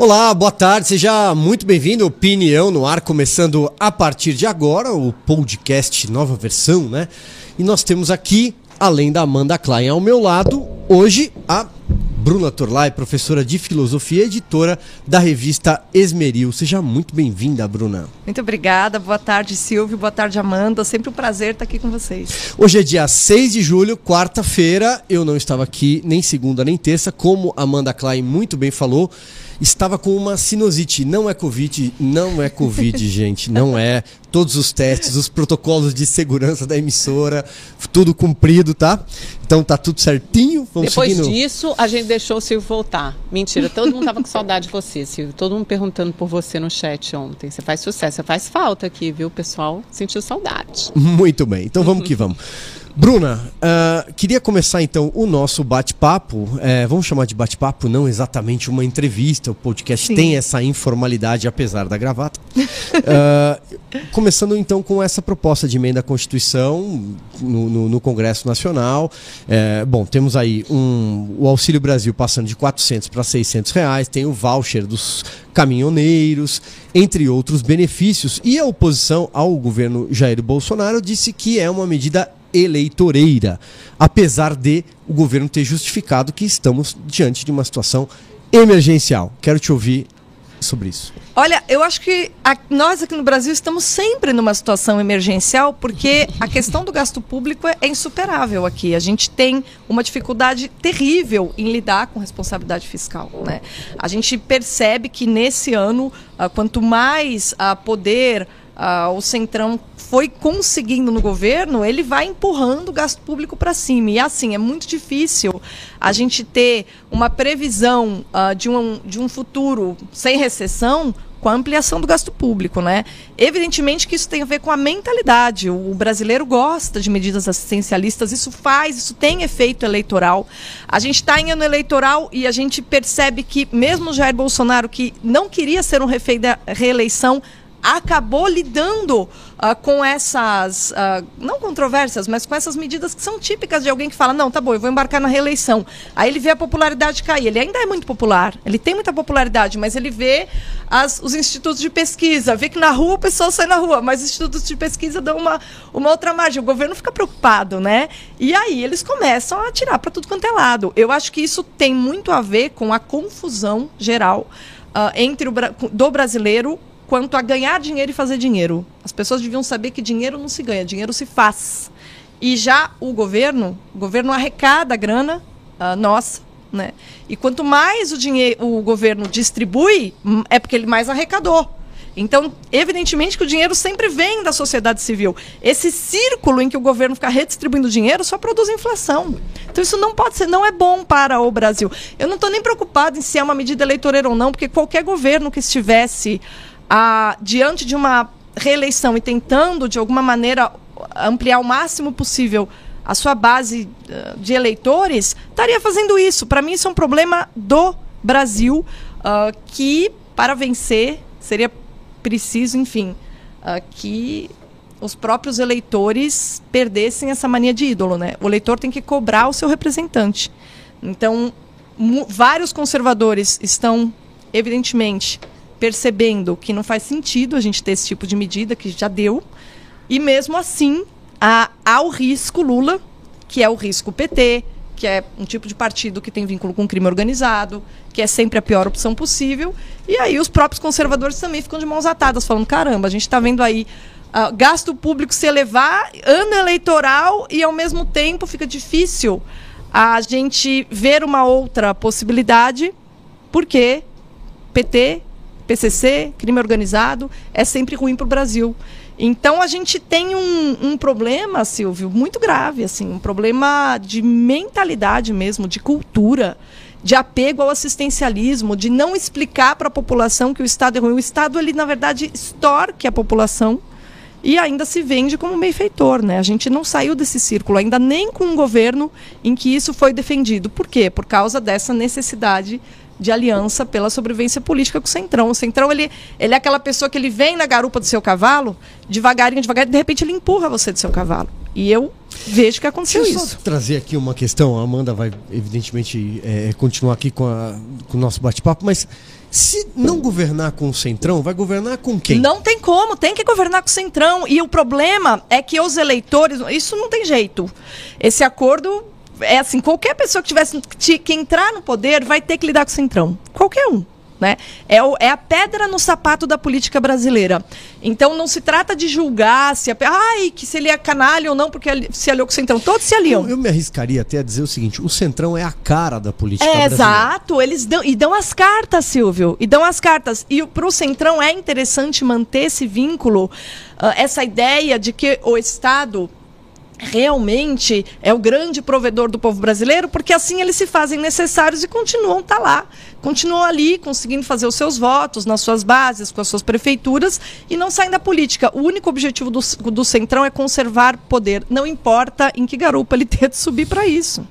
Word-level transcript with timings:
Olá, 0.00 0.32
boa 0.32 0.50
tarde, 0.50 0.88
seja 0.88 1.34
muito 1.34 1.66
bem-vindo. 1.66 2.06
Opinião 2.06 2.70
no 2.70 2.86
ar, 2.86 3.02
começando 3.02 3.70
a 3.78 3.92
partir 3.92 4.32
de 4.32 4.46
agora, 4.46 4.94
o 4.94 5.12
podcast 5.12 6.10
nova 6.10 6.36
versão, 6.36 6.88
né? 6.88 7.06
E 7.58 7.62
nós 7.62 7.84
temos 7.84 8.10
aqui, 8.10 8.54
além 8.78 9.12
da 9.12 9.20
Amanda 9.20 9.58
Klein 9.58 9.90
ao 9.90 10.00
meu 10.00 10.18
lado, 10.18 10.66
hoje 10.88 11.30
a 11.46 11.66
Bruna 12.16 12.50
Torlai, 12.50 12.90
professora 12.90 13.44
de 13.44 13.58
filosofia 13.58 14.22
e 14.22 14.26
editora 14.26 14.78
da 15.06 15.18
revista 15.18 15.82
Esmeril. 15.92 16.50
Seja 16.50 16.80
muito 16.80 17.14
bem-vinda, 17.14 17.68
Bruna. 17.68 18.08
Muito 18.24 18.40
obrigada. 18.40 18.98
Boa 18.98 19.18
tarde, 19.18 19.54
Silvio. 19.54 19.98
Boa 19.98 20.10
tarde, 20.10 20.38
Amanda. 20.38 20.82
Sempre 20.82 21.10
um 21.10 21.12
prazer 21.12 21.52
estar 21.52 21.64
aqui 21.64 21.78
com 21.78 21.90
vocês. 21.90 22.54
Hoje 22.56 22.78
é 22.78 22.82
dia 22.82 23.06
6 23.06 23.52
de 23.52 23.60
julho, 23.60 23.98
quarta-feira. 23.98 25.02
Eu 25.10 25.26
não 25.26 25.36
estava 25.36 25.62
aqui 25.62 26.00
nem 26.06 26.22
segunda 26.22 26.64
nem 26.64 26.78
terça, 26.78 27.12
como 27.12 27.52
a 27.54 27.64
Amanda 27.64 27.92
Klein 27.92 28.22
muito 28.22 28.56
bem 28.56 28.70
falou 28.70 29.10
estava 29.60 29.98
com 29.98 30.16
uma 30.16 30.36
sinusite. 30.36 31.04
Não 31.04 31.28
é 31.28 31.34
Covid, 31.34 31.92
não 32.00 32.42
é 32.42 32.48
Covid, 32.48 32.96
gente, 33.08 33.50
não 33.50 33.78
é. 33.78 34.02
Todos 34.30 34.54
os 34.54 34.72
testes, 34.72 35.16
os 35.16 35.28
protocolos 35.28 35.92
de 35.92 36.06
segurança 36.06 36.64
da 36.64 36.78
emissora, 36.78 37.44
tudo 37.92 38.14
cumprido, 38.14 38.72
tá? 38.72 39.04
Então 39.44 39.62
tá 39.64 39.76
tudo 39.76 40.00
certinho. 40.00 40.66
Vamos 40.72 40.90
Depois 40.90 41.16
seguindo. 41.16 41.28
disso, 41.28 41.74
a 41.76 41.88
gente 41.88 42.06
deixou 42.06 42.36
o 42.36 42.40
Silvio 42.40 42.66
voltar. 42.66 43.18
Mentira, 43.30 43.68
todo 43.68 43.92
mundo 43.92 44.04
tava 44.04 44.22
com 44.22 44.28
saudade 44.28 44.66
de 44.66 44.72
você, 44.72 45.04
Silvio. 45.04 45.34
Todo 45.34 45.56
mundo 45.56 45.66
perguntando 45.66 46.12
por 46.12 46.28
você 46.28 46.60
no 46.60 46.70
chat 46.70 47.16
ontem. 47.16 47.50
Você 47.50 47.60
faz 47.60 47.80
sucesso, 47.80 48.16
você 48.16 48.22
faz 48.22 48.48
falta 48.48 48.86
aqui, 48.86 49.10
viu? 49.10 49.26
O 49.26 49.30
pessoal 49.30 49.82
sentiu 49.90 50.22
saudade. 50.22 50.92
Muito 50.94 51.44
bem, 51.44 51.66
então 51.66 51.82
vamos 51.82 52.06
que 52.06 52.14
vamos. 52.14 52.38
Bruna, 52.96 53.40
uh, 53.56 54.12
queria 54.14 54.40
começar 54.40 54.82
então 54.82 55.12
o 55.14 55.24
nosso 55.24 55.62
bate-papo. 55.62 56.48
É, 56.60 56.86
vamos 56.86 57.06
chamar 57.06 57.24
de 57.24 57.34
bate-papo, 57.34 57.88
não 57.88 58.08
exatamente 58.08 58.68
uma 58.68 58.84
entrevista. 58.84 59.52
O 59.52 59.54
podcast 59.54 60.08
Sim. 60.08 60.14
tem 60.14 60.36
essa 60.36 60.62
informalidade, 60.62 61.46
apesar 61.46 61.88
da 61.88 61.96
gravata. 61.96 62.40
Uh, 62.56 63.78
começando 64.10 64.56
então 64.56 64.82
com 64.82 65.02
essa 65.02 65.22
proposta 65.22 65.68
de 65.68 65.76
emenda 65.76 66.00
à 66.00 66.02
Constituição 66.02 67.04
no, 67.40 67.70
no, 67.70 67.88
no 67.88 68.00
Congresso 68.00 68.46
Nacional. 68.46 69.10
É, 69.48 69.84
bom, 69.84 70.04
temos 70.04 70.36
aí 70.36 70.64
um, 70.68 71.36
o 71.38 71.46
Auxílio 71.46 71.80
Brasil 71.80 72.12
passando 72.12 72.46
de 72.46 72.56
400 72.56 73.08
para 73.08 73.22
600 73.22 73.72
reais, 73.72 74.08
tem 74.08 74.26
o 74.26 74.32
voucher 74.32 74.86
dos 74.86 75.24
caminhoneiros, 75.54 76.60
entre 76.94 77.28
outros 77.28 77.62
benefícios. 77.62 78.40
E 78.42 78.58
a 78.58 78.64
oposição 78.64 79.30
ao 79.32 79.54
governo 79.56 80.08
Jair 80.10 80.42
Bolsonaro 80.42 81.00
disse 81.00 81.32
que 81.32 81.58
é 81.58 81.70
uma 81.70 81.86
medida 81.86 82.30
eleitoreira, 82.52 83.58
apesar 83.98 84.54
de 84.54 84.84
o 85.08 85.12
governo 85.12 85.48
ter 85.48 85.64
justificado 85.64 86.32
que 86.32 86.44
estamos 86.44 86.96
diante 87.06 87.44
de 87.44 87.50
uma 87.50 87.64
situação 87.64 88.08
emergencial. 88.52 89.32
Quero 89.40 89.58
te 89.58 89.72
ouvir 89.72 90.06
sobre 90.60 90.88
isso. 90.88 91.12
Olha, 91.34 91.62
eu 91.68 91.82
acho 91.82 92.00
que 92.00 92.30
a, 92.44 92.56
nós 92.68 93.02
aqui 93.02 93.16
no 93.16 93.22
Brasil 93.22 93.52
estamos 93.52 93.84
sempre 93.84 94.32
numa 94.32 94.52
situação 94.52 95.00
emergencial 95.00 95.72
porque 95.72 96.28
a 96.38 96.46
questão 96.46 96.84
do 96.84 96.92
gasto 96.92 97.20
público 97.20 97.66
é, 97.66 97.76
é 97.80 97.88
insuperável 97.88 98.66
aqui. 98.66 98.94
A 98.94 98.98
gente 98.98 99.30
tem 99.30 99.64
uma 99.88 100.02
dificuldade 100.02 100.68
terrível 100.82 101.54
em 101.56 101.72
lidar 101.72 102.08
com 102.08 102.20
responsabilidade 102.20 102.86
fiscal. 102.86 103.30
Né? 103.46 103.60
A 103.98 104.06
gente 104.08 104.36
percebe 104.36 105.08
que 105.08 105.26
nesse 105.26 105.72
ano, 105.72 106.12
uh, 106.38 106.50
quanto 106.50 106.82
mais 106.82 107.52
uh, 107.52 107.76
poder 107.84 108.46
uh, 108.76 109.14
o 109.16 109.20
Centrão 109.20 109.78
foi 109.96 110.28
conseguindo 110.28 111.12
no 111.12 111.20
governo, 111.20 111.84
ele 111.84 112.02
vai 112.02 112.26
empurrando 112.26 112.88
o 112.88 112.92
gasto 112.92 113.20
público 113.22 113.56
para 113.56 113.72
cima. 113.72 114.10
E 114.10 114.18
assim, 114.18 114.54
é 114.54 114.58
muito 114.58 114.86
difícil 114.86 115.60
a 116.00 116.12
gente 116.12 116.42
ter 116.42 116.86
uma 117.10 117.30
previsão 117.30 118.24
uh, 118.32 118.54
de, 118.54 118.68
um, 118.68 119.00
de 119.04 119.20
um 119.20 119.28
futuro 119.28 119.96
sem 120.12 120.36
recessão 120.36 121.14
com 121.40 121.48
a 121.48 121.52
ampliação 121.52 122.00
do 122.00 122.06
gasto 122.06 122.30
público, 122.30 122.80
né? 122.80 123.04
Evidentemente 123.36 124.06
que 124.06 124.14
isso 124.14 124.28
tem 124.28 124.42
a 124.42 124.44
ver 124.44 124.60
com 124.60 124.70
a 124.70 124.76
mentalidade. 124.76 125.70
O 125.70 125.94
brasileiro 125.94 126.44
gosta 126.44 127.00
de 127.00 127.08
medidas 127.08 127.48
assistencialistas, 127.48 128.30
isso 128.30 128.52
faz, 128.52 128.98
isso 128.98 129.14
tem 129.14 129.42
efeito 129.42 129.84
eleitoral. 129.84 130.46
A 130.86 130.98
gente 130.98 131.16
está 131.16 131.40
em 131.40 131.50
ano 131.50 131.64
eleitoral 131.64 132.28
e 132.30 132.46
a 132.46 132.52
gente 132.52 132.82
percebe 132.82 133.42
que 133.42 133.66
mesmo 133.72 134.12
Jair 134.12 134.34
Bolsonaro, 134.34 134.88
que 134.88 135.14
não 135.24 135.48
queria 135.48 135.82
ser 135.82 136.02
um 136.02 136.06
refém 136.06 136.38
da 136.38 136.58
reeleição, 136.66 137.42
acabou 137.82 138.46
lidando 138.46 139.22
uh, 139.22 139.76
com 139.80 140.04
essas, 140.04 140.90
uh, 140.90 141.26
não 141.38 141.58
controvérsias, 141.58 142.28
mas 142.28 142.44
com 142.44 142.54
essas 142.54 142.76
medidas 142.76 143.14
que 143.14 143.22
são 143.22 143.38
típicas 143.38 143.82
de 143.82 143.88
alguém 143.88 144.10
que 144.10 144.16
fala: 144.16 144.32
não, 144.32 144.50
tá 144.50 144.60
bom, 144.60 144.74
eu 144.74 144.80
vou 144.80 144.90
embarcar 144.90 145.20
na 145.20 145.28
reeleição. 145.28 145.86
Aí 146.14 146.30
ele 146.30 146.38
vê 146.38 146.50
a 146.50 146.56
popularidade 146.56 147.22
cair. 147.22 147.46
Ele 147.46 147.58
ainda 147.58 147.78
é 147.78 147.86
muito 147.86 148.06
popular, 148.06 148.54
ele 148.64 148.78
tem 148.78 148.94
muita 148.94 149.12
popularidade, 149.12 149.78
mas 149.78 149.96
ele 149.96 150.10
vê 150.10 150.48
as, 150.88 151.20
os 151.22 151.34
institutos 151.34 151.80
de 151.80 151.88
pesquisa, 151.88 152.56
vê 152.56 152.68
que 152.68 152.78
na 152.78 152.90
rua 152.90 153.14
o 153.14 153.18
pessoal 153.18 153.50
sai 153.50 153.66
na 153.66 153.76
rua, 153.76 154.02
mas 154.02 154.20
os 154.20 154.28
institutos 154.28 154.62
de 154.64 154.76
pesquisa 154.76 155.20
dão 155.20 155.38
uma, 155.38 155.60
uma 155.92 156.10
outra 156.10 156.32
margem. 156.34 156.60
O 156.62 156.64
governo 156.64 156.94
fica 156.94 157.12
preocupado, 157.12 157.80
né? 157.80 158.08
E 158.38 158.54
aí 158.54 158.84
eles 158.84 159.02
começam 159.02 159.60
a 159.60 159.72
tirar 159.72 159.98
para 159.98 160.10
tudo 160.10 160.28
quanto 160.28 160.46
é 160.46 160.50
lado. 160.50 160.92
Eu 160.96 161.10
acho 161.10 161.32
que 161.32 161.40
isso 161.40 161.62
tem 161.62 161.94
muito 161.94 162.30
a 162.32 162.40
ver 162.40 162.70
com 162.70 162.92
a 162.92 162.98
confusão 162.98 163.90
geral. 163.98 164.46
Uh, 164.90 165.12
entre 165.14 165.48
o 165.48 165.52
do 165.92 166.10
brasileiro 166.10 166.76
quanto 167.10 167.36
a 167.36 167.42
ganhar 167.42 167.80
dinheiro 167.80 168.12
e 168.12 168.14
fazer 168.14 168.38
dinheiro. 168.38 168.86
As 169.02 169.10
pessoas 169.10 169.42
deviam 169.42 169.64
saber 169.64 169.90
que 169.90 170.00
dinheiro 170.00 170.38
não 170.38 170.48
se 170.48 170.62
ganha, 170.62 170.84
dinheiro 170.84 171.12
se 171.12 171.26
faz. 171.26 171.90
E 172.40 172.56
já 172.56 172.92
o 173.00 173.12
governo, 173.12 173.76
o 173.92 173.98
governo 173.98 174.32
arrecada 174.32 174.94
a 174.94 174.96
grana 174.96 175.42
uh, 175.80 175.96
nossa, 175.96 176.40
né? 176.72 176.92
E 177.28 177.34
quanto 177.34 177.64
mais 177.64 178.12
o 178.12 178.16
dinheiro 178.16 178.64
o 178.64 178.80
governo 178.80 179.26
distribui, 179.26 180.14
hum, 180.24 180.44
é 180.48 180.60
porque 180.60 180.76
ele 180.76 180.86
mais 180.86 181.08
arrecadou. 181.08 181.68
Então, 182.16 182.52
evidentemente 182.70 183.36
que 183.36 183.42
o 183.42 183.46
dinheiro 183.46 183.74
sempre 183.74 184.08
vem 184.08 184.44
da 184.44 184.52
sociedade 184.52 185.00
civil. 185.00 185.34
Esse 185.60 185.90
círculo 185.90 186.60
em 186.62 186.68
que 186.68 186.76
o 186.76 186.80
governo 186.80 187.16
fica 187.16 187.28
redistribuindo 187.28 187.90
dinheiro 187.90 188.22
só 188.22 188.38
produz 188.38 188.68
inflação. 188.68 189.34
Então, 189.68 189.82
isso 189.82 189.96
não 189.96 190.14
pode 190.14 190.36
ser, 190.36 190.46
não 190.46 190.64
é 190.64 190.70
bom 190.70 191.04
para 191.04 191.40
o 191.40 191.50
Brasil. 191.50 191.90
Eu 192.18 192.28
não 192.28 192.36
estou 192.36 192.50
nem 192.50 192.62
preocupado 192.62 193.18
em 193.18 193.22
se 193.22 193.36
é 193.36 193.42
uma 193.42 193.54
medida 193.54 193.82
eleitoreira 193.82 194.28
ou 194.28 194.36
não, 194.36 194.52
porque 194.52 194.68
qualquer 194.68 195.02
governo 195.02 195.50
que 195.50 195.58
estivesse 195.58 196.40
diante 197.40 197.84
de 197.84 197.94
uma 197.94 198.30
reeleição 198.56 199.16
e 199.16 199.20
tentando, 199.20 199.88
de 199.88 199.98
alguma 199.98 200.22
maneira, 200.22 200.72
ampliar 201.16 201.58
o 201.58 201.64
máximo 201.64 202.12
possível 202.12 202.68
a 203.04 203.14
sua 203.14 203.34
base 203.34 203.88
uh, 204.08 204.38
de 204.38 204.52
eleitores, 204.52 205.34
estaria 205.48 205.80
fazendo 205.80 206.18
isso. 206.18 206.46
Para 206.46 206.62
mim, 206.62 206.72
isso 206.72 206.86
é 206.86 206.90
um 206.90 206.94
problema 206.94 207.48
do 207.56 207.94
Brasil 208.22 208.84
uh, 209.18 209.56
que, 209.66 210.12
para 210.36 210.54
vencer, 210.54 211.18
seria 211.40 211.70
preciso, 212.22 212.76
enfim, 212.76 213.16
uh, 213.62 213.82
que 213.90 214.50
os 215.00 215.14
próprios 215.14 215.58
eleitores 215.58 216.62
perdessem 216.70 217.30
essa 217.30 217.48
mania 217.48 217.72
de 217.72 217.86
ídolo. 217.86 218.18
Né? 218.18 218.34
O 218.40 218.46
eleitor 218.46 218.78
tem 218.78 218.90
que 218.90 219.00
cobrar 219.00 219.48
o 219.48 219.52
seu 219.52 219.68
representante. 219.68 220.52
Então, 221.02 221.52
vários 222.28 222.72
conservadores 222.72 223.58
estão, 223.62 224.12
evidentemente, 224.52 225.40
percebendo 225.80 226.56
que 226.56 226.74
não 226.74 226.84
faz 226.84 227.02
sentido 227.02 227.56
a 227.56 227.60
gente 227.60 227.82
ter 227.82 227.92
esse 227.92 228.06
tipo 228.06 228.26
de 228.26 228.36
medida 228.36 228.76
que 228.76 228.90
já 228.90 229.08
deu. 229.08 229.42
E 230.08 230.20
mesmo 230.20 230.56
assim, 230.56 231.04
há, 231.40 231.70
há 231.82 232.02
o 232.02 232.10
risco 232.10 232.60
Lula, 232.60 233.00
que 233.48 233.62
é 233.62 233.68
o 233.68 233.74
risco 233.74 234.12
PT, 234.12 234.62
que 234.94 235.06
é 235.06 235.24
um 235.38 235.46
tipo 235.46 235.66
de 235.66 235.74
partido 235.74 236.20
que 236.20 236.30
tem 236.30 236.44
vínculo 236.44 236.74
com 236.74 236.86
crime 236.86 237.06
organizado, 237.06 237.82
que 238.12 238.20
é 238.20 238.26
sempre 238.26 238.58
a 238.58 238.62
pior 238.62 238.86
opção 238.86 239.14
possível. 239.14 239.74
E 240.06 240.18
aí 240.18 240.38
os 240.38 240.48
próprios 240.48 240.78
conservadores 240.78 241.40
também 241.40 241.62
ficam 241.62 241.78
de 241.78 241.86
mãos 241.86 242.04
atadas, 242.04 242.46
falando: 242.46 242.66
caramba, 242.66 243.08
a 243.08 243.10
gente 243.10 243.22
está 243.22 243.40
vendo 243.40 243.62
aí 243.62 243.86
uh, 244.28 244.54
gasto 244.54 244.94
público 244.94 245.34
se 245.34 245.46
elevar, 245.46 246.12
ano 246.26 246.54
eleitoral, 246.54 247.46
e 247.50 247.62
ao 247.62 247.72
mesmo 247.72 248.04
tempo 248.04 248.46
fica 248.46 248.66
difícil 248.66 249.42
a 249.90 250.20
gente 250.20 250.86
ver 250.90 251.24
uma 251.24 251.44
outra 251.44 251.94
possibilidade, 251.94 252.92
porque 253.50 254.04
PT 254.74 255.22
PCC, 255.70 256.32
crime 256.36 256.58
organizado, 256.58 257.30
é 257.54 257.64
sempre 257.64 257.94
ruim 257.94 258.16
para 258.16 258.24
o 258.24 258.28
Brasil. 258.28 258.74
Então 259.16 259.62
a 259.62 259.68
gente 259.68 260.00
tem 260.00 260.34
um, 260.34 260.76
um, 260.82 260.96
problema, 260.96 261.64
Silvio, 261.64 262.10
muito 262.10 262.40
grave, 262.40 262.82
assim, 262.82 263.08
um 263.08 263.20
problema 263.20 263.96
de 263.98 264.20
mentalidade 264.20 265.32
mesmo, 265.32 265.68
de 265.68 265.78
cultura, 265.78 266.58
de 267.04 267.14
apego 267.14 267.62
ao 267.62 267.70
assistencialismo, 267.70 268.74
de 268.74 268.90
não 268.90 269.14
explicar 269.14 269.76
para 269.76 269.86
a 269.86 269.92
população 269.92 270.52
que 270.52 270.60
o 270.60 270.64
Estado 270.64 270.98
é 270.98 271.00
ruim. 271.00 271.12
O 271.12 271.20
Estado, 271.20 271.56
ele, 271.56 271.72
na 271.72 271.84
verdade, 271.84 272.28
extorque 272.34 273.06
a 273.06 273.12
população 273.12 273.78
e 274.42 274.58
ainda 274.58 274.84
se 274.84 275.02
vende 275.02 275.38
como 275.38 275.56
benfeitor. 275.56 276.20
Né? 276.20 276.40
A 276.40 276.42
gente 276.42 276.68
não 276.68 276.82
saiu 276.82 277.14
desse 277.14 277.38
círculo, 277.38 277.78
ainda 277.78 277.98
nem 277.98 278.32
com 278.32 278.44
um 278.44 278.56
governo 278.56 279.08
em 279.44 279.54
que 279.54 279.72
isso 279.72 279.94
foi 279.94 280.12
defendido. 280.12 280.68
Por 280.68 280.88
quê? 280.88 281.08
Por 281.08 281.26
causa 281.26 281.60
dessa 281.60 281.94
necessidade 281.94 282.80
de 283.20 283.30
aliança 283.30 283.84
pela 283.84 284.08
sobrevivência 284.08 284.60
política 284.60 285.00
com 285.00 285.06
o 285.06 285.10
Centrão. 285.10 285.50
O 285.50 285.54
Centrão, 285.54 285.92
ele, 285.92 286.10
ele 286.38 286.54
é 286.54 286.56
aquela 286.56 286.80
pessoa 286.80 287.10
que 287.10 287.18
ele 287.18 287.28
vem 287.28 287.56
na 287.56 287.66
garupa 287.66 288.00
do 288.00 288.06
seu 288.06 288.22
cavalo, 288.22 288.74
devagarinho, 289.08 289.60
devagarinho, 289.60 289.92
de 289.92 289.98
repente 289.98 290.24
ele 290.24 290.32
empurra 290.32 290.68
você 290.68 290.90
do 290.90 290.98
seu 290.98 291.10
cavalo. 291.10 291.48
E 291.74 291.92
eu 291.92 292.12
vejo 292.46 292.80
que 292.80 292.86
aconteceu 292.86 293.22
Deixa 293.22 293.38
eu 293.38 293.44
isso. 293.44 293.58
Trazer 293.62 293.98
aqui 293.98 294.16
uma 294.16 294.34
questão, 294.34 294.78
a 294.78 294.82
Amanda 294.82 295.14
vai, 295.14 295.30
evidentemente, 295.52 296.40
é, 296.44 296.72
continuar 296.72 297.12
aqui 297.12 297.30
com, 297.30 297.46
a, 297.46 297.78
com 298.08 298.16
o 298.16 298.20
nosso 298.20 298.40
bate-papo, 298.40 298.84
mas 298.84 299.06
Se 299.50 299.88
não 299.96 300.20
governar 300.20 300.70
com 300.72 300.88
o 300.88 300.94
Centrão, 300.94 301.42
vai 301.42 301.52
governar 301.52 301.98
com 301.98 302.20
quem? 302.20 302.38
Não 302.38 302.62
tem 302.62 302.78
como, 302.78 303.16
tem 303.16 303.34
que 303.34 303.42
governar 303.42 303.82
com 303.82 303.88
o 303.88 303.90
Centrão. 303.90 304.46
E 304.46 304.62
o 304.62 304.68
problema 304.68 305.42
é 305.50 305.60
que 305.60 305.80
os 305.80 305.96
eleitores, 305.96 306.60
isso 306.70 306.94
não 306.96 307.08
tem 307.08 307.24
jeito. 307.24 307.68
Esse 308.20 308.44
acordo 308.44 309.02
é 309.40 309.58
assim, 309.58 309.80
qualquer 309.80 310.14
pessoa 310.14 310.42
que 310.42 310.48
tivesse 310.48 310.80
que 311.18 311.32
entrar 311.32 311.72
no 311.72 311.82
poder 311.82 312.24
vai 312.24 312.40
ter 312.40 312.58
que 312.58 312.66
lidar 312.66 312.84
com 312.84 312.90
o 312.90 312.94
Centrão. 312.94 313.38
Qualquer 313.52 313.86
um. 313.88 314.04
Né? 314.40 314.56
É, 314.88 315.02
o, 315.02 315.16
é, 315.20 315.28
a 315.28 315.36
pedra 315.36 315.86
no 315.86 315.98
sapato 315.98 316.46
da 316.46 316.56
política 316.56 316.98
brasileira. 316.98 317.62
Então 318.02 318.34
não 318.38 318.46
se 318.46 318.62
trata 318.62 318.96
de 318.96 319.06
julgar 319.06 319.76
se, 319.76 319.90
a, 319.90 319.96
ai, 320.00 320.50
que 320.50 320.64
se 320.64 320.78
ele 320.78 320.88
é 320.88 320.96
canalha 320.96 321.50
ou 321.50 321.54
não, 321.54 321.70
porque 321.70 321.90
se 322.10 322.30
aliou 322.30 322.46
com 322.46 322.50
o 322.50 322.54
Centrão. 322.54 322.80
Todos 322.80 323.02
se 323.02 323.14
aliam. 323.14 323.42
Eu, 323.42 323.50
eu, 323.50 323.56
me 323.58 323.68
arriscaria 323.68 324.22
até 324.22 324.38
a 324.38 324.42
dizer 324.42 324.62
o 324.62 324.66
seguinte: 324.66 325.02
o 325.02 325.10
Centrão 325.10 325.58
é 325.58 325.62
a 325.62 325.72
cara 325.72 326.18
da 326.18 326.32
política 326.32 326.64
é, 326.64 326.88
brasileira. 326.88 326.94
Exato, 326.94 327.60
eles 327.60 327.84
dão 327.84 328.02
e 328.02 328.16
dão 328.16 328.32
as 328.32 328.54
cartas, 328.54 329.04
Silvio. 329.04 329.58
E 329.60 329.66
dão 329.66 329.84
as 329.84 330.00
cartas. 330.00 330.46
E 330.48 330.66
para 330.66 330.86
o 330.86 330.90
Centrão 330.90 331.42
é 331.42 331.52
interessante 331.52 332.24
manter 332.24 332.60
esse 332.60 332.86
vínculo, 332.86 333.44
uh, 333.44 334.06
essa 334.16 334.42
ideia 334.42 334.98
de 334.98 335.12
que 335.12 335.38
o 335.42 335.58
Estado 335.58 336.30
realmente 337.00 338.04
é 338.22 338.32
o 338.32 338.38
grande 338.38 338.82
provedor 338.82 339.30
do 339.30 339.38
povo 339.38 339.60
brasileiro, 339.60 340.08
porque 340.08 340.32
assim 340.32 340.60
eles 340.60 340.76
se 340.76 340.86
fazem 340.86 341.18
necessários 341.18 341.82
e 341.82 341.88
continuam 341.88 342.42
tá 342.42 342.58
lá, 342.58 342.86
continuam 343.20 343.62
ali 343.62 343.98
conseguindo 343.98 344.44
fazer 344.44 344.66
os 344.66 344.74
seus 344.74 344.98
votos 344.98 345.46
nas 345.46 345.60
suas 345.60 345.82
bases, 345.82 346.30
com 346.30 346.40
as 346.40 346.48
suas 346.48 346.62
prefeituras 346.62 347.40
e 347.68 347.76
não 347.76 347.90
saem 347.90 348.10
da 348.10 348.18
política. 348.18 348.70
O 348.74 348.82
único 348.82 349.08
objetivo 349.08 349.50
do, 349.50 349.60
do 349.90 350.04
Centrão 350.04 350.44
é 350.44 350.50
conservar 350.50 351.16
poder, 351.16 351.64
não 351.68 351.86
importa 351.86 352.52
em 352.54 352.66
que 352.66 352.76
garupa 352.76 353.16
ele 353.16 353.24
tenha 353.26 353.48
de 353.48 353.56
subir 353.56 353.86
para 353.86 354.06
isso. 354.06 354.46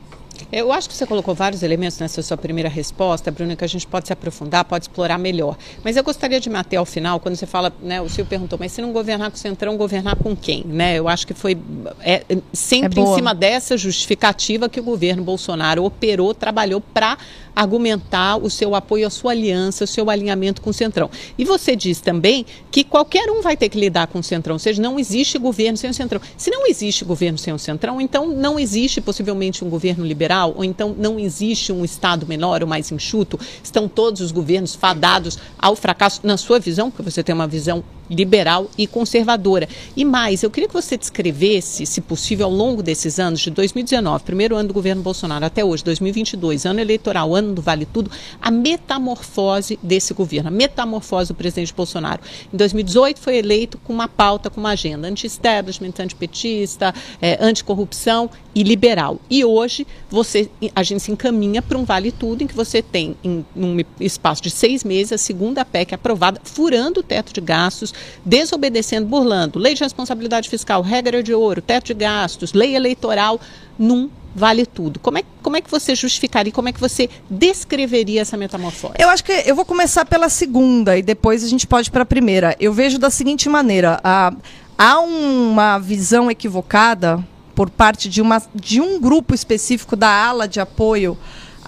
Eu 0.51 0.71
acho 0.71 0.89
que 0.89 0.95
você 0.95 1.05
colocou 1.05 1.35
vários 1.35 1.61
elementos 1.61 1.99
nessa 1.99 2.23
sua 2.23 2.35
primeira 2.35 2.69
resposta, 2.69 3.29
Bruno, 3.29 3.55
que 3.55 3.63
a 3.63 3.67
gente 3.67 3.85
pode 3.85 4.07
se 4.07 4.13
aprofundar, 4.13 4.65
pode 4.65 4.85
explorar 4.85 5.19
melhor. 5.19 5.55
Mas 5.83 5.95
eu 5.95 6.03
gostaria 6.03 6.39
de 6.39 6.49
matar 6.49 6.77
ao 6.77 6.85
final, 6.85 7.19
quando 7.19 7.35
você 7.35 7.45
fala, 7.45 7.71
né, 7.81 8.01
o 8.01 8.09
Silvio 8.09 8.25
perguntou, 8.25 8.57
mas 8.59 8.71
se 8.71 8.81
não 8.81 8.91
governar 8.91 9.29
com 9.29 9.37
o 9.37 9.39
Centrão, 9.39 9.77
governar 9.77 10.15
com 10.15 10.35
quem? 10.35 10.63
Né? 10.65 10.97
Eu 10.97 11.07
acho 11.07 11.27
que 11.27 11.33
foi 11.33 11.57
é, 12.01 12.23
sempre 12.51 12.99
é 12.99 13.03
em 13.03 13.15
cima 13.15 13.35
dessa 13.35 13.77
justificativa 13.77 14.67
que 14.67 14.79
o 14.79 14.83
governo 14.83 15.23
Bolsonaro 15.23 15.83
operou, 15.83 16.33
trabalhou 16.33 16.81
para 16.81 17.17
argumentar 17.59 18.37
o 18.37 18.49
seu 18.49 18.73
apoio, 18.73 19.05
a 19.05 19.09
sua 19.09 19.31
aliança, 19.31 19.83
o 19.83 19.87
seu 19.87 20.09
alinhamento 20.09 20.61
com 20.61 20.69
o 20.69 20.73
Centrão. 20.73 21.09
E 21.37 21.43
você 21.43 21.75
diz 21.75 21.99
também 21.99 22.45
que 22.71 22.85
qualquer 22.85 23.29
um 23.29 23.41
vai 23.41 23.57
ter 23.57 23.67
que 23.67 23.77
lidar 23.77 24.07
com 24.07 24.19
o 24.19 24.23
Centrão, 24.23 24.55
ou 24.55 24.59
seja, 24.59 24.81
não 24.81 24.97
existe 24.97 25.37
governo 25.37 25.77
sem 25.77 25.89
o 25.89 25.93
Centrão. 25.93 26.21
Se 26.37 26.49
não 26.49 26.65
existe 26.65 27.03
governo 27.03 27.37
sem 27.37 27.53
o 27.53 27.59
Centrão, 27.59 27.99
então 27.99 28.27
não 28.27 28.57
existe 28.57 29.01
possivelmente 29.01 29.65
um 29.65 29.69
governo 29.69 30.05
liberal, 30.05 30.38
ou 30.45 30.63
então 30.63 30.95
não 30.97 31.19
existe 31.19 31.71
um 31.71 31.83
Estado 31.83 32.25
menor 32.27 32.61
ou 32.61 32.67
mais 32.67 32.91
enxuto, 32.91 33.39
estão 33.63 33.87
todos 33.87 34.21
os 34.21 34.31
governos 34.31 34.75
fadados 34.75 35.37
ao 35.57 35.75
fracasso, 35.75 36.21
na 36.23 36.37
sua 36.37 36.59
visão, 36.59 36.89
porque 36.89 37.09
você 37.09 37.23
tem 37.23 37.33
uma 37.33 37.47
visão 37.47 37.83
liberal 38.09 38.69
e 38.77 38.87
conservadora. 38.87 39.67
E 39.95 40.03
mais, 40.03 40.43
eu 40.43 40.49
queria 40.49 40.67
que 40.67 40.73
você 40.73 40.97
descrevesse, 40.97 41.85
se 41.85 42.01
possível, 42.01 42.47
ao 42.47 42.51
longo 42.51 42.81
desses 42.81 43.19
anos, 43.19 43.39
de 43.39 43.51
2019, 43.51 44.23
primeiro 44.23 44.55
ano 44.55 44.69
do 44.69 44.73
governo 44.73 45.01
Bolsonaro, 45.01 45.45
até 45.45 45.63
hoje, 45.63 45.83
2022, 45.83 46.65
ano 46.65 46.79
eleitoral, 46.79 47.35
ano 47.35 47.53
do 47.53 47.61
Vale 47.61 47.85
Tudo, 47.85 48.11
a 48.41 48.49
metamorfose 48.51 49.79
desse 49.81 50.13
governo, 50.13 50.49
a 50.49 50.51
metamorfose 50.51 51.29
do 51.29 51.35
presidente 51.35 51.73
Bolsonaro. 51.73 52.21
Em 52.53 52.57
2018 52.57 53.19
foi 53.19 53.37
eleito 53.37 53.77
com 53.79 53.93
uma 53.93 54.07
pauta, 54.07 54.49
com 54.49 54.59
uma 54.59 54.71
agenda 54.71 55.07
anti-establishment, 55.07 55.93
antipetista, 55.99 56.93
é, 57.21 57.37
anticorrupção 57.39 58.29
e 58.53 58.63
liberal. 58.63 59.19
E 59.29 59.45
hoje 59.45 59.85
você, 60.09 60.49
a 60.75 60.83
gente 60.83 61.01
se 61.01 61.11
encaminha 61.11 61.61
para 61.61 61.77
um 61.77 61.83
Vale 61.83 62.11
Tudo 62.11 62.43
em 62.43 62.47
que 62.47 62.55
você 62.55 62.81
tem, 62.81 63.15
em 63.23 63.45
um 63.55 63.77
espaço 63.99 64.41
de 64.41 64.49
seis 64.49 64.83
meses, 64.83 65.13
a 65.13 65.17
segunda 65.17 65.63
PEC 65.63 65.93
aprovada, 65.93 66.41
furando 66.43 66.99
o 66.99 67.03
teto 67.03 67.33
de 67.33 67.41
gastos, 67.41 67.93
desobedecendo, 68.25 69.07
burlando 69.07 69.59
lei 69.59 69.73
de 69.73 69.83
responsabilidade 69.83 70.49
fiscal, 70.49 70.81
regra 70.81 71.21
de 71.23 71.33
ouro, 71.33 71.61
teto 71.61 71.87
de 71.87 71.93
gastos, 71.93 72.53
lei 72.53 72.75
eleitoral, 72.75 73.39
num 73.77 74.09
vale 74.35 74.65
tudo. 74.65 74.99
Como 74.99 75.17
é, 75.17 75.23
como 75.41 75.57
é 75.57 75.61
que 75.61 75.69
você 75.69 75.95
justificaria, 75.95 76.51
como 76.51 76.69
é 76.69 76.71
que 76.71 76.79
você 76.79 77.09
descreveria 77.29 78.21
essa 78.21 78.37
metamorfose? 78.37 78.93
Eu 78.97 79.09
acho 79.09 79.23
que 79.23 79.31
eu 79.31 79.55
vou 79.55 79.65
começar 79.65 80.05
pela 80.05 80.29
segunda 80.29 80.97
e 80.97 81.01
depois 81.01 81.43
a 81.43 81.47
gente 81.47 81.65
pode 81.65 81.89
para 81.91 82.03
a 82.03 82.05
primeira. 82.05 82.55
Eu 82.59 82.73
vejo 82.73 82.97
da 82.97 83.09
seguinte 83.09 83.49
maneira: 83.49 83.99
a, 84.03 84.33
há 84.77 84.99
uma 84.99 85.79
visão 85.79 86.29
equivocada 86.29 87.23
por 87.55 87.69
parte 87.69 88.07
de, 88.07 88.21
uma, 88.21 88.41
de 88.55 88.79
um 88.79 89.01
grupo 89.01 89.35
específico 89.35 89.95
da 89.95 90.07
ala 90.09 90.47
de 90.47 90.61
apoio 90.61 91.17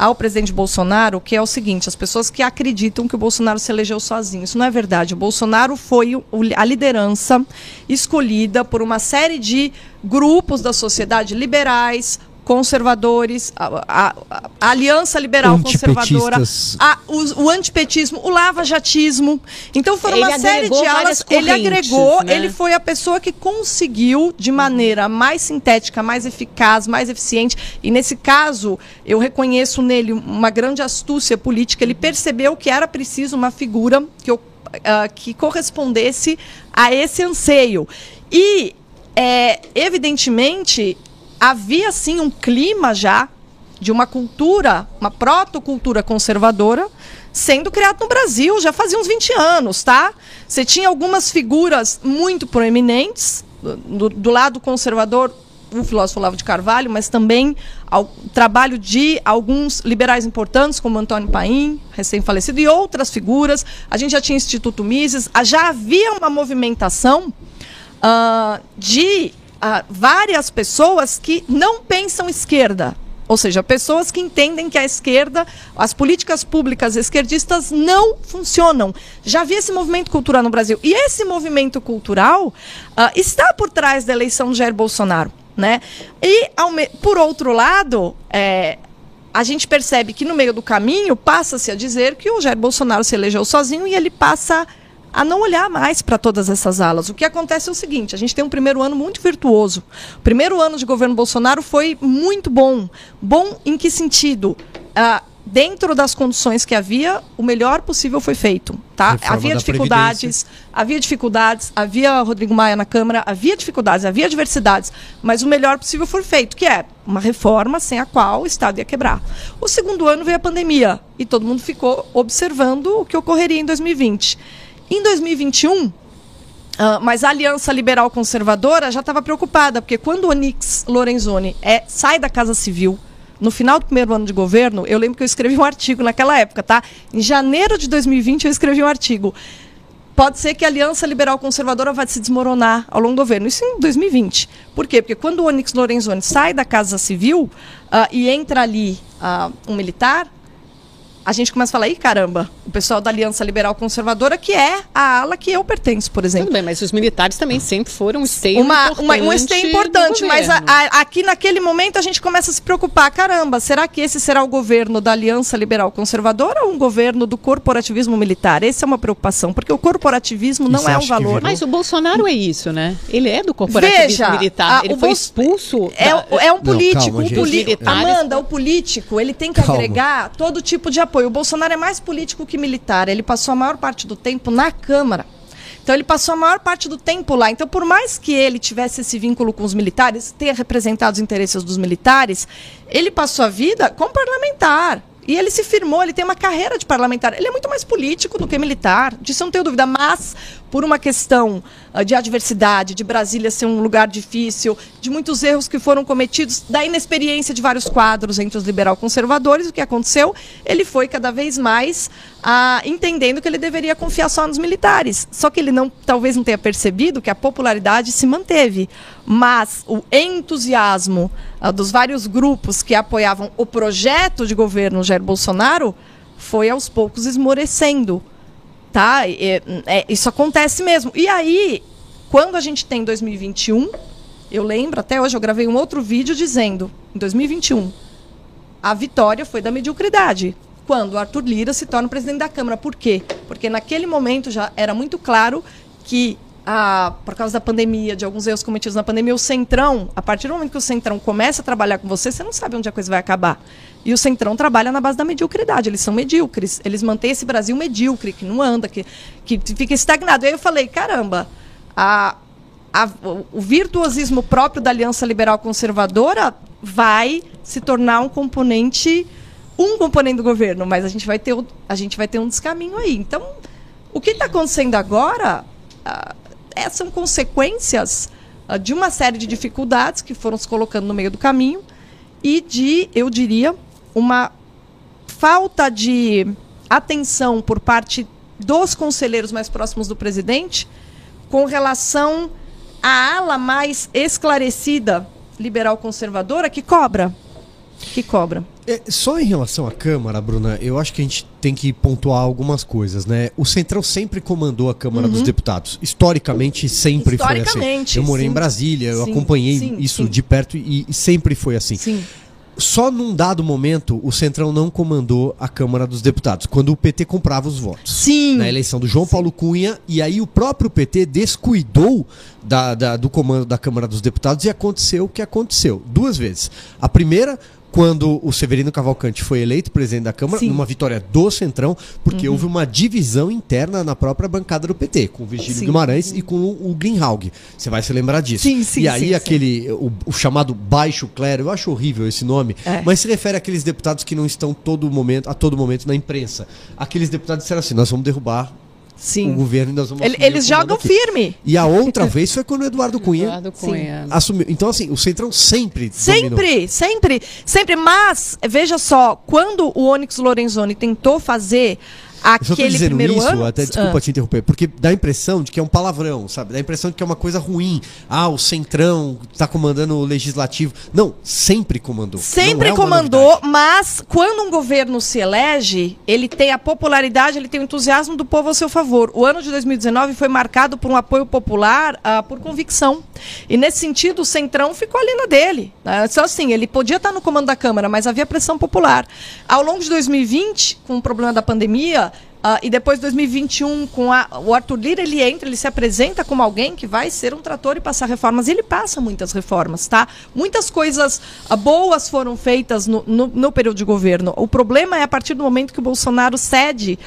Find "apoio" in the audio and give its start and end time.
181.00-181.11, 381.15-381.45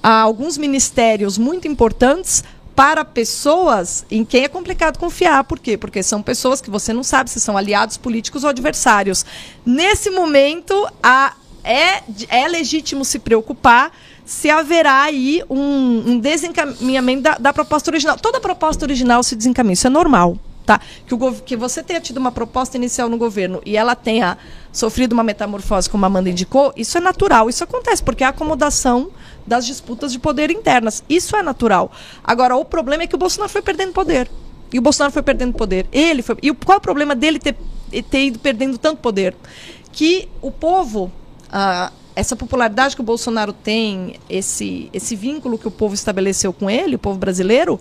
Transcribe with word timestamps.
a 0.00 0.20
alguns 0.20 0.56
ministérios 0.56 1.38
muito 1.38 1.66
importantes 1.66 2.44
para 2.76 3.04
pessoas 3.04 4.04
em 4.10 4.24
quem 4.24 4.44
é 4.44 4.48
complicado 4.48 4.98
confiar. 4.98 5.42
Por 5.44 5.58
quê? 5.58 5.76
Porque 5.76 6.04
são 6.04 6.22
pessoas 6.22 6.60
que 6.60 6.70
você 6.70 6.92
não 6.92 7.02
sabe 7.02 7.30
se 7.30 7.40
são 7.40 7.56
aliados 7.56 7.96
políticos 7.96 8.44
ou 8.44 8.50
adversários. 8.50 9.26
Nesse 9.66 10.10
momento, 10.10 10.86
a, 11.02 11.34
é, 11.64 12.02
é 12.28 12.46
legítimo 12.46 13.04
se 13.04 13.18
preocupar 13.18 13.92
se 14.24 14.48
haverá 14.48 15.02
aí 15.02 15.42
um, 15.50 16.12
um 16.12 16.18
desencaminhamento 16.18 17.22
da, 17.22 17.38
da, 17.38 17.52
proposta 17.52 17.90
original. 17.90 18.16
Toda 18.18 18.40
proposta 18.40 18.84
original 18.84 19.22
se 19.22 19.36
desencaminha, 19.36 19.74
isso 19.74 19.86
é 19.86 19.90
normal. 19.90 20.38
Tá? 20.64 20.80
Que, 21.06 21.12
o, 21.14 21.32
que 21.34 21.56
você 21.56 21.82
tenha 21.82 22.00
tido 22.00 22.16
uma 22.16 22.32
proposta 22.32 22.78
inicial 22.78 23.06
no 23.06 23.18
governo 23.18 23.60
e 23.66 23.76
ela 23.76 23.94
tenha 23.94 24.38
sofrido 24.72 25.12
uma 25.12 25.22
metamorfose, 25.22 25.90
como 25.90 26.06
a 26.06 26.08
Amanda 26.08 26.30
indicou, 26.30 26.72
isso 26.74 26.96
é 26.96 27.02
natural. 27.02 27.50
Isso 27.50 27.62
acontece 27.62 28.02
porque 28.02 28.24
é 28.24 28.26
a 28.26 28.30
acomodação 28.30 29.10
das 29.46 29.66
disputas 29.66 30.10
de 30.10 30.18
poder 30.18 30.50
internas. 30.50 31.04
Isso 31.06 31.36
é 31.36 31.42
natural. 31.42 31.92
Agora, 32.22 32.56
o 32.56 32.64
problema 32.64 33.02
é 33.02 33.06
que 33.06 33.14
o 33.14 33.18
Bolsonaro 33.18 33.52
foi 33.52 33.60
perdendo 33.60 33.92
poder. 33.92 34.30
E 34.72 34.78
o 34.78 34.82
Bolsonaro 34.82 35.12
foi 35.12 35.22
perdendo 35.22 35.52
poder. 35.52 35.86
Ele 35.92 36.22
foi. 36.22 36.36
E 36.42 36.52
qual 36.54 36.76
é 36.76 36.78
o 36.78 36.80
problema 36.80 37.14
dele 37.14 37.38
ter, 37.38 37.56
ter 38.10 38.26
ido 38.26 38.38
perdendo 38.38 38.78
tanto 38.78 39.00
poder? 39.00 39.36
Que 39.92 40.30
o 40.40 40.50
povo. 40.50 41.12
Ah, 41.52 41.92
essa 42.16 42.36
popularidade 42.36 42.94
que 42.94 43.00
o 43.00 43.04
Bolsonaro 43.04 43.52
tem, 43.52 44.16
esse, 44.28 44.88
esse 44.92 45.16
vínculo 45.16 45.58
que 45.58 45.66
o 45.66 45.70
povo 45.70 45.94
estabeleceu 45.94 46.52
com 46.52 46.70
ele, 46.70 46.96
o 46.96 46.98
povo 46.98 47.18
brasileiro, 47.18 47.80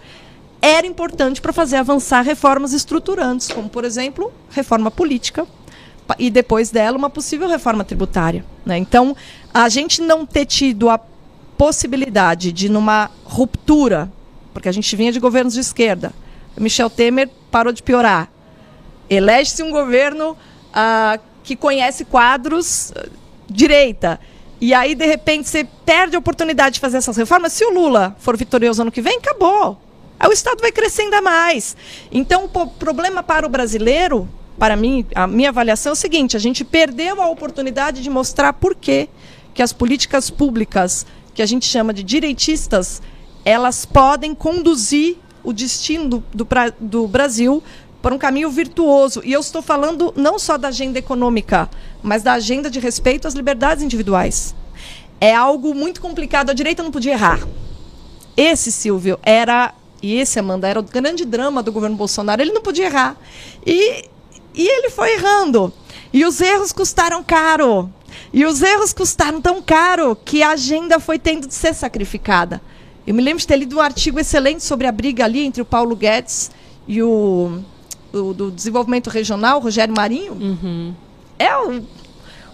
era 0.62 0.88
importante 0.88 1.42
para 1.42 1.54
fazer 1.54 1.78
avançar 1.78 2.22
reformas 2.22 2.74
estruturantes, 2.74 3.50
como, 3.50 3.70
por 3.70 3.84
exemplo, 3.86 4.32
reforma 4.50 4.90
política 4.90 5.46
e 6.18 6.30
depois 6.30 6.70
dela 6.72 6.98
uma 6.98 7.10
possível 7.10 7.48
reforma 7.48 7.84
tributária. 7.84 8.46
Né? 8.66 8.78
Então, 8.78 9.16
a 9.54 9.70
gente 9.70 10.02
não 10.02 10.26
ter 10.26 10.46
tido 10.46 10.90
a 10.90 11.00
possibilidade 11.58 12.52
de, 12.52 12.70
numa 12.70 13.12
ruptura, 13.24 14.12
porque 14.54 14.70
a 14.70 14.72
gente 14.72 14.96
vinha 14.96 15.12
de 15.12 15.20
governos 15.20 15.54
de 15.54 15.60
esquerda, 15.60 16.14
Michel 16.58 16.90
Temer 16.90 17.30
parou 17.52 17.74
de 17.74 17.82
piorar. 17.82 18.30
Elege-se 19.10 19.62
um 19.64 19.72
governo 19.72 20.38
ah, 20.74 21.20
que 21.44 21.56
conhece 21.56 22.06
quadros 22.06 22.94
direita. 23.54 24.20
E 24.60 24.74
aí, 24.74 24.96
de 24.96 25.06
repente, 25.06 25.48
você 25.48 25.68
perde 25.86 26.16
a 26.16 26.20
oportunidade 26.20 26.76
de 26.76 26.80
fazer 26.80 26.98
essas 26.98 27.18
reformas. 27.18 27.54
Se 27.54 27.66
o 27.66 27.70
Lula 27.70 28.16
for 28.20 28.36
vitorioso 28.38 28.82
ano 28.82 28.92
que 28.92 29.02
vem, 29.02 29.18
acabou. 29.18 29.78
Aí 30.20 30.30
o 30.30 30.34
Estado 30.34 30.62
vai 30.62 30.72
crescer 30.72 31.04
ainda 31.04 31.22
mais. 31.22 31.76
Então, 32.12 32.50
o 32.52 32.68
problema 32.68 33.22
para 33.22 33.46
o 33.46 33.50
brasileiro, 33.50 34.28
para 34.58 34.76
mim, 34.76 35.06
a 35.14 35.28
minha 35.28 35.50
avaliação 35.50 35.92
é 35.92 35.94
o 35.94 35.96
seguinte: 35.96 36.38
a 36.38 36.40
gente 36.40 36.64
perdeu 36.64 37.22
a 37.22 37.28
oportunidade 37.28 38.02
de 38.02 38.10
mostrar 38.10 38.54
por 38.54 38.76
que 38.76 39.10
que 39.54 39.62
as 39.62 39.72
políticas 39.72 40.30
públicas, 40.30 41.06
que 41.34 41.42
a 41.42 41.46
gente 41.46 41.66
chama 41.66 41.94
de 41.94 42.02
direitistas, 42.02 43.02
elas 43.46 43.86
podem 43.86 44.34
conduzir 44.34 45.18
o 45.44 45.52
destino 45.52 46.08
do, 46.08 46.24
do, 46.34 46.48
do 46.80 47.08
Brasil 47.08 47.62
para 48.04 48.14
um 48.14 48.18
caminho 48.18 48.52
virtuoso. 48.52 49.22
E 49.24 49.32
eu 49.32 49.40
estou 49.40 49.62
falando 49.62 50.14
não 50.18 50.38
só 50.38 50.58
da 50.58 50.68
agenda 50.68 51.00
econômica, 51.00 51.70
mas 52.04 52.22
da 52.22 52.34
agenda 52.34 52.70
de 52.70 52.78
respeito 52.78 53.30
às 53.30 53.34
liberdades 53.34 53.82
individuais. 53.82 54.54
É 55.22 55.34
algo 55.34 55.74
muito 55.74 56.02
complicado. 56.02 56.50
A 56.50 56.54
direita 56.54 56.84
não 56.84 56.92
podia 56.92 57.14
errar. 57.14 57.40
Esse, 58.36 58.74
Silvio, 58.74 59.18
era. 59.24 59.74
E 60.02 60.16
esse, 60.16 60.38
Amanda, 60.38 60.68
era 60.68 60.82
o 60.82 60.84
grande 60.84 61.24
drama 61.24 61.64
do 61.64 61.72
governo 61.72 61.96
Bolsonaro. 61.96 62.42
Ele 62.42 62.52
não 62.52 62.62
podia 62.62 62.88
errar. 62.88 63.16
E, 63.66 64.10
e 64.54 64.68
ele 64.68 64.90
foi 64.90 65.14
errando. 65.14 65.72
E 66.12 66.26
os 66.26 66.42
erros 66.42 66.74
custaram 66.74 67.24
caro. 67.24 67.90
E 68.34 68.46
os 68.46 68.62
erros 68.62 68.92
custaram 68.92 69.40
tão 69.40 69.62
caro 69.62 70.14
que 70.26 70.44
a 70.44 70.50
agenda 70.50 71.00
foi 71.00 71.18
tendo 71.18 71.48
de 71.48 71.54
ser 71.54 71.74
sacrificada. 71.74 72.62
Eu 73.08 73.16
me 73.16 73.22
lembro 73.22 73.40
de 73.40 73.48
ter 73.48 73.56
lido 73.56 73.78
um 73.78 73.82
artigo 73.82 74.20
excelente 74.20 74.62
sobre 74.62 74.88
a 74.88 74.92
briga 74.92 75.24
ali 75.24 75.46
entre 75.46 75.62
o 75.62 75.66
Paulo 75.66 75.96
Guedes 75.96 76.52
e 76.86 77.02
o 77.02 77.64
do, 78.14 78.52
desenvolvimento 78.52 79.10
regional, 79.10 79.60
Rogério 79.60 79.94
Marinho, 79.96 80.34
uhum. 80.34 80.94
é 81.40 81.58
o, 81.58 81.84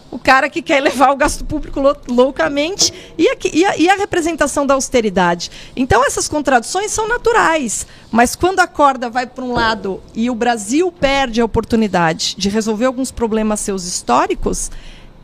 o 0.09 0.17
cara 0.17 0.49
que 0.49 0.61
quer 0.61 0.81
levar 0.81 1.11
o 1.11 1.17
gasto 1.17 1.43
público 1.43 1.81
loucamente 2.07 2.93
e 3.17 3.27
a, 3.27 3.35
e, 3.53 3.65
a, 3.65 3.77
e 3.77 3.89
a, 3.89 3.95
representação 3.95 4.65
da 4.65 4.73
austeridade. 4.73 5.51
Então, 5.75 6.05
essas 6.05 6.29
contradições 6.29 6.91
são 6.91 7.07
naturais, 7.07 7.85
mas 8.09 8.35
quando 8.35 8.61
a 8.61 8.67
corda 8.67 9.09
vai 9.09 9.27
para 9.27 9.43
um 9.43 9.51
lado 9.51 10.01
e 10.15 10.29
o 10.29 10.35
Brasil 10.35 10.91
perde 10.91 11.41
a 11.41 11.45
oportunidade 11.45 12.35
de 12.37 12.47
resolver 12.47 12.85
alguns 12.85 13.11
problemas 13.11 13.59
seus 13.59 13.83
históricos, 13.85 14.71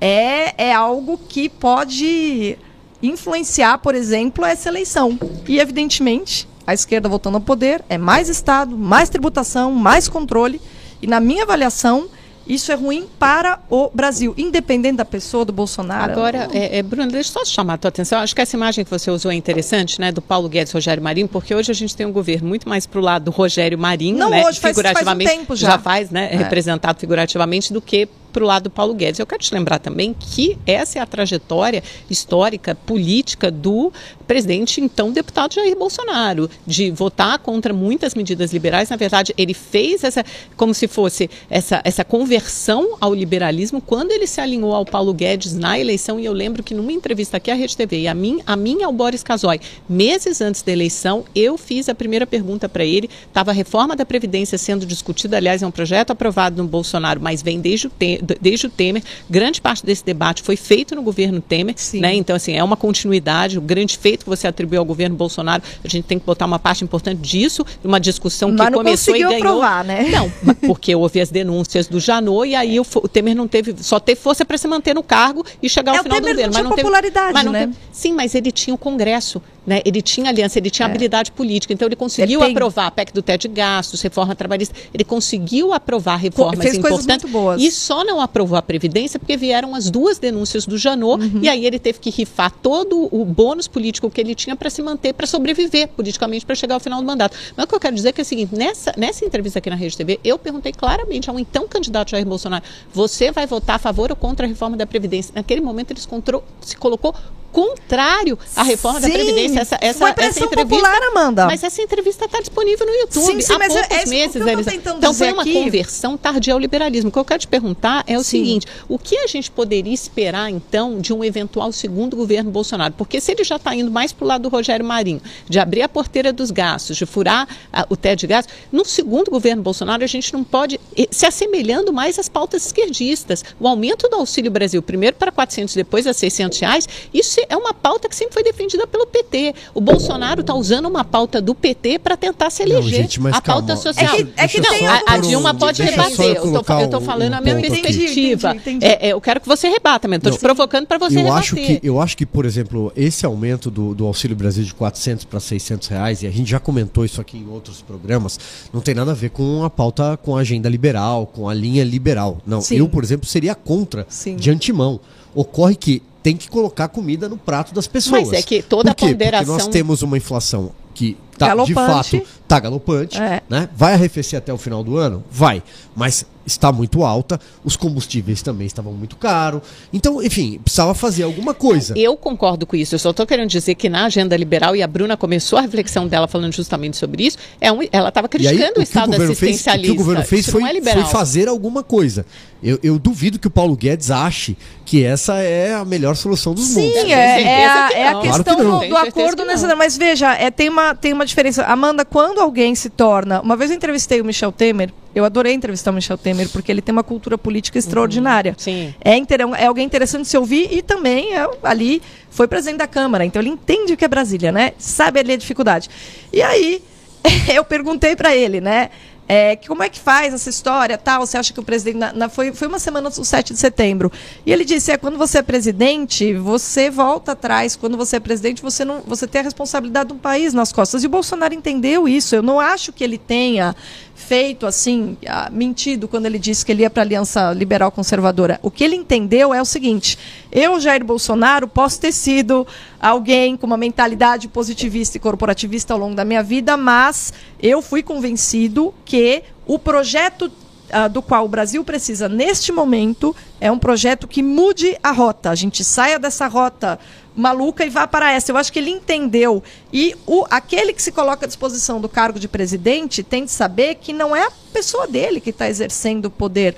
é, 0.01 0.65
é 0.70 0.74
algo 0.74 1.18
que 1.18 1.48
pode 1.48 2.58
influenciar, 3.01 3.77
por 3.77 3.96
exemplo, 3.96 4.44
essa 4.46 4.70
eleição. 4.70 5.18
E, 5.48 5.60
evidentemente, 5.60 6.48
a 6.65 6.74
esquerda 6.74 7.07
voltando 7.07 7.36
ao 7.36 7.41
poder, 7.41 7.84
é 7.89 7.98
mais 7.98 8.29
Estado, 8.29 8.77
mais 8.77 9.10
tributação, 9.10 9.72
mais 9.72 10.07
controle. 10.07 10.62
E, 11.01 11.07
na 11.07 11.19
minha 11.19 11.44
avaliação, 11.44 12.09
isso 12.48 12.72
é 12.72 12.75
ruim 12.75 13.07
para 13.18 13.59
o 13.70 13.90
Brasil, 13.92 14.33
independente 14.37 14.98
da 14.98 15.05
pessoa, 15.05 15.44
do 15.44 15.51
Bolsonaro. 15.51 16.11
Agora, 16.11 16.48
é, 16.53 16.77
é, 16.77 16.83
Bruno, 16.83 17.11
deixa 17.11 17.29
eu 17.29 17.33
só 17.33 17.46
chamar 17.46 17.74
a 17.74 17.77
tua 17.77 17.90
atenção. 17.90 18.20
Acho 18.20 18.35
que 18.35 18.42
essa 18.42 18.55
imagem 18.55 18.85
que 18.85 18.92
você 18.92 19.09
usou 19.09 19.31
é 19.31 19.35
interessante, 19.35 20.00
né, 20.00 20.11
do 20.11 20.22
Paulo 20.22 20.48
Guedes 20.48 20.72
e 20.72 20.75
Rogério 20.75 21.01
Marinho, 21.01 21.27
porque 21.27 21.55
hoje 21.55 21.72
a 21.72 21.75
gente 21.75 21.96
tem 21.96 22.05
um 22.05 22.11
governo 22.11 22.48
muito 22.48 22.70
mais 22.70 22.85
para 22.85 23.00
o 23.00 23.03
lado 23.03 23.25
do 23.25 23.31
Rogério 23.31 23.77
Marinho, 23.77 24.18
Não, 24.18 24.29
né, 24.29 24.46
hoje 24.46 24.59
figurativamente, 24.59 25.27
faz, 25.27 25.35
faz 25.35 25.37
um 25.37 25.40
tempo 25.40 25.55
já. 25.55 25.72
já 25.72 25.79
faz, 25.79 26.11
né, 26.11 26.29
é. 26.31 26.37
representado 26.37 27.00
figurativamente, 27.00 27.74
do 27.74 27.81
que 27.81 28.07
para 28.35 28.43
o 28.43 28.48
lado 28.48 28.63
do 28.63 28.69
Paulo 28.69 28.93
Guedes. 28.93 29.17
Eu 29.17 29.25
quero 29.25 29.41
te 29.41 29.53
lembrar 29.53 29.79
também 29.79 30.13
que 30.13 30.57
essa 30.67 31.00
é 31.00 31.01
a 31.01 31.05
trajetória 31.05 31.81
histórica, 32.09 32.75
política 32.75 33.50
do 33.50 33.93
presidente, 34.27 34.81
então 34.81 35.09
deputado 35.11 35.53
Jair 35.53 35.77
Bolsonaro, 35.77 36.50
de 36.67 36.91
votar 36.91 37.39
contra 37.39 37.74
muitas 37.74 38.13
medidas 38.13 38.51
liberais. 38.51 38.89
Na 38.89 38.98
verdade, 38.98 39.33
ele 39.37 39.53
fez 39.53 40.03
essa, 40.03 40.25
como 40.57 40.74
se 40.74 40.85
fosse 40.85 41.29
essa, 41.50 41.79
essa 41.85 42.03
conversão 42.03 42.98
ao 43.00 43.13
liberalismo 43.13 43.79
quando 43.79 44.11
ele 44.11 44.27
se 44.27 44.41
alinhou 44.41 44.74
ao 44.74 44.85
Paulo 44.85 45.13
Guedes 45.13 45.53
na 45.53 45.79
eleição. 45.79 46.19
E 46.19 46.25
eu 46.25 46.33
lembro 46.33 46.61
que 46.61 46.74
numa 46.74 46.91
entrevista 46.91 47.37
aqui 47.37 47.50
à 47.50 47.55
Rede 47.55 47.77
TV, 47.77 48.01
e 48.01 48.07
a 48.07 48.13
mim, 48.13 48.41
a 48.45 48.57
mim 48.57 48.83
ao 48.83 48.91
Boris 48.91 49.24
Casoy, 49.24 49.61
meses 49.87 50.41
antes 50.41 50.61
da 50.61 50.74
eleição, 50.74 51.24
eu 51.33 51.57
fiz 51.57 51.87
a 51.87 51.95
primeira 51.95 52.27
pergunta 52.27 52.67
para 52.67 52.83
ele. 52.83 53.09
Estava 53.27 53.51
a 53.51 53.53
reforma 53.53 53.95
da 53.95 54.05
Previdência 54.05 54.57
sendo 54.57 54.85
discutida, 54.85 55.37
aliás, 55.37 55.63
é 55.63 55.67
um 55.67 55.71
projeto 55.71 56.11
aprovado 56.11 56.61
no 56.61 56.67
Bolsonaro, 56.67 57.21
mas 57.21 57.41
vem 57.41 57.61
desde 57.61 57.87
o, 57.87 57.89
te 57.89 58.25
desde 58.40 58.68
o 58.68 58.70
Temer. 58.70 59.03
Grande 59.29 59.61
parte 59.61 59.85
desse 59.85 60.03
debate 60.03 60.42
foi 60.42 60.55
feito 60.55 60.96
no 60.96 61.01
governo 61.01 61.42
Temer, 61.42 61.75
Sim. 61.77 62.00
né? 62.00 62.14
Então, 62.14 62.35
assim, 62.35 62.53
é 62.53 62.64
uma 62.64 62.77
continuidade. 62.77 63.57
O 63.57 63.61
grande 63.61 63.98
feito 63.98 64.24
que 64.24 64.29
você 64.29 64.48
atribuiu 64.48 64.79
ao 64.79 64.85
governo 64.85 65.16
Bolsonaro, 65.16 65.64
a 65.83 65.88
gente 65.88 66.05
tem 66.05 66.20
que 66.20 66.25
botar 66.25 66.46
uma 66.46 66.59
parte 66.59 66.83
importante 66.83 67.20
disso, 67.20 67.66
uma 67.83 68.00
discussão 68.00 68.55
que 68.55 68.72
começou 68.72 69.16
e 69.16 69.20
ganhou. 69.20 69.35
Aprovar, 69.35 69.83
né? 69.83 70.09
Não, 70.09 70.29
porque 70.68 70.96
houve 70.96 71.20
as 71.20 71.29
denúncias 71.29 71.88
do 71.88 72.00
Janot 72.00 72.48
e 72.48 72.55
aí 72.55 72.79
o, 72.79 72.85
o 72.96 73.07
Temer 73.07 73.35
não 73.35 73.48
teve, 73.48 73.75
só 73.81 74.00
teve 74.00 74.20
força 74.20 74.46
para 74.46 74.57
se 74.57 74.68
manter 74.68 74.94
no 74.94 75.03
cargo 75.03 75.46
e 75.61 75.70
chegar 75.70 75.92
ao 75.92 75.98
é, 75.98 76.03
final 76.03 76.22
do 76.22 76.27
governo. 76.27 76.53
Não 76.53 76.64
mas 76.64 76.70
não 76.70 76.75
popularidade, 76.75 77.33
teve, 77.33 77.44
mas 77.44 77.51
né? 77.51 77.59
Teve, 77.59 77.77
sim, 77.92 78.14
mas 78.14 78.35
ele 78.35 78.51
tinha 78.51 78.74
o 78.74 78.77
Congresso. 78.77 79.42
Né? 79.66 79.82
Ele 79.84 80.01
tinha 80.01 80.30
aliança, 80.30 80.60
ele 80.60 80.70
tinha 80.70 80.88
é. 80.88 80.90
habilidade 80.90 81.32
política, 81.32 81.74
então 81.74 81.88
ele 81.88 81.96
conseguiu 81.96 82.42
ele 82.44 82.51
aprovar 82.51 82.88
a 82.88 82.92
PEC 82.92 83.12
do 83.14 83.22
teto 83.22 83.42
de 83.42 83.48
gastos, 83.48 84.01
reforma 84.01 84.36
trabalhista, 84.36 84.75
ele 84.94 85.04
conseguiu 85.04 85.74
aprovar 85.74 86.18
reformas 86.18 86.60
Fez 86.60 86.75
importantes 86.75 87.30
boas. 87.30 87.62
e 87.62 87.72
só 87.72 88.04
não 88.04 88.22
aprovou 88.22 88.58
a 88.58 88.62
Previdência 88.62 89.20
porque 89.20 89.36
vieram 89.36 89.74
as 89.74 89.90
duas 89.90 90.20
denúncias 90.20 90.66
do 90.66 90.78
Janot 90.78 91.24
uhum. 91.24 91.40
e 91.42 91.50
aí 91.50 91.66
ele 91.66 91.80
teve 91.80 92.00
que 92.00 92.10
rifar 92.10 92.51
todo 92.51 93.08
o 93.12 93.25
bônus 93.25 93.68
político 93.68 94.10
que 94.10 94.22
ele 94.22 94.36
tinha 94.36 94.56
para 94.56 94.70
se 94.70 94.82
manter, 94.82 95.14
para 95.14 95.25
sobreviver 95.25 95.88
politicamente, 95.90 96.46
para 96.46 96.56
chegar 96.56 96.75
ao 96.75 96.80
final 96.80 97.00
do 97.00 97.06
mandato. 97.06 97.36
Mas 97.56 97.66
o 97.66 97.68
que 97.68 97.75
eu 97.75 97.80
quero 97.80 97.96
dizer 97.96 98.10
é 98.10 98.12
que 98.12 98.22
é 98.22 98.24
o 98.24 98.25
seguinte, 98.25 98.56
nessa, 98.56 98.94
nessa 98.98 99.25
entrevista 99.25 99.60
aqui 99.60 99.70
na 99.70 99.75
Rede 99.75 99.98
TV, 99.98 100.20
eu 100.24 100.38
perguntei 100.38 100.72
claramente 100.72 101.30
ao 101.30 101.40
então 101.40 101.68
candidato 101.68 102.12
Jair 102.12 102.25
Bolsonaro, 102.25 102.64
você 102.94 103.32
vai 103.32 103.48
votar 103.48 103.78
a 103.78 103.80
favor 103.80 104.12
ou 104.12 104.16
contra 104.16 104.46
a 104.46 104.50
reforma 104.50 104.78
da 104.78 104.86
Previdência? 104.86 105.32
Naquele 105.36 105.62
momento 105.62 105.92
ele 105.92 106.00
se 106.00 106.78
colocou 106.78 107.16
contrário 107.55 108.37
à 108.53 108.63
reforma 108.63 109.00
sim, 109.00 109.07
da 109.07 109.13
Previdência. 109.13 109.61
Essa, 109.61 109.77
essa, 109.79 110.00
foi 110.00 110.11
pressão 110.11 110.29
essa 110.29 110.46
entrevista, 110.46 110.75
popular, 110.75 111.01
Amanda. 111.03 111.46
Mas 111.46 111.63
essa 111.63 111.81
entrevista 111.81 112.25
está 112.25 112.41
disponível 112.41 112.85
no 112.85 112.91
YouTube. 112.91 113.24
Sim, 113.24 113.39
sim, 113.39 113.53
há 113.53 113.57
mas 113.57 113.72
poucos 113.72 113.89
é, 113.89 114.01
é 114.01 114.05
meses. 114.07 114.46
Eles... 114.46 114.68
Então 114.68 115.13
foi 115.13 115.31
uma 115.31 115.44
aqui... 115.44 115.53
conversão 115.53 116.18
tardia 116.18 116.53
ao 116.53 116.59
liberalismo. 116.59 117.07
O 117.09 117.13
que 117.13 117.18
eu 117.18 117.24
quero 117.24 117.39
te 117.39 117.48
perguntar 117.48 118.03
é 118.07 118.18
o 118.18 118.24
seguinte: 118.24 118.68
o 118.89 119.00
que 119.00 119.18
a 119.20 119.27
gente 119.27 119.50
poderia 119.50 119.94
esperar, 119.94 120.51
então, 120.51 121.00
de 121.00 121.13
um 121.13 121.24
eventual 121.24 121.72
segundo 121.72 122.18
governo 122.18 122.51
Bolsonaro? 122.51 122.94
Porque 122.98 123.22
se 123.22 123.31
ele 123.31 123.46
já 123.46 123.55
está 123.55 123.74
indo 123.74 123.89
mais 123.89 124.11
para 124.11 124.25
o 124.25 124.27
lado 124.27 124.41
do 124.41 124.50
Rogério 124.50 124.85
Marinho, 124.85 125.22
de 125.48 125.57
abrir 125.57 125.83
a 125.83 125.87
porteira 125.87 126.33
dos 126.33 126.51
gastos, 126.51 126.98
de 126.98 127.05
furar 127.05 127.48
a, 127.72 127.85
o 127.89 127.96
teto 127.96 128.20
de 128.20 128.27
gastos, 128.27 128.53
no 128.70 128.83
segundo 128.83 129.31
governo 129.31 129.63
Bolsonaro 129.63 130.03
a 130.03 130.07
gente 130.07 130.33
não 130.33 130.44
pode 130.44 130.77
se 131.09 131.25
assemelhando 131.25 131.94
mais 131.94 132.20
às 132.20 132.27
pautas 132.27 132.65
esquerdistas. 132.65 133.46
O 133.57 133.65
aumento 133.65 134.09
do 134.09 134.18
Auxílio 134.18 134.51
Brasil, 134.51 134.81
primeiro 134.81 135.15
para 135.15 135.31
400, 135.31 135.74
depois 135.74 136.05
a 136.05 136.13
600 136.13 136.59
reais, 136.59 136.89
isso 137.13 137.39
é 137.39 137.45
uma 137.55 137.74
pauta 137.74 138.10
que 138.10 138.16
se 138.16 138.25
sempre 138.25 138.34
foi 138.34 138.44
defendida 138.44 138.88
pelo 138.88 139.05
PT. 139.05 139.53
O 139.74 139.81
Bolsonaro 139.81 140.42
está 140.42 140.53
usando 140.53 140.88
uma 140.88 141.03
pauta 141.03 141.42
do 141.42 141.53
PT 141.53 142.00
para 142.00 142.18
tentar 142.18 142.50
se 142.50 142.64
eleger. 142.64 142.84
Não, 142.84 142.90
gente, 142.90 143.20
a 143.20 143.42
calma. 143.42 143.42
pauta 143.42 143.75
social. 143.75 144.16
É 144.16 144.24
que, 144.24 144.34
é 144.36 144.48
que 144.48 144.62
não, 144.62 144.88
a, 144.88 145.14
a, 145.14 145.18
Dilma 145.18 145.53
pode 145.53 145.81
rebater. 145.81 146.38
Eu 146.38 146.86
estou 146.86 147.01
falando 147.01 147.34
um 147.34 147.38
a 147.38 147.42
minha 147.42 147.60
perspectiva. 147.60 148.50
Entendi, 148.51 148.70
entendi. 148.70 148.86
É, 148.86 149.08
é, 149.08 149.14
eu 149.14 149.22
quero 149.22 149.40
que 149.40 149.48
você 149.48 149.68
rebata. 149.70 150.08
Estou 150.16 150.31
te 150.31 150.40
provocando 150.40 150.88
para 150.88 150.98
você 150.98 151.18
eu 151.18 151.24
rebater. 151.24 151.40
Acho 151.40 151.55
que, 151.55 151.79
eu 151.84 152.01
acho 152.01 152.18
que, 152.18 152.25
por 152.25 152.46
exemplo, 152.46 152.92
esse 152.96 153.25
aumento 153.25 153.70
do, 153.70 153.94
do 153.94 154.05
Auxílio 154.05 154.36
Brasil 154.36 154.64
de 154.64 154.74
400 154.74 155.25
para 155.25 155.40
600 155.40 155.88
reais, 155.88 156.24
e 156.24 156.27
a 156.27 156.31
gente 156.31 156.50
já 156.50 156.60
comentou 156.60 157.05
isso 157.05 157.22
aqui 157.22 157.38
em 157.38 157.48
outros 157.48 157.81
programas, 157.81 158.40
não 158.74 158.81
tem 158.81 158.96
nada 158.96 159.12
a 159.12 159.16
ver 159.16 159.29
com 159.29 159.64
a 159.64 159.70
pauta, 159.70 160.18
com 160.18 160.36
a 160.36 160.42
agenda 160.42 160.70
liberal, 160.70 161.27
com 161.27 161.48
a 161.48 161.53
linha 161.53 161.84
liberal. 161.84 162.40
Não, 162.46 162.62
Sim. 162.62 162.77
eu, 162.77 162.90
por 162.90 163.03
exemplo, 163.03 163.27
seria 163.27 163.55
contra 163.55 164.05
Sim. 164.10 164.36
de 164.36 164.50
antemão. 164.50 165.00
Ocorre 165.34 165.75
que 165.75 166.01
tem 166.25 166.35
que 166.35 166.50
colocar 166.50 166.88
comida 166.88 167.29
no 167.29 167.38
prato 167.38 167.72
das 167.72 167.85
pessoas. 167.85 168.29
Mas 168.29 168.33
é 168.33 168.42
que 168.42 168.64
toda 168.64 168.90
a 168.90 168.96
ponderação. 168.96 169.46
Porque 169.46 169.64
nós 169.64 169.72
temos 169.72 170.01
uma 170.01 170.18
inflação 170.18 170.72
que 170.92 171.16
tá, 171.38 171.53
de 171.64 171.72
fato 171.72 172.16
está 172.16 172.59
galopante, 172.59 173.22
é. 173.22 173.44
né? 173.48 173.70
Vai 173.75 173.94
arrefecer 173.94 174.40
até 174.40 174.51
o 174.51 174.57
final 174.57 174.83
do 174.83 174.98
ano? 174.98 175.24
Vai. 175.29 175.61
Mas 175.96 176.25
está 176.46 176.72
muito 176.72 177.03
alta, 177.03 177.40
os 177.64 177.75
combustíveis 177.75 178.42
também 178.42 178.68
estavam 178.68 178.94
muito 178.94 179.16
caros. 179.16 179.62
Então, 179.92 180.22
enfim, 180.22 180.60
precisava 180.60 180.94
fazer 180.94 181.24
alguma 181.24 181.53
coisa. 181.53 181.98
Eu 181.98 182.16
concordo 182.16 182.66
com 182.66 182.75
isso. 182.75 182.96
Eu 182.96 183.00
só 183.00 183.12
estou 183.12 183.25
querendo 183.25 183.50
dizer 183.50 183.75
que 183.75 183.90
na 183.90 184.05
agenda 184.05 184.36
liberal, 184.38 184.75
e 184.75 184.84
a 184.84 184.88
Bruna 184.88 185.18
começou 185.18 185.60
a 185.60 185.62
reflexão 185.62 186.08
dela 186.08 186.27
falando 186.27 186.53
justamente 186.53 186.98
sobre 186.98 187.25
isso, 187.25 187.38
é 187.60 187.72
um, 187.72 187.79
ela 187.92 188.10
estava 188.10 188.27
criticando 188.27 188.64
aí, 188.64 188.74
o, 188.75 188.79
o 188.79 188.84
Estado 188.84 189.12
o 189.12 189.16
assistencialista. 189.16 189.72
Fez, 189.72 189.79
o 189.79 189.84
que 189.84 189.92
o 189.92 189.96
governo 189.96 190.25
fez 190.25 190.50
foi, 190.50 190.64
é 190.64 190.81
foi, 190.81 191.05
fazer 191.05 191.48
alguma 191.48 191.84
coisa. 191.84 192.25
Eu, 192.64 192.79
eu, 192.81 192.98
duvido 192.98 193.38
que 193.38 193.48
o 193.48 193.51
Paulo 193.51 193.75
Guedes 193.75 194.10
ache 194.10 194.58
que 194.86 195.03
essa 195.03 195.36
é 195.36 195.74
a 195.74 195.86
melhor 195.86 196.16
solução 196.16 196.53
dos 196.53 196.66
Sim, 196.66 196.81
mundos. 196.81 197.01
Sim, 197.01 197.14
é, 197.14 197.42
é, 197.42 197.68
a, 197.68 197.92
é 197.92 198.08
a 198.08 198.22
questão 198.22 198.55
claro 198.55 198.79
do, 198.79 198.90
do 198.90 198.98
acordo 198.98 199.46
necessário. 199.46 199.77
Mas 199.77 199.98
veja, 199.98 200.34
é, 200.34 200.50
tem, 200.50 200.70
uma, 200.70 200.96
tem 200.96 201.14
uma 201.14 201.25
diferença. 201.25 201.64
Amanda, 201.66 202.03
quando 202.03 202.40
alguém 202.40 202.74
se 202.74 202.90
torna. 202.90 203.42
Uma 203.42 203.55
vez 203.55 203.70
eu 203.70 203.77
entrevistei 203.77 204.20
o 204.20 204.25
Michel 204.25 204.51
Temer, 204.51 204.92
eu 205.16 205.24
adorei 205.24 205.54
entrevistar 205.54 205.92
o 205.92 205.94
Michel 205.94 206.18
Temer, 206.18 206.50
porque 206.50 206.70
ele 206.70 206.82
tem 206.82 206.92
uma 206.92 207.04
cultura 207.04 207.38
política 207.38 207.80
extraordinária. 207.80 208.51
Uhum, 208.51 208.60
sim. 208.60 208.96
É, 209.00 209.16
inter, 209.16 209.40
é 209.58 209.66
alguém 209.66 209.86
interessante 209.86 210.24
de 210.24 210.28
se 210.28 210.38
ouvir 210.38 210.68
e 210.70 210.82
também 210.82 211.34
é, 211.34 211.50
ali 211.64 212.01
foi 212.30 212.48
presidente 212.50 212.80
da 212.80 212.88
Câmara, 212.88 213.24
então 213.24 213.42
ele 213.42 213.50
entende 213.50 213.94
o 213.94 213.98
que 213.98 214.04
é 214.04 214.08
Brasília, 214.10 214.51
né? 214.51 214.74
Sabe 214.78 215.22
ali 215.22 215.32
a 215.32 215.38
dificuldade. 215.38 215.90
E 216.34 216.42
aí, 216.42 216.84
eu 217.54 217.64
perguntei 217.64 218.14
para 218.14 218.36
ele, 218.36 218.60
né? 218.60 218.90
É, 219.27 219.55
como 219.55 219.81
é 219.81 219.90
que 219.90 220.00
faz 220.00 220.33
essa 220.33 220.50
história, 220.50 220.98
tal? 220.98 221.25
Você 221.25 221.38
acha 221.38 221.51
que 221.51 221.59
o 221.59 221.64
presidente... 221.64 221.98
Na, 221.98 222.14
na, 222.14 222.29
foi, 222.29 222.53
foi 222.53 222.68
uma 222.68 222.79
semana 222.79 223.09
do 223.09 223.25
7 223.25 223.53
de 223.53 223.59
setembro. 223.59 224.11
E 224.46 224.51
ele 224.51 224.64
disse, 224.64 224.92
é, 224.92 224.98
quando 224.98 225.18
você 225.18 225.40
é 225.40 225.42
presidente, 225.42 226.33
você 226.33 226.90
volta 226.90 227.31
atrás. 227.31 227.75
Quando 227.75 227.98
você 227.98 228.18
é 228.18 228.20
presidente, 228.20 228.61
você, 228.61 228.85
não, 228.85 229.01
você 229.01 229.25
tem 229.27 229.42
a 229.42 229.44
responsabilidade 229.44 230.09
do 230.09 230.16
país 230.16 230.53
nas 230.53 230.72
costas. 230.72 231.03
E 231.03 231.07
o 231.07 231.09
Bolsonaro 231.09 231.53
entendeu 231.53 232.07
isso. 232.07 232.35
Eu 232.35 232.44
não 232.44 232.59
acho 232.59 232.94
que 232.94 233.03
ele 233.03 233.18
tenha 233.18 233.75
feito 234.16 234.66
assim, 234.66 235.18
ah, 235.27 235.50
mentido 235.51 236.07
quando 236.07 236.25
ele 236.25 236.40
disse 236.40 236.66
que 236.66 236.72
ele 236.72 236.81
ia 236.81 236.90
para 236.90 237.03
a 237.03 237.05
Aliança 237.05 237.53
Liberal 237.53 237.92
Conservadora. 237.92 238.59
O 238.64 238.72
que 238.72 238.83
ele 238.83 238.96
entendeu 238.96 239.53
é 239.53 239.61
o 239.61 239.66
seguinte: 239.66 240.18
eu, 240.51 240.79
Jair 240.79 241.03
Bolsonaro, 241.03 241.68
posso 241.68 242.00
ter 242.00 242.11
sido 242.11 242.66
alguém 243.00 243.57
com 243.57 243.68
uma 243.68 243.77
mentalidade 243.77 244.48
positivista 244.48 245.18
e 245.18 245.20
corporativista 245.20 245.94
ao 245.94 246.00
longo 246.00 246.16
da 246.16 246.25
minha 246.25 246.42
vida, 246.42 246.77
mas 246.77 247.33
eu 247.61 247.81
fui 247.81 248.01
convencido 248.01 248.94
que 249.03 249.15
o 249.66 249.80
projeto 249.80 250.44
uh, 250.46 251.10
do 251.10 251.22
qual 251.22 251.46
o 251.46 251.50
Brasil 251.50 251.84
precisa 251.84 252.30
neste 252.30 252.72
momento 252.72 253.36
é 253.60 253.72
um 253.72 253.80
projeto 253.80 254.28
que 254.28 254.44
mude 254.44 254.98
a 255.04 255.12
rota. 255.12 255.50
A 255.50 255.56
gente 255.56 255.84
saia 255.84 256.20
dessa 256.20 256.48
rota 256.48 257.00
maluca 257.36 257.86
e 257.86 257.90
vá 257.90 258.08
para 258.08 258.32
essa. 258.32 258.51
Eu 258.51 258.58
acho 258.58 258.72
que 258.72 258.80
ele 258.80 258.92
entendeu. 258.92 259.64
E 259.92 260.16
o, 260.25 260.46
aquele 260.50 260.94
que 260.94 261.04
se 261.04 261.12
coloca 261.12 261.46
à 261.46 261.48
disposição 261.48 262.00
do 262.00 262.08
cargo 262.08 262.40
de 262.40 262.48
presidente 262.48 263.24
tem 263.24 263.46
de 263.46 263.51
saber 263.51 263.96
que 263.96 264.14
não 264.14 264.36
é 264.36 264.44
a 264.44 264.51
pessoa 264.72 265.08
dele 265.08 265.42
que 265.42 265.50
está 265.50 265.68
exercendo 265.68 266.25
o 266.25 266.32
poder. 266.32 266.75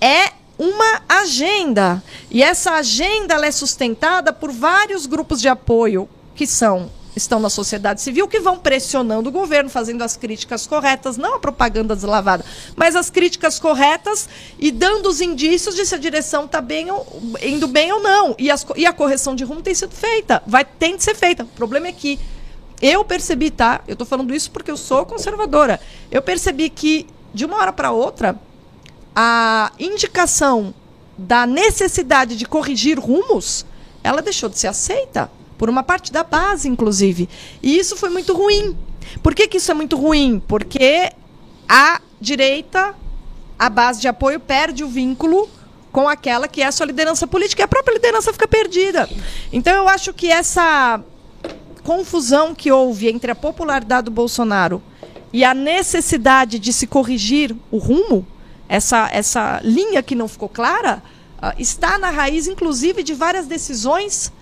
É 0.00 0.32
uma 0.58 1.02
agenda. 1.08 2.02
E 2.30 2.42
essa 2.42 2.72
agenda 2.72 3.34
é 3.46 3.50
sustentada 3.50 4.32
por 4.32 4.50
vários 4.50 5.06
grupos 5.06 5.40
de 5.40 5.48
apoio 5.48 6.08
que 6.34 6.46
são 6.46 6.90
estão 7.22 7.38
na 7.38 7.50
sociedade 7.50 8.00
civil 8.00 8.26
que 8.26 8.40
vão 8.40 8.58
pressionando 8.58 9.28
o 9.28 9.32
governo, 9.32 9.68
fazendo 9.68 10.02
as 10.02 10.16
críticas 10.16 10.66
corretas, 10.66 11.16
não 11.16 11.34
a 11.34 11.38
propaganda 11.38 11.94
deslavada, 11.94 12.44
mas 12.74 12.96
as 12.96 13.10
críticas 13.10 13.58
corretas 13.58 14.28
e 14.58 14.70
dando 14.70 15.08
os 15.08 15.20
indícios 15.20 15.74
de 15.74 15.84
se 15.84 15.94
a 15.94 15.98
direção 15.98 16.46
está 16.46 16.60
bem 16.60 16.88
indo 17.42 17.68
bem 17.68 17.92
ou 17.92 18.00
não. 18.00 18.34
E, 18.38 18.50
as, 18.50 18.64
e 18.76 18.86
a 18.86 18.92
correção 18.92 19.34
de 19.34 19.44
rumo 19.44 19.62
tem 19.62 19.74
sido 19.74 19.94
feita, 19.94 20.42
vai 20.46 20.64
tem 20.64 20.96
de 20.96 21.02
ser 21.02 21.14
feita. 21.14 21.44
O 21.44 21.48
problema 21.48 21.88
é 21.88 21.92
que 21.92 22.18
eu 22.80 23.04
percebi, 23.04 23.50
tá? 23.50 23.80
Eu 23.86 23.92
estou 23.92 24.06
falando 24.06 24.34
isso 24.34 24.50
porque 24.50 24.70
eu 24.70 24.76
sou 24.76 25.04
conservadora. 25.04 25.80
Eu 26.10 26.22
percebi 26.22 26.70
que 26.70 27.06
de 27.34 27.44
uma 27.44 27.56
hora 27.58 27.72
para 27.72 27.90
outra 27.90 28.38
a 29.14 29.72
indicação 29.78 30.72
da 31.16 31.44
necessidade 31.44 32.36
de 32.36 32.46
corrigir 32.46 32.98
rumos, 32.98 33.66
ela 34.04 34.22
deixou 34.22 34.48
de 34.48 34.58
ser 34.58 34.68
aceita 34.68 35.28
por 35.58 35.68
uma 35.68 35.82
parte 35.82 36.12
da 36.12 36.22
base, 36.22 36.68
inclusive. 36.68 37.28
E 37.62 37.76
isso 37.76 37.96
foi 37.96 38.08
muito 38.08 38.32
ruim. 38.32 38.76
Por 39.22 39.34
que, 39.34 39.48
que 39.48 39.56
isso 39.58 39.70
é 39.70 39.74
muito 39.74 39.96
ruim? 39.96 40.40
Porque 40.46 41.12
a 41.68 42.00
direita, 42.20 42.94
a 43.58 43.68
base 43.68 44.00
de 44.00 44.08
apoio, 44.08 44.38
perde 44.38 44.84
o 44.84 44.88
vínculo 44.88 45.48
com 45.90 46.08
aquela 46.08 46.46
que 46.46 46.62
é 46.62 46.66
a 46.66 46.72
sua 46.72 46.86
liderança 46.86 47.26
política 47.26 47.62
e 47.62 47.64
a 47.64 47.68
própria 47.68 47.94
liderança 47.94 48.32
fica 48.32 48.46
perdida. 48.46 49.08
Então 49.52 49.74
eu 49.74 49.88
acho 49.88 50.14
que 50.14 50.30
essa 50.30 51.02
confusão 51.82 52.54
que 52.54 52.70
houve 52.70 53.08
entre 53.08 53.30
a 53.30 53.34
popularidade 53.34 54.04
do 54.04 54.10
Bolsonaro 54.10 54.82
e 55.32 55.44
a 55.44 55.54
necessidade 55.54 56.58
de 56.58 56.72
se 56.72 56.86
corrigir 56.86 57.54
o 57.70 57.78
rumo, 57.78 58.26
essa, 58.68 59.08
essa 59.12 59.60
linha 59.64 60.02
que 60.02 60.14
não 60.14 60.28
ficou 60.28 60.48
clara, 60.48 61.02
uh, 61.42 61.52
está 61.58 61.98
na 61.98 62.10
raiz, 62.10 62.46
inclusive, 62.46 63.02
de 63.02 63.14
várias 63.14 63.46
decisões 63.46 64.32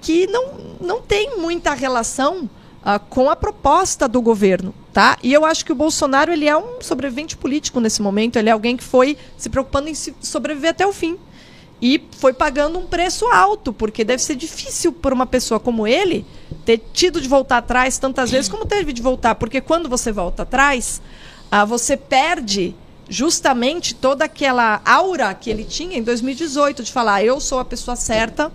que 0.00 0.26
não, 0.26 0.54
não 0.80 1.02
tem 1.02 1.38
muita 1.38 1.74
relação 1.74 2.48
uh, 2.86 3.00
com 3.10 3.28
a 3.28 3.36
proposta 3.36 4.08
do 4.08 4.20
governo. 4.22 4.74
Tá? 4.92 5.18
E 5.22 5.32
eu 5.32 5.44
acho 5.44 5.64
que 5.64 5.72
o 5.72 5.74
Bolsonaro 5.74 6.32
ele 6.32 6.48
é 6.48 6.56
um 6.56 6.80
sobrevivente 6.80 7.36
político 7.36 7.80
nesse 7.80 8.00
momento. 8.00 8.36
Ele 8.36 8.48
é 8.48 8.52
alguém 8.52 8.76
que 8.76 8.84
foi 8.84 9.18
se 9.36 9.50
preocupando 9.50 9.88
em 9.88 9.94
se 9.94 10.14
sobreviver 10.20 10.70
até 10.70 10.86
o 10.86 10.92
fim. 10.92 11.18
E 11.82 12.02
foi 12.18 12.32
pagando 12.32 12.78
um 12.78 12.86
preço 12.86 13.26
alto, 13.26 13.70
porque 13.70 14.02
deve 14.02 14.22
ser 14.22 14.34
difícil 14.34 14.92
para 14.92 15.14
uma 15.14 15.26
pessoa 15.26 15.60
como 15.60 15.86
ele 15.86 16.24
ter 16.64 16.82
tido 16.94 17.20
de 17.20 17.28
voltar 17.28 17.58
atrás 17.58 17.98
tantas 17.98 18.30
vezes 18.30 18.48
como 18.48 18.64
teve 18.64 18.94
de 18.94 19.02
voltar. 19.02 19.34
Porque 19.34 19.60
quando 19.60 19.86
você 19.86 20.10
volta 20.10 20.44
atrás, 20.44 21.02
uh, 21.52 21.66
você 21.66 21.94
perde 21.94 22.74
justamente 23.08 23.94
toda 23.94 24.24
aquela 24.24 24.80
aura 24.84 25.32
que 25.34 25.50
ele 25.50 25.64
tinha 25.64 25.96
em 25.96 26.02
2018 26.02 26.82
de 26.82 26.90
falar 26.90 27.22
eu 27.22 27.38
sou 27.38 27.60
a 27.60 27.64
pessoa 27.64 27.94
certa 27.94 28.50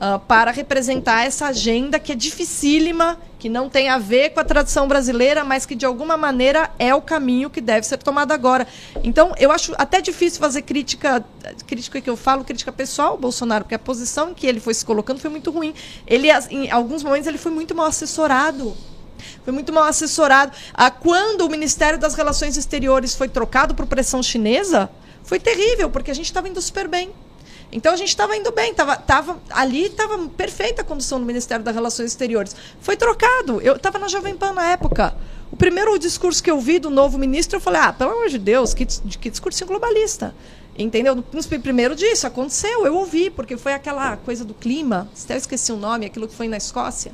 uh, 0.00 0.18
para 0.20 0.50
representar 0.50 1.26
essa 1.26 1.46
agenda 1.46 1.98
que 1.98 2.12
é 2.12 2.14
dificílima, 2.14 3.18
que 3.38 3.48
não 3.48 3.68
tem 3.68 3.88
a 3.88 3.98
ver 3.98 4.30
com 4.30 4.40
a 4.40 4.44
tradição 4.44 4.88
brasileira, 4.88 5.44
mas 5.44 5.66
que 5.66 5.74
de 5.74 5.84
alguma 5.86 6.16
maneira 6.16 6.70
é 6.78 6.94
o 6.94 7.00
caminho 7.00 7.50
que 7.50 7.60
deve 7.60 7.86
ser 7.86 7.98
tomado 7.98 8.32
agora. 8.32 8.66
Então, 9.02 9.34
eu 9.38 9.52
acho 9.52 9.74
até 9.78 10.00
difícil 10.00 10.40
fazer 10.40 10.62
crítica, 10.62 11.24
crítica 11.66 12.00
que 12.00 12.10
eu 12.10 12.16
falo, 12.16 12.44
crítica 12.44 12.72
pessoal 12.72 13.12
ao 13.12 13.18
Bolsonaro, 13.18 13.64
porque 13.64 13.74
a 13.74 13.78
posição 13.78 14.30
em 14.30 14.34
que 14.34 14.46
ele 14.46 14.60
foi 14.60 14.74
se 14.74 14.84
colocando 14.84 15.20
foi 15.20 15.30
muito 15.30 15.50
ruim. 15.50 15.74
Ele, 16.06 16.28
em 16.50 16.70
alguns 16.70 17.02
momentos, 17.02 17.26
ele 17.26 17.38
foi 17.38 17.52
muito 17.52 17.74
mal 17.74 17.86
assessorado 17.86 18.76
foi 19.44 19.52
muito 19.52 19.70
mal 19.70 19.84
assessorado. 19.84 20.52
Ah, 20.72 20.90
quando 20.90 21.42
o 21.42 21.48
Ministério 21.50 21.98
das 21.98 22.14
Relações 22.14 22.56
Exteriores 22.56 23.14
foi 23.14 23.28
trocado 23.28 23.74
por 23.74 23.86
pressão 23.86 24.22
chinesa, 24.22 24.90
foi 25.22 25.38
terrível, 25.38 25.90
porque 25.90 26.10
a 26.10 26.14
gente 26.14 26.26
estava 26.26 26.48
indo 26.48 26.60
super 26.60 26.88
bem. 26.88 27.12
Então 27.72 27.92
a 27.92 27.96
gente 27.96 28.08
estava 28.08 28.36
indo 28.36 28.50
bem, 28.50 28.74
tava, 28.74 28.96
tava, 28.96 29.38
ali 29.50 29.86
estava 29.86 30.18
perfeita 30.28 30.82
a 30.82 30.84
condução 30.84 31.20
do 31.20 31.26
Ministério 31.26 31.64
das 31.64 31.74
Relações 31.74 32.10
Exteriores. 32.10 32.54
Foi 32.80 32.96
trocado. 32.96 33.60
Eu 33.60 33.76
estava 33.76 33.98
na 33.98 34.08
Jovem 34.08 34.36
Pan 34.36 34.52
na 34.52 34.70
época. 34.70 35.14
O 35.52 35.56
primeiro 35.56 35.98
discurso 35.98 36.42
que 36.42 36.50
eu 36.50 36.60
vi 36.60 36.78
do 36.78 36.90
novo 36.90 37.18
ministro, 37.18 37.56
eu 37.56 37.60
falei: 37.60 37.80
ah, 37.80 37.92
pelo 37.92 38.12
amor 38.12 38.28
de 38.28 38.38
Deus, 38.38 38.74
que, 38.74 38.86
que 38.86 39.30
discurso 39.30 39.64
globalista. 39.66 40.34
Entendeu? 40.78 41.22
Primeiro 41.62 41.94
disso, 41.94 42.26
aconteceu, 42.26 42.86
eu 42.86 42.96
ouvi, 42.96 43.28
porque 43.28 43.56
foi 43.56 43.74
aquela 43.74 44.16
coisa 44.16 44.44
do 44.44 44.54
clima, 44.54 45.10
até 45.24 45.34
eu 45.34 45.38
esqueci 45.38 45.72
o 45.72 45.76
nome, 45.76 46.06
aquilo 46.06 46.26
que 46.26 46.34
foi 46.34 46.48
na 46.48 46.56
Escócia 46.56 47.12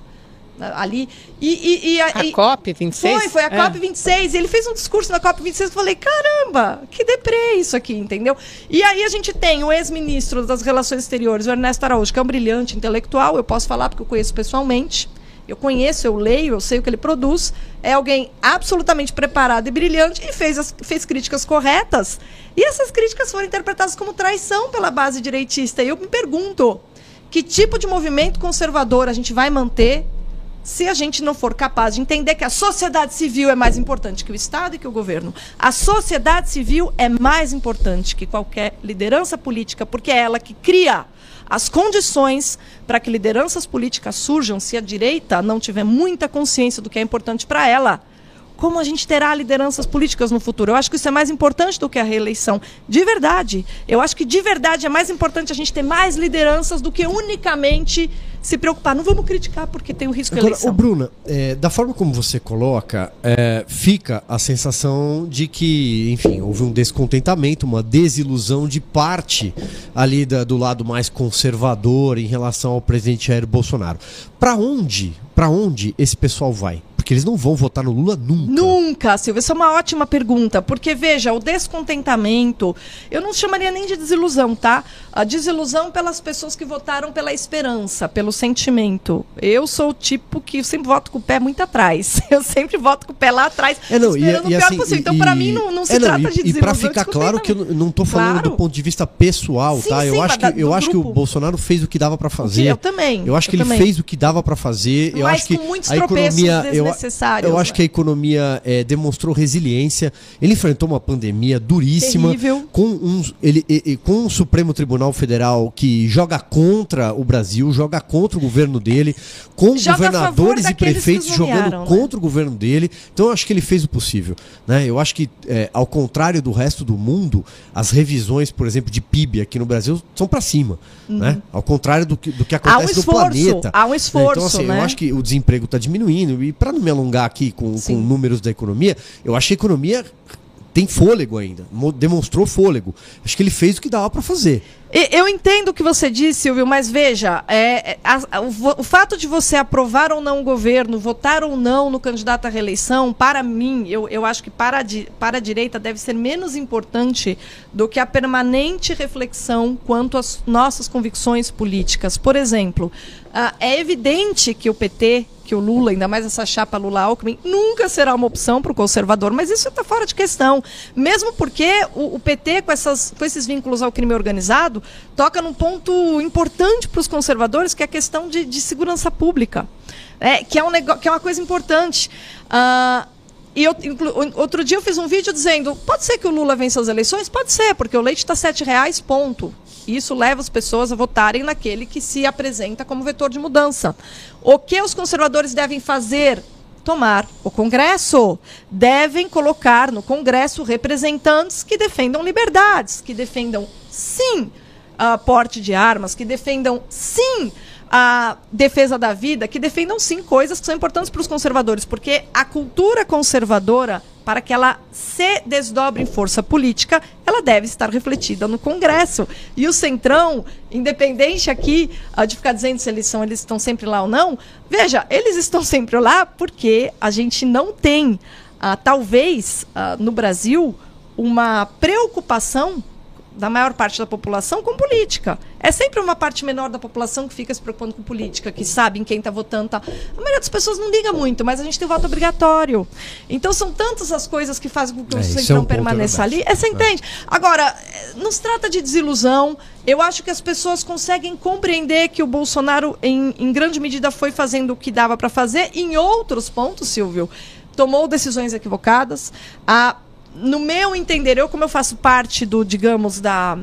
ali. 0.61 1.09
E, 1.41 1.49
e, 1.49 1.95
e 1.95 2.01
a, 2.01 2.07
a 2.07 2.25
COP26? 2.25 3.13
Foi, 3.13 3.29
foi 3.29 3.43
a 3.43 3.47
é. 3.47 3.51
COP26. 3.51 4.35
E 4.35 4.37
ele 4.37 4.49
fez 4.49 4.67
um 4.67 4.75
discurso 4.75 5.13
na 5.13 5.21
COP26 5.21 5.57
que 5.57 5.65
eu 5.65 5.71
falei: 5.71 5.95
caramba, 5.95 6.83
que 6.91 7.05
deprê 7.05 7.55
isso 7.55 7.77
aqui, 7.77 7.95
entendeu? 7.95 8.37
E 8.69 8.83
aí 8.83 9.05
a 9.05 9.09
gente 9.09 9.33
tem 9.33 9.63
o 9.65 9.73
ex-ministro 9.73 10.47
das 10.47 10.63
Relações 10.63 11.03
Exteriores, 11.03 11.47
o 11.47 11.51
Ernesto 11.51 11.85
Araújo, 11.85 12.13
que 12.13 12.19
é 12.19 12.23
um 12.23 12.27
brilhante 12.27 12.77
intelectual, 12.77 13.37
eu 13.37 13.45
posso 13.45 13.67
falar 13.67 13.89
porque 13.89 14.03
eu 14.03 14.07
conheço 14.07 14.35
pessoalmente. 14.35 15.09
Eu 15.49 15.55
conheço, 15.55 16.05
eu 16.05 16.17
leio, 16.17 16.55
eu 16.55 16.61
sei 16.61 16.81
o 16.81 16.83
que 16.83 16.91
ele 16.91 16.97
produz. 16.97 17.55
É 17.81 17.93
alguém 17.93 18.33
absolutamente 18.43 19.13
preparado 19.13 19.69
e 19.69 19.71
brilhante 19.71 20.21
e 20.27 20.33
fez, 20.33 20.59
as, 20.59 20.75
fez 20.83 21.05
críticas 21.05 21.45
corretas. 21.45 22.19
E 22.57 22.65
essas 22.65 22.91
críticas 22.91 23.31
foram 23.31 23.47
interpretadas 23.47 23.95
como 23.95 24.13
traição 24.13 24.71
pela 24.71 24.91
base 24.91 25.21
direitista. 25.21 25.85
E 25.85 25.89
eu 25.89 25.97
me 25.97 26.09
pergunto: 26.09 26.81
que 27.31 27.43
tipo 27.43 27.79
de 27.79 27.87
movimento 27.87 28.41
conservador 28.41 29.09
a 29.09 29.13
gente 29.13 29.33
vai 29.33 29.51
manter 29.51 30.07
se 30.67 30.89
a 30.89 30.95
gente 30.95 31.23
não 31.23 31.33
for 31.33 31.55
capaz 31.55 31.95
de 31.95 32.01
entender 32.01 32.35
que 32.35 32.43
a 32.43 32.51
sociedade 32.51 33.15
civil 33.15 33.49
é 33.49 33.55
mais 33.55 33.79
importante 33.79 34.25
que 34.25 34.33
o 34.33 34.35
Estado 34.35 34.75
e 34.75 34.79
que 34.81 34.89
o 34.89 34.91
governo. 34.91 35.33
A 35.57 35.71
sociedade 35.71 36.51
civil 36.51 36.93
é 36.99 37.09
mais 37.09 37.53
importante 37.53 38.17
que 38.17 38.27
qualquer 38.27 38.77
liderança 38.83 39.39
política, 39.39 39.87
porque 39.87 40.11
é 40.11 40.17
ela 40.17 40.41
que 40.41 40.55
cria 40.55 41.07
as 41.49 41.69
condições 41.69 42.59
para 42.85 42.99
que 42.99 43.09
lideranças 43.09 43.65
políticas 43.65 44.17
surjam 44.17 44.59
se 44.59 44.77
a 44.77 44.81
direita 44.81 45.41
não 45.41 45.61
tiver 45.61 45.85
muita 45.85 46.29
consciência 46.29 46.83
do 46.83 46.91
que 46.91 46.99
é 46.99 47.03
importante 47.03 47.47
para 47.47 47.69
ela. 47.69 48.03
Como 48.57 48.79
a 48.79 48.85
gente 48.85 49.07
terá 49.07 49.35
lideranças 49.35 49.87
políticas 49.87 50.31
no 50.31 50.41
futuro. 50.41 50.73
Eu 50.73 50.77
acho 50.77 50.91
que 50.91 50.97
isso 50.97 51.09
é 51.09 51.11
mais 51.11 51.31
importante 51.31 51.79
do 51.79 51.89
que 51.89 51.99
a 51.99 52.03
reeleição. 52.03 52.61
De 52.89 53.05
verdade. 53.05 53.65
Eu 53.87 54.01
acho 54.01 54.17
que 54.17 54.25
de 54.25 54.41
verdade 54.41 54.87
é 54.87 54.89
mais 54.89 55.11
importante 55.11 55.53
a 55.53 55.55
gente 55.55 55.73
ter 55.73 55.83
mais 55.83 56.17
lideranças 56.17 56.81
do 56.81 56.91
que 56.91 57.07
unicamente 57.07 58.11
se 58.47 58.57
preocupar. 58.57 58.95
Não 58.95 59.03
vamos 59.03 59.25
criticar 59.25 59.67
porque 59.67 59.93
tem 59.93 60.07
o 60.07 60.13
risco 60.13 60.37
de 60.37 60.41
eleição. 60.41 60.71
Ô, 60.71 60.73
Bruna, 60.73 61.11
é, 61.27 61.55
da 61.57 61.69
forma 61.69 61.93
como 61.93 62.13
você 62.13 62.39
coloca, 62.39 63.13
é, 63.23 63.65
fica 63.67 64.23
a 64.29 64.39
sensação 64.39 65.27
de 65.29 65.49
que, 65.49 66.13
enfim, 66.13 66.41
houve 66.41 66.63
um 66.63 66.73
descontentamento, 66.73 67.67
uma 67.67 67.83
desilusão 67.83 68.69
de 68.69 68.81
parte 68.81 69.53
ali 69.95 70.25
da, 70.25 70.45
do 70.45 70.57
lado 70.57 70.85
mais 70.85 71.09
conservador 71.09 72.19
em 72.19 72.27
relação 72.27 72.73
ao 72.73 72.81
presidente 72.81 73.29
Jair 73.29 73.47
Bolsonaro. 73.47 73.99
Para 74.39 74.55
onde, 74.55 75.13
para 75.35 75.49
onde 75.49 75.95
esse 75.99 76.17
pessoal 76.17 76.53
vai? 76.53 76.83
Porque 77.07 77.15
eles 77.15 77.25
não 77.25 77.37
vão 77.37 77.55
votar 77.55 77.85
no 77.85 77.93
Lula 77.93 78.17
nunca. 78.17 78.51
Nunca, 78.51 79.17
Silvia. 79.17 79.39
Isso 79.39 79.53
é 79.53 79.55
uma 79.55 79.75
ótima 79.75 80.09
pergunta. 80.09 80.61
Porque, 80.61 80.93
veja, 80.93 81.33
o 81.33 81.39
descontentamento, 81.39 82.75
eu 83.09 83.21
não 83.21 83.33
chamaria 83.33 83.71
nem 83.71 83.87
de 83.87 83.95
desilusão, 83.95 84.57
tá? 84.57 84.83
A 85.13 85.23
desilusão 85.23 85.93
pelas 85.93 86.21
pessoas 86.21 86.57
que 86.57 86.65
votaram 86.65 87.13
pela 87.13 87.33
esperança, 87.33 88.09
pelo 88.09 88.33
sentimento. 88.33 89.25
Eu 89.41 89.69
sou 89.69 89.91
o 89.91 89.95
tipo 89.95 90.41
que 90.41 90.65
sempre 90.65 90.89
voto 90.89 91.13
com 91.13 91.19
o 91.19 91.23
pé 91.23 91.39
muito 91.39 91.63
atrás. 91.63 92.21
Eu 92.29 92.43
sempre 92.43 92.77
voto 92.77 93.07
com 93.07 93.13
o 93.13 93.15
pé 93.15 93.31
lá 93.31 93.47
atrás, 93.47 93.79
é, 93.89 94.01
não, 94.01 94.17
esperando 94.17 94.49
e, 94.49 94.53
e 94.53 94.57
o 94.57 94.59
pior 94.59 94.67
assim, 94.67 94.77
possível. 94.77 94.99
Então, 94.99 95.15
e, 95.15 95.19
para 95.19 95.35
mim, 95.37 95.53
não, 95.53 95.71
não 95.71 95.87
se 95.87 95.93
é, 95.93 95.99
não, 96.01 96.09
trata 96.09 96.23
e, 96.23 96.23
de 96.23 96.43
desilusão. 96.43 96.59
E 96.59 96.61
para 96.61 96.75
ficar 96.75 97.05
claro 97.05 97.41
que 97.41 97.53
eu 97.53 97.67
não 97.67 97.89
estou 97.89 98.05
falando 98.05 98.33
claro. 98.33 98.51
do 98.51 98.57
ponto 98.57 98.73
de 98.73 98.83
vista 98.83 99.07
pessoal, 99.07 99.81
sim, 99.81 99.91
tá? 99.91 100.01
Sim, 100.01 100.09
eu 100.09 100.21
acho 100.21 100.39
que, 100.41 100.47
eu 100.57 100.75
acho 100.75 100.91
que 100.91 100.97
o. 100.97 101.05
Bolsonaro 101.05 101.57
fez 101.57 101.85
o 101.85 101.87
que 101.87 102.01
dava 102.01 102.19
para 102.19 102.29
fazer. 102.29 102.65
Eu 102.65 102.77
também. 102.77 103.23
Eu 103.25 103.37
acho 103.37 103.49
que 103.49 103.55
eu 103.55 103.61
ele 103.61 103.65
também. 103.65 103.79
fez 103.79 104.01
o 104.01 104.05
que 104.05 104.17
dava 104.17 104.43
para 104.43 104.57
fazer. 104.57 105.13
Eu 105.15 105.23
Mas 105.23 105.37
acho 105.37 105.47
que 105.47 105.57
com 105.57 105.65
muitos 105.65 105.89
a 105.93 105.97
economia, 105.97 106.69
eu, 106.73 106.96
eu 107.49 107.59
acho 107.59 107.73
que 107.73 107.83
a 107.83 107.85
economia 107.85 108.61
é, 108.65 108.83
demonstrou 108.85 109.35
resiliência. 109.35 110.13
Ele 110.41 110.53
enfrentou 110.55 110.89
uma 110.89 111.01
pandemia 111.01 111.59
duríssima. 111.61 112.29
Terrível. 112.29 112.69
Com 112.73 112.87
um, 112.87 113.23
ele, 113.43 113.65
ele, 113.69 113.97
com 113.97 114.25
um 114.25 114.29
Supremo 114.29 114.73
Tribunal 114.73 115.13
Federal 115.13 115.73
que 115.75 116.09
joga 116.09 116.39
contra 116.39 117.13
o 117.13 117.25
Brasil, 117.25 117.73
joga 117.73 118.01
contra 118.01 118.39
o 118.39 118.41
governo 118.41 118.81
dele, 118.81 119.15
com 119.55 119.77
Joga 119.77 119.97
governadores 119.97 120.67
e 120.67 120.75
prefeitos 120.75 121.31
os 121.31 121.37
jogando 121.37 121.81
né? 121.81 121.85
contra 121.87 122.19
o 122.19 122.21
governo 122.21 122.53
dele. 122.53 122.91
Então 123.13 123.27
eu 123.27 123.33
acho 123.33 123.47
que 123.47 123.53
ele 123.53 123.61
fez 123.61 123.85
o 123.85 123.89
possível. 123.89 124.37
Né? 124.67 124.87
Eu 124.87 124.99
acho 124.99 125.15
que, 125.15 125.29
é, 125.47 125.71
ao 125.73 125.87
contrário 125.87 126.43
do 126.43 126.53
resto 126.53 126.85
do 126.85 126.95
mundo, 126.95 127.45
as 127.75 127.91
revisões, 127.91 128.51
por 128.51 128.67
exemplo, 128.67 128.91
de 128.91 129.01
PIB 129.01 129.41
aqui 129.41 129.59
no 129.59 129.67
Brasil 129.67 130.01
são 130.15 130.27
para 130.27 130.41
cima. 130.41 130.79
Né? 131.09 131.41
Ao 131.53 131.63
contrário 131.63 132.05
do 132.05 132.17
que, 132.17 132.31
do 132.31 132.45
que 132.45 132.55
Há 132.55 132.59
um 132.59 132.61
acontece 132.61 132.95
no 132.95 133.01
esforço, 133.01 133.31
planeta. 133.31 133.71
há 133.73 133.87
um 133.87 133.95
esforço, 133.95 134.33
Então, 134.33 134.47
assim, 134.47 134.65
né? 134.65 134.79
eu 134.79 134.83
acho 134.83 134.97
que 134.97 135.13
o 135.13 135.23
desemprego 135.23 135.65
está 135.65 135.79
diminuindo. 135.79 136.43
E 136.43 136.53
para 136.53 136.73
não 136.73 136.81
me 136.87 136.91
alongar 136.91 137.25
aqui 137.27 137.51
com, 137.53 137.79
com 137.81 137.97
números 137.97 138.41
da 138.41 138.51
economia, 138.51 138.97
eu 139.25 139.35
acho 139.35 139.49
que 139.49 139.55
a 139.55 139.57
economia 139.57 140.05
tem 140.73 140.87
fôlego 140.87 141.39
ainda, 141.39 141.67
mo- 141.73 141.91
demonstrou 141.91 142.47
fôlego. 142.47 142.95
Acho 143.25 143.35
que 143.37 143.43
ele 143.43 143.51
fez 143.51 143.79
o 143.79 143.81
que 143.81 143.89
dava 143.89 144.09
para 144.11 144.21
fazer. 144.23 144.63
Eu 145.11 145.27
entendo 145.27 145.71
o 145.71 145.75
que 145.75 145.83
você 145.83 146.09
disse, 146.11 146.43
Silvio, 146.43 146.67
mas 146.67 146.89
veja, 146.91 147.43
é, 147.49 147.93
é, 147.93 147.99
a- 148.05 148.23
a- 148.31 148.41
o, 148.41 148.51
o 148.79 148.83
fato 148.85 149.17
de 149.17 149.27
você 149.27 149.57
aprovar 149.57 150.13
ou 150.13 150.21
não 150.21 150.41
o 150.41 150.45
governo, 150.45 150.99
votar 150.99 151.43
ou 151.43 151.57
não 151.57 151.91
no 151.91 151.99
candidato 151.99 152.47
à 152.47 152.51
reeleição, 152.51 153.13
para 153.13 153.43
mim, 153.43 153.87
eu, 153.89 154.07
eu 154.09 154.25
acho 154.25 154.43
que 154.45 154.51
para 154.51 154.81
a, 154.81 154.85
para 155.19 155.39
a 155.39 155.41
direita 155.41 155.79
deve 155.79 155.99
ser 155.99 156.13
menos 156.15 156.55
importante 156.55 157.37
do 157.73 157.89
que 157.89 157.99
a 157.99 158.07
permanente 158.07 158.93
reflexão 158.95 159.77
quanto 159.87 160.17
às 160.19 160.41
nossas 160.47 160.87
convicções 160.89 161.51
políticas. 161.51 162.17
Por 162.17 162.37
exemplo, 162.37 162.93
ah, 163.39 163.55
é 163.61 163.79
evidente 163.79 164.55
que 164.55 164.71
o 164.71 164.75
PT 164.75 165.27
que 165.45 165.55
o 165.55 165.61
Lula, 165.61 165.93
ainda 165.93 166.09
mais 166.09 166.27
essa 166.27 166.45
chapa 166.45 166.77
Lula-Alckmin, 166.77 167.39
nunca 167.45 167.89
será 167.89 168.15
uma 168.15 168.27
opção 168.27 168.61
para 168.61 168.73
o 168.73 168.75
conservador, 168.75 169.31
mas 169.31 169.49
isso 169.49 169.69
está 169.69 169.85
fora 169.85 170.05
de 170.05 170.13
questão. 170.13 170.65
Mesmo 170.95 171.33
porque 171.35 171.87
o, 171.95 172.17
o 172.17 172.19
PT, 172.19 172.63
com, 172.63 172.73
essas, 172.73 173.15
com 173.17 173.25
esses 173.25 173.47
vínculos 173.47 173.81
ao 173.81 173.93
crime 173.93 174.13
organizado, 174.13 174.83
toca 175.15 175.41
num 175.41 175.55
ponto 175.55 176.21
importante 176.21 176.89
para 176.89 176.99
os 177.01 177.07
conservadores, 177.07 177.75
que 177.75 177.83
é 177.83 177.85
a 177.85 177.89
questão 177.89 178.29
de, 178.29 178.45
de 178.45 178.61
segurança 178.61 179.09
pública, 179.09 179.69
é, 180.19 180.43
que, 180.43 180.59
é 180.59 180.65
um 180.65 180.73
que 180.99 181.07
é 181.07 181.11
uma 181.13 181.21
coisa 181.21 181.41
importante. 181.41 182.11
Ah, 182.51 183.07
e 183.57 183.65
eu, 183.65 183.75
outro 184.35 184.63
dia 184.63 184.77
eu 184.77 184.83
fiz 184.83 184.99
um 184.99 185.09
vídeo 185.09 185.33
dizendo: 185.33 185.75
pode 185.75 186.05
ser 186.05 186.19
que 186.19 186.29
o 186.29 186.31
Lula 186.31 186.55
vença 186.55 186.79
as 186.79 186.89
eleições? 186.89 187.27
Pode 187.27 187.51
ser, 187.51 187.75
porque 187.75 187.97
o 187.97 188.03
leite 188.03 188.19
está 188.19 188.35
R$ 188.35 188.65
reais, 188.65 189.01
ponto. 189.01 189.53
Isso 189.89 190.15
leva 190.15 190.43
as 190.43 190.51
pessoas 190.51 190.93
a 190.93 190.97
votarem 190.97 191.43
naquele 191.43 191.87
que 191.87 192.01
se 192.01 192.27
apresenta 192.27 192.85
como 192.85 193.03
vetor 193.03 193.31
de 193.31 193.39
mudança. 193.39 193.97
O 194.43 194.59
que 194.59 194.83
os 194.83 194.93
conservadores 194.93 195.55
devem 195.55 195.81
fazer? 195.81 196.43
Tomar 196.85 197.27
o 197.43 197.51
Congresso. 197.51 198.39
Devem 198.71 199.29
colocar 199.29 199.91
no 199.91 200.03
Congresso 200.03 200.63
representantes 200.63 201.63
que 201.63 201.79
defendam 201.79 202.23
liberdades, 202.23 203.01
que 203.01 203.15
defendam, 203.15 203.67
sim, 203.91 204.53
a 204.99 205.17
porte 205.17 205.61
de 205.61 205.73
armas, 205.73 206.15
que 206.15 206.25
defendam, 206.25 206.83
sim, 206.89 207.51
a 207.91 208.37
defesa 208.51 208.99
da 208.99 209.13
vida, 209.13 209.47
que 209.47 209.59
defendam, 209.59 209.99
sim, 209.99 210.23
coisas 210.23 210.59
que 210.59 210.67
são 210.67 210.75
importantes 210.75 211.11
para 211.11 211.21
os 211.21 211.27
conservadores, 211.27 211.85
porque 211.85 212.25
a 212.35 212.45
cultura 212.45 213.05
conservadora, 213.05 214.03
para 214.25 214.41
que 214.41 214.53
ela 214.53 214.81
se 214.91 215.41
desdobre 215.47 216.03
em 216.03 216.07
força 216.07 216.43
política, 216.43 217.01
ela 217.25 217.41
deve 217.41 217.67
estar 217.67 217.89
refletida 217.89 218.49
no 218.49 218.59
Congresso. 218.59 219.29
E 219.57 219.69
o 219.69 219.73
Centrão, 219.73 220.45
independente 220.71 221.49
aqui 221.49 221.91
ah, 222.13 222.25
de 222.25 222.37
ficar 222.37 222.53
dizendo 222.53 222.81
se 222.81 222.91
eles, 222.91 223.07
são, 223.07 223.23
eles 223.23 223.39
estão 223.39 223.59
sempre 223.59 223.87
lá 223.87 224.03
ou 224.03 224.09
não, 224.09 224.37
veja, 224.69 225.07
eles 225.09 225.37
estão 225.37 225.63
sempre 225.63 225.99
lá 226.01 226.27
porque 226.27 226.93
a 227.01 227.11
gente 227.11 227.47
não 227.47 227.73
tem, 227.73 228.19
ah, 228.59 228.77
talvez, 228.77 229.65
ah, 229.75 229.97
no 229.99 230.11
Brasil, 230.11 230.75
uma 231.17 231.67
preocupação 231.67 232.83
da 233.37 233.51
maior 233.51 233.75
parte 233.75 233.99
da 233.99 234.07
população 234.07 234.63
com 234.63 234.77
política. 234.77 235.39
É 235.61 235.71
sempre 235.71 236.01
uma 236.01 236.17
parte 236.17 236.45
menor 236.45 236.71
da 236.71 236.79
população 236.79 237.29
que 237.29 237.35
fica 237.35 237.53
se 237.53 237.61
preocupando 237.61 237.95
com 237.95 238.03
política, 238.03 238.51
que 238.51 238.65
sabe 238.65 238.99
em 238.99 239.05
quem 239.05 239.19
está 239.19 239.31
votando. 239.31 239.69
Tá. 239.69 239.79
A 239.79 240.17
maioria 240.17 240.39
das 240.41 240.49
pessoas 240.49 240.79
não 240.79 240.91
liga 240.91 241.13
muito, 241.13 241.45
mas 241.45 241.61
a 241.61 241.65
gente 241.65 241.79
tem 241.79 241.87
voto 241.87 242.07
obrigatório. 242.07 242.87
Então 243.29 243.53
são 243.53 243.73
tantas 243.73 244.11
as 244.13 244.27
coisas 244.27 244.59
que 244.59 244.69
fazem 244.69 244.97
com 244.97 245.05
que 245.05 245.15
É, 245.15 245.19
o 245.19 245.21
é 245.21 245.23
Centrão 245.23 245.61
um 245.61 245.65
é 245.65 245.67
permaneça 245.67 246.23
verdade. 246.23 246.43
ali. 246.43 246.53
É, 246.53 246.55
você 246.55 246.69
entende? 246.69 247.03
Agora, 247.27 247.63
eh, 247.93 248.13
não 248.17 248.33
se 248.33 248.41
trata 248.41 248.71
de 248.71 248.81
desilusão. 248.81 249.57
Eu 249.87 250.01
acho 250.01 250.23
que 250.23 250.31
as 250.31 250.41
pessoas 250.41 250.83
conseguem 250.83 251.37
compreender 251.37 252.09
que 252.09 252.23
o 252.23 252.27
Bolsonaro, 252.27 252.99
em, 253.03 253.35
em 253.39 253.53
grande 253.53 253.79
medida, 253.79 254.11
foi 254.11 254.33
fazendo 254.33 254.73
o 254.73 254.77
que 254.77 254.91
dava 254.91 255.17
para 255.17 255.29
fazer. 255.29 255.71
Em 255.75 255.97
outros 255.97 256.49
pontos, 256.49 256.89
Silvio, 256.89 257.29
tomou 257.77 258.09
decisões 258.09 258.53
equivocadas. 258.53 259.33
A 259.67 259.97
no 260.37 260.61
meu 260.61 260.95
entender, 260.95 261.39
eu 261.39 261.49
como 261.49 261.65
eu 261.65 261.69
faço 261.69 261.97
parte 261.97 262.45
do, 262.45 262.65
digamos, 262.65 263.21
da 263.21 263.59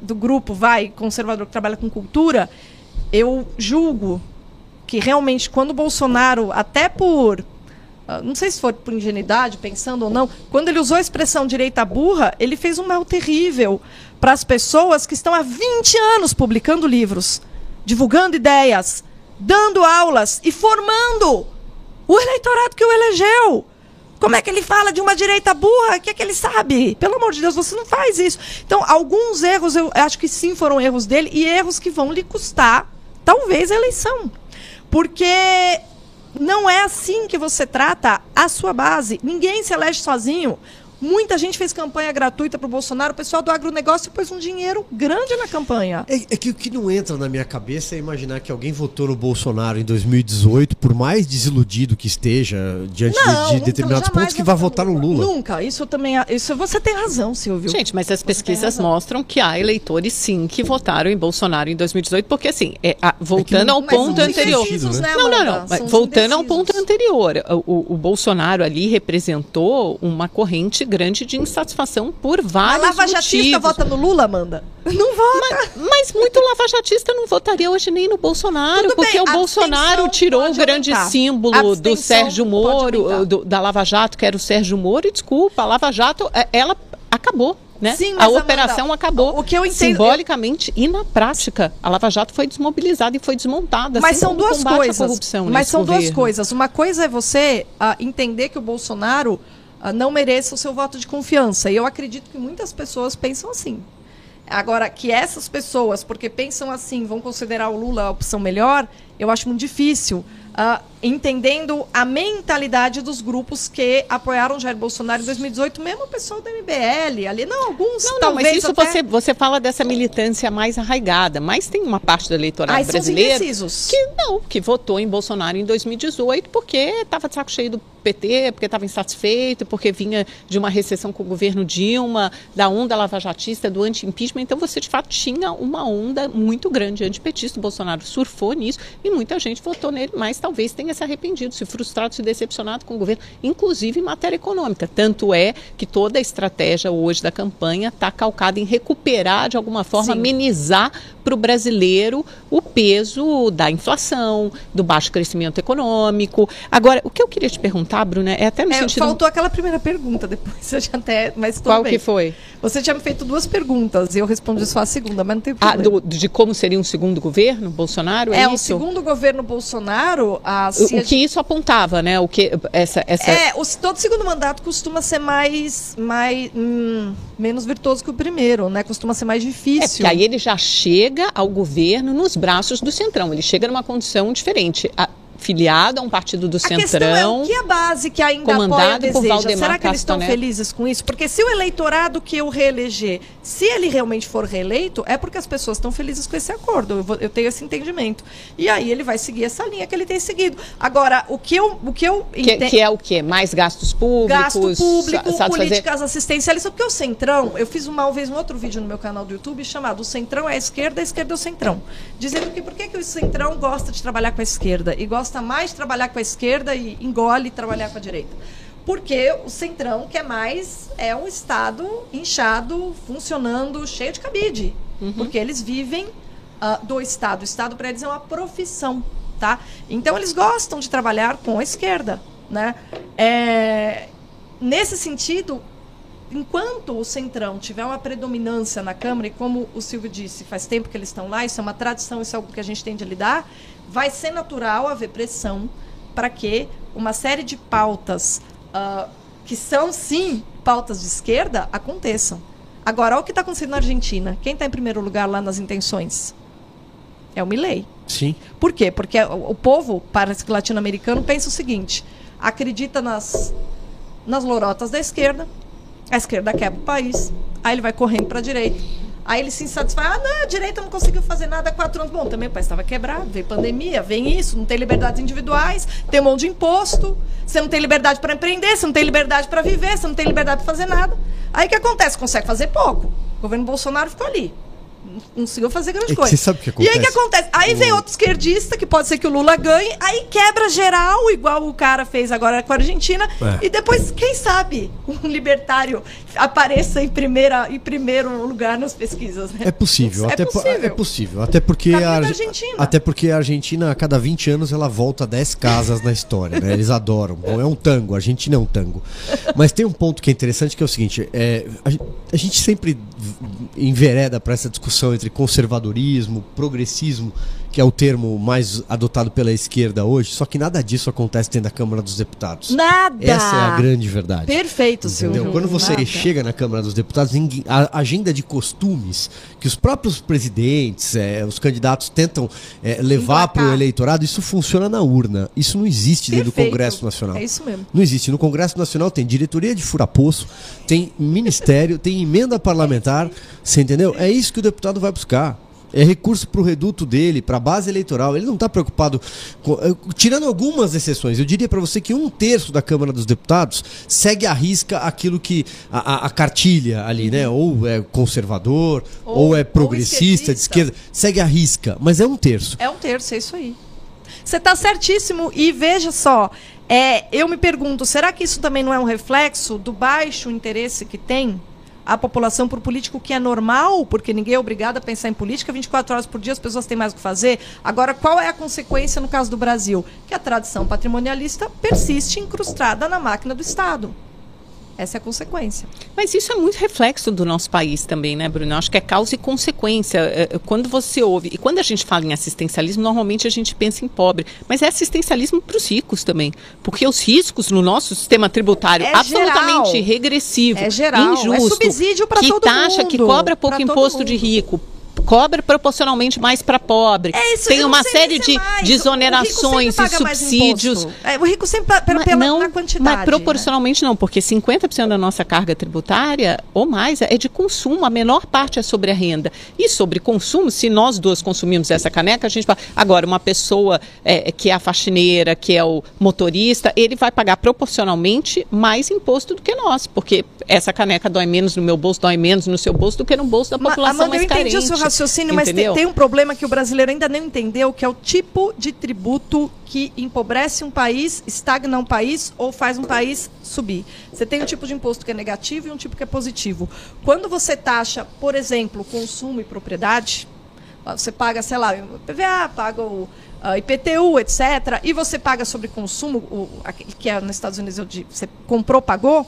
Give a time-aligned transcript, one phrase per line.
[0.00, 2.50] do grupo vai conservador que trabalha com cultura,
[3.10, 4.20] eu julgo
[4.86, 7.42] que realmente quando o Bolsonaro, até por
[8.06, 11.46] ah, não sei se foi por ingenuidade, pensando ou não, quando ele usou a expressão
[11.46, 13.80] direita burra, ele fez um mal terrível
[14.20, 17.40] para as pessoas que estão há 20 anos publicando livros,
[17.84, 19.02] divulgando ideias,
[19.38, 21.46] dando aulas e formando
[22.06, 23.64] o eleitorado que o elegeu.
[24.20, 25.96] Como é que ele fala de uma direita burra?
[25.96, 26.94] O que é que ele sabe?
[26.94, 28.38] Pelo amor de Deus, você não faz isso.
[28.64, 32.22] Então, alguns erros, eu acho que sim foram erros dele e erros que vão lhe
[32.22, 32.90] custar,
[33.24, 34.30] talvez, a eleição.
[34.90, 35.26] Porque
[36.38, 39.20] não é assim que você trata a sua base.
[39.22, 40.58] Ninguém se elege sozinho.
[41.00, 43.12] Muita gente fez campanha gratuita para o Bolsonaro.
[43.12, 46.04] O pessoal do agronegócio pôs um dinheiro grande na campanha.
[46.08, 49.08] É, é que o que não entra na minha cabeça é imaginar que alguém votou
[49.08, 52.56] no Bolsonaro em 2018, por mais desiludido que esteja
[52.92, 55.24] diante de- de, nunca, determinados pontos, que vai votar no Lula.
[55.26, 55.62] Nunca.
[55.62, 56.18] Isso também.
[56.18, 57.68] é- Isso você tem razão, Silvio.
[57.70, 58.86] Gente, mas as pesquisas razão.
[58.86, 63.14] mostram que há eleitores sim que votaram em Bolsonaro em 2018, porque assim, é, a-
[63.20, 64.60] voltando não- ao ponto anterior.
[64.66, 65.66] indecisos, né, Não, não, não.
[65.68, 66.66] Mas voltando ao indecisos.
[66.66, 72.40] ponto anterior, o, o- o Bolsonaro ali representou uma corrente índice grande de insatisfação por
[72.42, 73.62] vários A Lava Jatista motivos.
[73.62, 74.62] vota no Lula, Amanda?
[74.84, 75.48] Não vota.
[75.50, 79.32] Mas, mas muito lavajatista não votaria hoje nem no Bolsonaro, Tudo porque bem, o a
[79.32, 81.10] Bolsonaro abstenção tirou o grande aumentar.
[81.10, 85.08] símbolo A do abstenção Sérgio Moro, do- da Lava Jato, que era o Sérgio Moro,
[85.08, 86.76] e desculpa, a Lava Jato, é, ela
[87.10, 87.56] acabou.
[87.80, 87.96] Né?
[87.96, 89.38] Sim, a Amanda, operação acabou.
[89.38, 93.34] o que eu entendo- Simbolicamente e na prática, a Lava Jato foi desmobilizada e foi
[93.36, 94.00] desmontada.
[94.00, 94.96] Mas assim são duas coisas.
[94.96, 96.14] corrupção Mas são duas governo.
[96.14, 96.52] coisas.
[96.52, 99.38] Uma coisa é você ah, entender que o Bolsonaro
[99.92, 101.70] não mereça o seu voto de confiança.
[101.70, 103.82] E eu acredito que muitas pessoas pensam assim.
[104.46, 108.86] Agora, que essas pessoas, porque pensam assim, vão considerar o Lula a opção melhor,
[109.18, 110.24] eu acho muito difícil.
[110.54, 116.40] ah, entendendo a mentalidade dos grupos que apoiaram Jair Bolsonaro em 2018, mesmo o pessoal
[116.40, 117.44] do MBL ali.
[117.44, 118.86] Não, alguns Não, não, talvez mas isso até...
[118.86, 123.44] você, você fala dessa militância mais arraigada, mas tem uma parte do eleitorado os brasileiro
[123.44, 128.52] que não, que votou em Bolsonaro em 2018 porque estava de saco cheio do PT,
[128.52, 133.70] porque estava insatisfeito, porque vinha de uma recessão com o governo Dilma, da onda lavajatista,
[133.70, 134.42] do anti-impeachment.
[134.42, 137.58] Então você de fato tinha uma onda muito grande antipetista.
[137.58, 141.64] O Bolsonaro surfou nisso e muita gente votou nele, mas talvez tenha se arrependido, se
[141.66, 144.88] frustrado, se decepcionado com o governo, inclusive em matéria econômica.
[144.92, 149.84] Tanto é que toda a estratégia hoje da campanha está calcada em recuperar, de alguma
[149.84, 150.18] forma, Sim.
[150.18, 150.90] amenizar
[151.22, 156.48] para o brasileiro o peso da inflação, do baixo crescimento econômico.
[156.70, 158.98] Agora, o que eu queria te perguntar, Bruna, é até no É, sentido.
[159.04, 161.92] faltou aquela primeira pergunta depois, eu já até, mas Qual bem.
[161.92, 162.34] que foi?
[162.64, 165.54] Você tinha me feito duas perguntas e eu respondi só a segunda, mas não tem
[165.60, 166.00] Ah, problema.
[166.00, 168.32] do- de como seria um segundo governo, Bolsonaro?
[168.32, 172.18] É, é, o segundo governo Bolsonaro, a, O, o que isso apontava, né?
[172.18, 173.30] O que essa, essa...
[173.30, 178.70] É, o, todo segundo mandato costuma ser mais, mais hum, menos virtuoso que o primeiro,
[178.70, 178.82] né?
[178.82, 179.88] Costuma ser mais É, difícil.
[179.98, 183.30] porque aí ele já chega ao governo nos braços do Centrão.
[183.32, 184.90] Ele chega numa condição diferente.
[184.96, 185.08] A-
[185.44, 187.42] filiado a um partido do A questão é Centrão.
[187.42, 189.26] o que a base que ainda comandado apoia por.
[189.26, 191.04] Valdemar Será que eles estão felizes com isso?
[191.04, 195.46] Porque se o eleitorado que eu reeleger, se ele realmente for reeleito, é porque as
[195.46, 196.94] pessoas estão felizes com esse acordo.
[196.94, 198.24] Eu, vou- eu tenho esse entendimento.
[198.56, 200.56] E aí ele vai seguir essa linha que ele tem seguido.
[200.80, 203.22] Agora, o que eu, o que eu Que, que é o quê?
[203.22, 204.42] Mais gastos públicos?
[204.44, 208.56] gasto público, sabe fazer- políticas assistencialistas, porque o Centrão, eu fiz uma vez um outro
[208.56, 211.36] vídeo no meu canal do YouTube chamado O Centrão é a esquerda, a esquerda é
[211.36, 211.82] o Centrão.
[212.18, 215.33] Dizendo que por que, que o Centrão gosta de trabalhar com a esquerda e gosta
[215.42, 218.34] mais de trabalhar com a esquerda e engole trabalhar com a direita.
[218.84, 224.74] Porque o Centrão quer mais é um Estado inchado, funcionando, cheio de cabide.
[225.16, 226.08] Porque eles vivem
[226.60, 227.42] ah, do Estado.
[227.42, 229.02] O Estado para eles é uma profissão,
[229.40, 229.58] tá?
[229.88, 232.74] Então eles gostam de trabalhar com a esquerda, né?
[233.16, 234.08] É,
[234.60, 235.62] nesse sentido,
[236.30, 240.88] enquanto o Centrão tiver uma predominância na Câmara, e como o Silvio disse, faz tempo
[240.88, 242.96] que eles estão lá, isso é uma tradição, isso é algo que a gente tem
[242.96, 243.48] de lidar,
[243.88, 245.68] vai ser natural haver pressão
[246.14, 248.40] para que uma série de pautas
[248.72, 249.08] ah,
[249.44, 252.40] que são, sim, pautas de esquerda, aconteçam.
[252.84, 254.36] Agora, olha o que está acontecendo na Argentina.
[254.42, 256.34] Quem está em primeiro lugar lá nas intenções?
[257.34, 257.86] É o Milley.
[258.06, 258.34] Sim.
[258.60, 258.90] Por quê?
[258.90, 262.04] Porque o, o povo, parece que latino-americano, pensa o seguinte:
[262.38, 263.54] acredita nas,
[264.26, 265.48] nas lorotas da esquerda,
[266.10, 268.78] a esquerda quebra o país, aí ele vai correndo para a direita.
[269.24, 272.12] Aí ele se insatisfaz, ah, não, a direita não conseguiu fazer nada há quatro anos.
[272.12, 276.20] Bom, também o país estava quebrado, veio pandemia, vem isso, não tem liberdades individuais, tem
[276.20, 279.62] um monte de imposto, você não tem liberdade para empreender, você não tem liberdade para
[279.62, 281.16] viver, você não tem liberdade para fazer nada.
[281.54, 282.18] Aí o que acontece?
[282.18, 283.06] Consegue fazer pouco.
[283.38, 284.52] O governo Bolsonaro ficou ali.
[285.34, 286.30] Conseguiu fazer grande É que coisa.
[286.30, 287.18] você sabe o que E aí que acontece?
[287.18, 287.48] acontece?
[287.52, 291.66] Aí vem outro esquerdista, que pode ser que o Lula ganhe, aí quebra geral, igual
[291.68, 293.28] o cara fez agora com a Argentina,
[293.60, 293.66] É.
[293.66, 294.90] e depois, quem sabe,
[295.24, 296.02] um libertário
[296.36, 299.60] apareça em, primeira, em primeiro lugar nas pesquisas, né?
[299.64, 300.84] É possível, É até po- possível.
[300.84, 302.74] é possível, até porque Caminho a Argentina.
[302.78, 306.72] até porque a Argentina a cada 20 anos ela volta 10 casas na história, né?
[306.72, 307.34] Eles adoram.
[307.34, 309.02] Bom, é um tango, a Argentina é um tango.
[309.56, 311.90] Mas tem um ponto que é interessante que é o seguinte, é, a,
[312.32, 312.96] a gente sempre
[313.76, 317.32] envereda para essa discussão entre conservadorismo, progressismo,
[317.74, 321.64] que é o termo mais adotado pela esquerda hoje, só que nada disso acontece dentro
[321.64, 322.70] da Câmara dos Deputados.
[322.70, 323.16] Nada!
[323.20, 324.46] Essa é a grande verdade.
[324.46, 325.34] Perfeito, Entendeu?
[325.34, 325.50] Silvio.
[325.50, 326.06] Quando você Nada.
[326.06, 327.32] chega na Câmara dos Deputados,
[327.68, 332.48] a agenda de costumes que os próprios presidentes, eh, os candidatos tentam
[332.80, 335.50] eh, levar para o eleitorado, isso funciona na urna.
[335.56, 336.70] Isso não existe dentro do Perfeito.
[336.70, 337.36] Congresso Nacional.
[337.38, 337.84] É isso mesmo.
[337.92, 338.30] Não existe.
[338.30, 340.46] No Congresso Nacional tem diretoria de furapoço,
[340.86, 343.28] tem ministério, tem emenda parlamentar.
[343.64, 344.14] Você entendeu?
[344.16, 345.58] É isso que o deputado vai buscar.
[345.96, 348.36] É recurso para o reduto dele, para a base eleitoral.
[348.36, 349.20] Ele não está preocupado
[349.62, 349.74] com.
[349.80, 353.84] eh, Tirando algumas exceções, eu diria para você que um terço da Câmara dos Deputados
[354.08, 355.64] segue à risca aquilo que.
[355.92, 357.48] a, a- a cartilha ali, né?
[357.48, 360.92] Ou é conservador, ou, Ou- é ou progressista, de esquerdista.
[360.92, 360.94] esquerda.
[361.12, 362.76] Segue à risca, mas é um terço.
[362.80, 363.74] É um terço, é isso aí.
[364.44, 366.50] Você está certíssimo e veja só,
[366.86, 371.06] É, eu me pergunto, será que isso também não é um reflexo do baixo interesse
[371.06, 371.58] que tem
[372.04, 375.72] a população por político, que é normal, porque ninguém é obrigado a pensar em política
[375.72, 377.58] 24 horas por dia, as pessoas têm mais o que fazer.
[377.82, 380.04] Agora, qual é a consequência no caso do Brasil?
[380.26, 384.14] Que a tradição patrimonialista persiste incrustada na máquina do Estado.
[384.96, 385.88] Essa é a consequência.
[386.16, 388.72] Mas isso é muito reflexo do nosso país também, né, Bruno?
[388.72, 390.18] Eu acho que é causa e consequência.
[390.18, 393.74] É, é, quando você ouve, e quando a gente fala em assistencialismo, normalmente a gente
[393.74, 396.52] pensa em pobre, mas é assistencialismo para os ricos também.
[396.82, 400.04] Porque os riscos no nosso sistema tributário É absolutamente geral.
[400.04, 401.30] regressivo, É geral.
[401.30, 404.42] É injusto, subsídio pra que todo taxa, que mundo, cobra pouco imposto de mundo.
[404.42, 404.80] rico,
[405.24, 407.32] cobra proporcionalmente mais para pobre.
[407.34, 408.84] É isso, Tem eu uma série de é o
[409.46, 411.08] rico sempre e subsídios.
[411.22, 413.16] É, o rico sempre paga Mas pela- não, na quantidade.
[413.16, 418.04] Mas proporcionalmente não, porque 50% da nossa carga tributária, ou mais, é de consumo.
[418.04, 419.52] A menor parte é sobre a renda.
[419.78, 422.78] E sobre consumo, se nós duas consumimos essa caneca, a gente fala.
[422.94, 427.56] Agora, uma pessoa é, que é a faxineira, que é o motorista, ele vai pagar
[427.56, 432.36] proporcionalmente mais imposto do que nós, porque essa caneca dói menos no meu bolso, dói
[432.36, 434.76] menos no seu bolso do que no bolso da população Amanda, eu mais entendi carente.
[434.76, 438.04] o seu raciocínio, mas tem, tem um problema que o brasileiro ainda não entendeu, que
[438.04, 443.04] é o tipo de tributo que empobrece um país, estagna um país ou faz um
[443.04, 444.04] país subir.
[444.32, 446.88] Você tem um tipo de imposto que é negativo e um tipo que é positivo.
[447.24, 450.48] Quando você taxa, por exemplo, consumo e propriedade,
[451.04, 453.28] você paga, sei lá, o PVA, paga o
[453.62, 456.68] ah, IPTU, etc., e você paga sobre consumo, o,
[457.18, 459.46] que é nos Estados Unidos, eu digo, você comprou, pagou,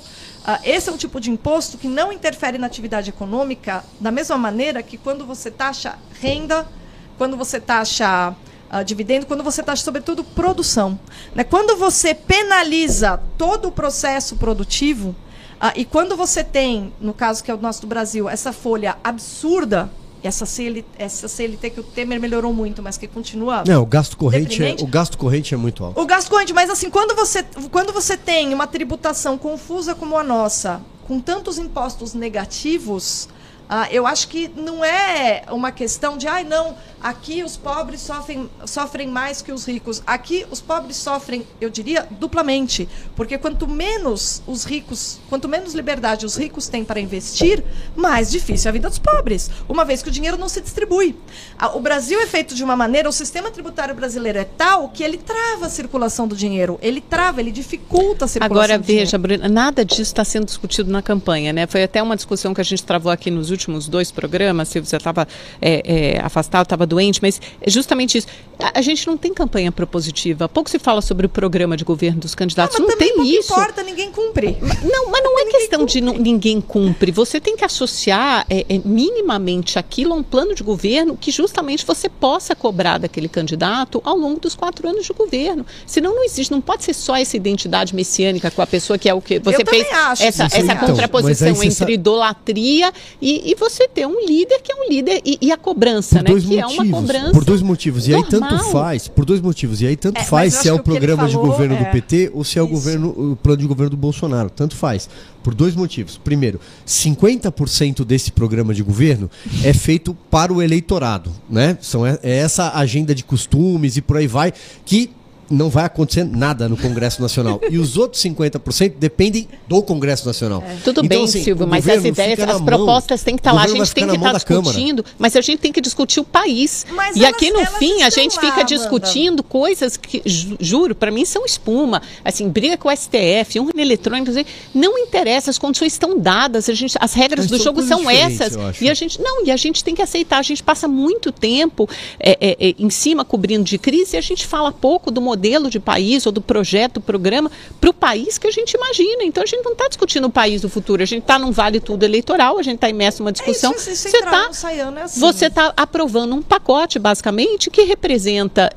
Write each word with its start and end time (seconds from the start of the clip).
ah, 0.49 0.61
esse 0.63 0.89
é 0.89 0.93
um 0.93 0.97
tipo 0.97 1.19
de 1.21 1.29
imposto 1.29 1.77
que 1.77 1.89
não 1.89 2.13
interfere 2.13 2.57
na 2.57 2.69
atividade 2.69 3.11
econômica 3.11 3.85
da 3.99 4.13
mesma 4.13 4.39
maneira 4.39 4.81
que 4.81 4.97
quando 4.97 5.27
você 5.27 5.51
taxa 5.51 5.99
renda, 6.21 6.69
quando 7.19 7.37
você 7.37 7.59
taxa 7.59 8.33
ah, 8.71 8.83
dividendo, 8.85 9.27
quando 9.27 9.43
você 9.43 9.61
taxa, 9.61 9.83
sobretudo, 9.83 10.23
produção. 10.23 10.97
Né? 11.35 11.43
Quando 11.43 11.77
você 11.77 12.15
penaliza 12.15 13.21
todo 13.37 13.67
o 13.67 13.73
processo 13.73 14.37
produtivo, 14.37 15.17
ah, 15.61 15.73
e 15.75 15.85
quando 15.85 16.17
você 16.17 16.45
tem, 16.45 16.93
no 17.01 17.13
caso 17.13 17.43
que 17.43 17.51
é 17.51 17.55
o 17.55 17.61
nosso 17.61 17.81
do 17.81 17.89
Brasil, 17.89 18.29
essa 18.29 18.53
folha 18.53 18.97
absurda, 19.03 19.91
essa 20.27 20.45
CLT, 20.45 20.89
essa 20.99 21.29
CLT 21.29 21.71
que 21.71 21.81
o 21.81 21.83
Temer 21.83 22.21
melhorou 22.21 22.53
muito, 22.53 22.83
mas 22.83 22.99
que 22.99 23.07
continua. 23.07 23.65
Não, 23.67 23.83
o 23.83 23.87
gasto 23.87 24.17
corrente, 24.17 24.63
é, 24.63 24.77
o 24.81 24.87
gasto 24.87 25.17
corrente 25.17 25.55
é 25.55 25.57
muito 25.57 25.85
alto. 25.85 26.01
O 26.01 26.07
gasto 26.07 26.29
corrente, 26.29 26.53
mas 26.53 26.69
assim, 26.69 26.91
quando 26.91 27.15
você, 27.15 27.43
quando 27.71 27.93
você 27.93 28.17
tem 28.17 28.53
uma 28.53 28.67
tributação 28.67 29.39
confusa 29.39 29.95
como 29.95 30.19
a 30.19 30.23
nossa, 30.23 30.81
com 31.07 31.21
tantos 31.21 31.59
impostos 31.59 32.15
negativos, 32.15 33.29
ah, 33.69 33.89
eu 33.91 34.07
acho 34.07 34.29
que 34.29 34.49
não 34.57 34.85
é 34.85 35.43
uma 35.51 35.73
questão 35.73 36.17
de, 36.17 36.29
ai, 36.29 36.45
não, 36.45 36.77
aqui 37.03 37.43
os 37.43 37.57
pobres 37.57 38.01
sofrem, 38.01 38.49
sofrem 38.65 39.09
mais 39.09 39.43
que 39.43 39.51
os 39.51 39.67
ricos. 39.67 40.03
Aqui 40.07 40.47
os 40.51 40.61
pobres 40.61 40.97
sofrem, 40.97 41.45
eu 41.61 41.69
diria, 41.69 42.07
duplamente. 42.13 42.89
Porque 43.17 43.37
quanto 43.37 43.67
menos 43.67 44.41
os 44.47 44.65
ricos, 44.65 45.19
quanto 45.29 45.49
menos 45.49 45.75
liberdade 45.75 46.25
os 46.25 46.37
ricos 46.37 46.69
têm 46.69 46.85
para 46.85 47.01
investir, 47.01 47.63
mais 47.97 48.31
difícil 48.31 48.69
é 48.69 48.71
a 48.71 48.73
vida 48.73 48.89
dos 48.89 48.99
pobres, 48.99 49.51
uma 49.69 49.85
vez 49.85 50.01
que 50.03 50.09
o 50.09 50.13
dinheiro 50.13 50.39
não 50.39 50.49
se 50.49 50.61
distribui. 50.61 51.17
Ah, 51.59 51.77
O 51.77 51.81
Brasil 51.81 52.21
é 52.21 52.27
feito 52.27 52.55
de 52.55 52.63
uma 52.63 52.77
maneira, 52.77 53.09
o 53.09 53.13
sistema 53.13 53.51
tributário 53.51 53.95
brasileiro 53.97 54.39
é 54.39 54.45
tal 54.45 54.89
que 54.91 55.03
ele 55.03 55.19
trava 55.19 55.67
a 55.67 55.69
circulação 55.69 56.29
do 56.29 56.37
dinheiro. 56.37 56.79
Ele 56.81 57.01
trava, 57.01 57.41
ele 57.41 57.51
dificulta 57.51 58.27
a 58.27 58.29
circulação 58.29 58.63
Agora, 58.63 58.79
do 58.79 58.85
dinheiro. 58.85 59.07
veja, 59.07 59.19
Bruna, 59.19 59.49
nada 59.49 59.85
disso 59.85 60.03
está 60.03 60.25
sendo 60.25 60.45
discutido 60.47 60.91
na 60.91 61.03
campanha, 61.03 61.53
né? 61.53 61.67
Foi 61.67 61.83
até 61.83 62.01
uma 62.01 62.15
discussão 62.15 62.55
que 62.55 62.61
a 62.61 62.65
gente 62.65 62.85
travou 62.85 63.11
aqui 63.11 63.29
nos 63.29 63.51
últimos 63.51 63.56
dois 63.89 64.11
programas, 64.11 64.69
se 64.69 64.81
você 64.81 64.97
estava 64.97 65.27
é, 65.61 66.15
é, 66.17 66.21
afastado, 66.21 66.65
estava 66.67 66.87
doente, 66.87 67.21
mas 67.23 67.41
é 67.61 67.71
justamente 67.71 68.19
isso. 68.19 68.27
A, 68.59 68.79
a 68.79 68.83
gente 68.83 69.07
não 69.07 69.17
tem 69.17 69.33
campanha 69.33 69.71
propositiva. 69.73 70.49
Pouco 70.49 70.69
se 70.71 70.79
fala 70.79 71.01
sobre 71.03 71.27
o 71.27 71.29
programa 71.29 71.77
de 71.77 71.85
governo 71.85 72.21
dos 72.21 72.35
candidatos. 72.35 72.79
Mas 72.79 72.87
não 72.89 72.93
também 72.93 73.09
tem 73.09 73.17
pouco 73.17 73.31
isso. 73.31 73.53
importa, 73.53 73.83
ninguém 73.83 74.11
cumpre. 74.11 74.57
Não, 74.83 75.11
mas 75.11 75.23
não 75.23 75.39
é 75.41 75.45
questão 75.47 75.85
de 75.85 76.01
não- 76.01 76.15
ninguém 76.15 76.61
cumpre. 76.61 77.11
Você 77.13 77.41
tem 77.41 77.57
que 77.57 77.65
associar 77.65 78.47
é, 78.49 78.65
é, 78.69 78.79
minimamente 78.85 79.79
aquilo 79.79 80.13
a 80.13 80.17
um 80.17 80.23
plano 80.23 80.55
de 80.55 80.63
governo 80.63 81.17
que 81.17 81.31
justamente 81.31 81.85
você 81.85 82.09
possa 82.09 82.55
cobrar 82.55 82.99
daquele 82.99 83.29
candidato 83.29 84.01
ao 84.05 84.17
longo 84.17 84.41
dos 84.41 84.55
quatro 84.55 84.89
anos 84.89 85.05
de 85.07 85.13
governo. 85.13 85.65
Senão 85.87 86.15
não 86.15 86.25
existe, 86.25 86.51
não 86.51 86.61
pode 86.61 86.85
ser 86.85 86.95
só 86.95 87.17
essa 87.17 87.37
identidade 87.37 87.95
messiânica 87.95 88.51
com 88.51 88.63
a 88.63 88.67
pessoa 88.67 88.99
que 88.99 89.09
é 89.09 89.15
o 89.15 89.21
que 89.21 89.39
você 89.39 89.63
também 89.65 89.85
fez 89.85 89.95
acho 89.95 90.23
essa, 90.23 90.45
essa 90.45 90.59
então, 90.59 90.89
contraposição 90.89 91.49
mas 91.49 91.63
entre 91.63 91.75
sa- 91.75 91.91
idolatria 91.91 92.93
e, 93.21 93.46
e 93.47 93.55
você 93.55 93.87
ter 93.89 94.07
um 94.07 94.27
líder 94.27 94.61
que 94.63 94.73
é 94.73 94.75
um 94.75 94.89
líder 94.91 95.23
e, 95.25 95.39
e 95.41 95.53
a 95.53 95.57
cobrança, 95.57 96.17
Por 96.17 96.25
né? 96.25 96.31
dois 96.31 96.45
Que 96.45 96.59
é 96.59 96.67
uma 96.67 96.77
motivos. 96.77 97.01
cobrança. 97.01 97.31
por 97.33 97.45
dois 97.45 97.63
motivos. 97.63 98.09
E 98.09 98.15
aí 98.15 98.25
tanto 98.25 98.59
faz, 98.71 99.09
por 99.09 99.25
dois 99.25 99.41
motivos. 99.41 99.81
E 99.81 99.87
aí 99.87 99.97
tanto 99.97 100.19
É, 100.21 100.25
faz 100.25 100.55
se 100.55 100.69
é 100.69 100.73
o 100.73 100.83
programa 100.83 101.27
de 101.27 101.33
falou 101.35 101.49
governo 101.51 101.75
é- 101.77 101.85
do 101.85 101.91
PT 101.91 102.31
ou 102.35 102.45
se 102.45 102.59
é 102.59 102.63
o 102.63 102.65
Isso. 102.67 102.75
governo, 102.75 103.09
o 103.33 103.37
plano 103.37 103.59
de 103.63 103.67
governo 103.67 103.91
do 103.91 103.97
Bolsonaro. 103.97 104.51
Tanto 104.51 104.75
faz. 104.77 105.09
Por 105.43 105.55
dois 105.55 105.77
motivos. 105.77 106.19
Primeiro, 106.19 106.59
50% 106.85 108.05
desse 108.05 108.33
programa 108.33 108.75
de 108.75 108.83
governo 108.83 109.31
é 109.63 109.73
feito 109.73 110.17
para 110.31 110.53
o 110.53 110.61
eleitorado, 110.61 111.31
né? 111.49 111.79
São 111.81 112.05
é 112.07 112.19
é 112.23 112.37
essa 112.39 112.73
agenda 112.77 113.15
de 113.15 113.23
costumes 113.23 113.97
e 113.97 114.03
por 114.03 114.17
aí 114.17 114.27
vai 114.27 114.53
que 114.85 115.11
não 115.51 115.69
vai 115.71 115.85
acontecer 115.85 116.25
nada 116.25 116.69
no 116.69 116.77
Congresso 116.77 117.21
Nacional. 117.23 117.61
E 117.71 117.79
os 117.79 117.97
outros 117.97 118.23
50% 118.23 118.95
dependem 118.99 119.49
do 119.69 119.83
Congresso 119.83 120.27
Nacional. 120.27 120.63
Tudo 120.85 121.05
Então, 121.05 121.09
bem, 121.19 121.25
assim, 121.25 121.43
Silvio, 121.43 121.67
mas 121.67 121.85
governo 121.85 122.03
as 122.03 122.19
ideias, 122.19 122.41
as 122.41 122.61
propostas 122.61 123.23
têm 123.23 123.35
que 123.37 123.41
estar 123.41 123.53
lá. 123.53 123.65
A 123.65 123.67
gente 123.69 123.95
tem 123.95 124.07
que 124.09 124.15
estar 124.17 124.41
Câmara. 124.41 124.63
discutindo, 124.69 125.05
mas 125.19 125.37
a 125.37 125.41
gente 125.41 125.59
tem 125.61 125.73
que 125.73 125.81
discutir 125.81 126.21
o 126.21 126.25
país. 126.25 126.85
Mas 126.91 127.17
e 127.17 127.21
elas- 127.25 127.31
aqui 127.35 127.51
no 127.51 127.65
fim 127.67 128.03
a 128.03 128.11
gente 128.11 128.35
lá, 128.37 128.41
fica 128.41 128.53
Amanda. 128.55 128.65
discutindo 128.65 129.43
coisas 129.43 129.97
que, 129.97 130.23
ju- 130.25 130.57
juro, 130.61 130.95
para 130.95 131.11
mim 131.11 131.25
são 131.25 131.45
espuma. 131.45 132.03
Assim, 132.25 132.49
briga 132.49 132.77
com 132.77 132.89
o 132.89 132.93
STF, 132.93 133.61
urna 133.61 133.81
eletrônica, 133.83 134.33
não 134.75 134.99
interessa, 134.99 135.51
as 135.51 135.59
condições 135.59 135.93
estão 135.93 136.19
dadas, 136.19 136.69
a 136.69 136.75
gente, 136.75 136.97
as 137.01 137.13
regras 137.15 137.47
Mas 137.49 137.59
do 137.59 137.63
jogo 137.65 137.83
são 137.83 138.11
essas. 138.11 138.57
E 138.81 138.89
a 138.91 138.95
gente 138.95 139.21
não, 139.21 139.45
e 139.45 139.51
a 139.51 139.57
gente 139.57 139.83
tem 139.85 139.95
que 139.95 140.03
aceitar. 140.03 140.39
A 140.39 140.43
gente 140.43 140.63
passa 140.63 140.89
muito 140.89 141.31
tempo 141.31 141.89
é, 142.19 142.37
é, 142.41 142.69
é, 142.69 142.75
em 142.79 142.91
cima 142.91 143.25
cobrindo 143.25 143.65
de 143.65 143.79
crise 143.79 144.17
e 144.17 144.19
a 144.19 144.21
gente 144.23 144.47
fala 144.47 144.73
pouco 144.73 145.11
do 145.11 145.21
modelo 145.21 145.36
de 145.71 145.79
país 145.79 146.25
ou 146.27 146.33
do 146.33 146.41
projeto, 146.41 146.95
do 146.95 147.01
programa 147.01 147.51
para 147.81 147.91
o 147.91 147.95
país 147.95 148.39
que 148.39 148.47
a 148.47 148.51
gente 148.51 148.73
imagina. 148.73 149.23
Então 149.25 149.43
a 149.43 149.47
gente 149.47 149.63
não 149.65 149.73
está 149.73 149.87
discutindo 149.89 150.27
o 150.27 150.31
país 150.31 150.63
do 150.63 150.69
futuro. 150.69 151.03
A 151.03 151.07
gente 151.07 151.23
está 151.23 151.39
num 151.39 151.51
vale 151.53 151.79
tudo 151.81 152.03
eleitoral. 152.05 152.59
A 152.59 152.63
gente 152.63 152.77
está 152.77 152.89
imerso 152.89 153.23
numa 153.23 153.33
discussão. 153.33 153.73
É 153.73 153.77
isso, 153.77 153.91
isso, 153.91 154.09
Você 154.09 154.23
tá- 154.23 154.53
saiano 154.53 154.99
é 154.99 155.03
assim. 155.03 155.21
você 155.21 155.47
está 155.47 155.73
aprovando 155.77 156.35
um 156.35 156.43
pacote, 156.43 156.99
basicamente, 156.99 157.71
que 157.71 157.83
representa, 157.83 158.73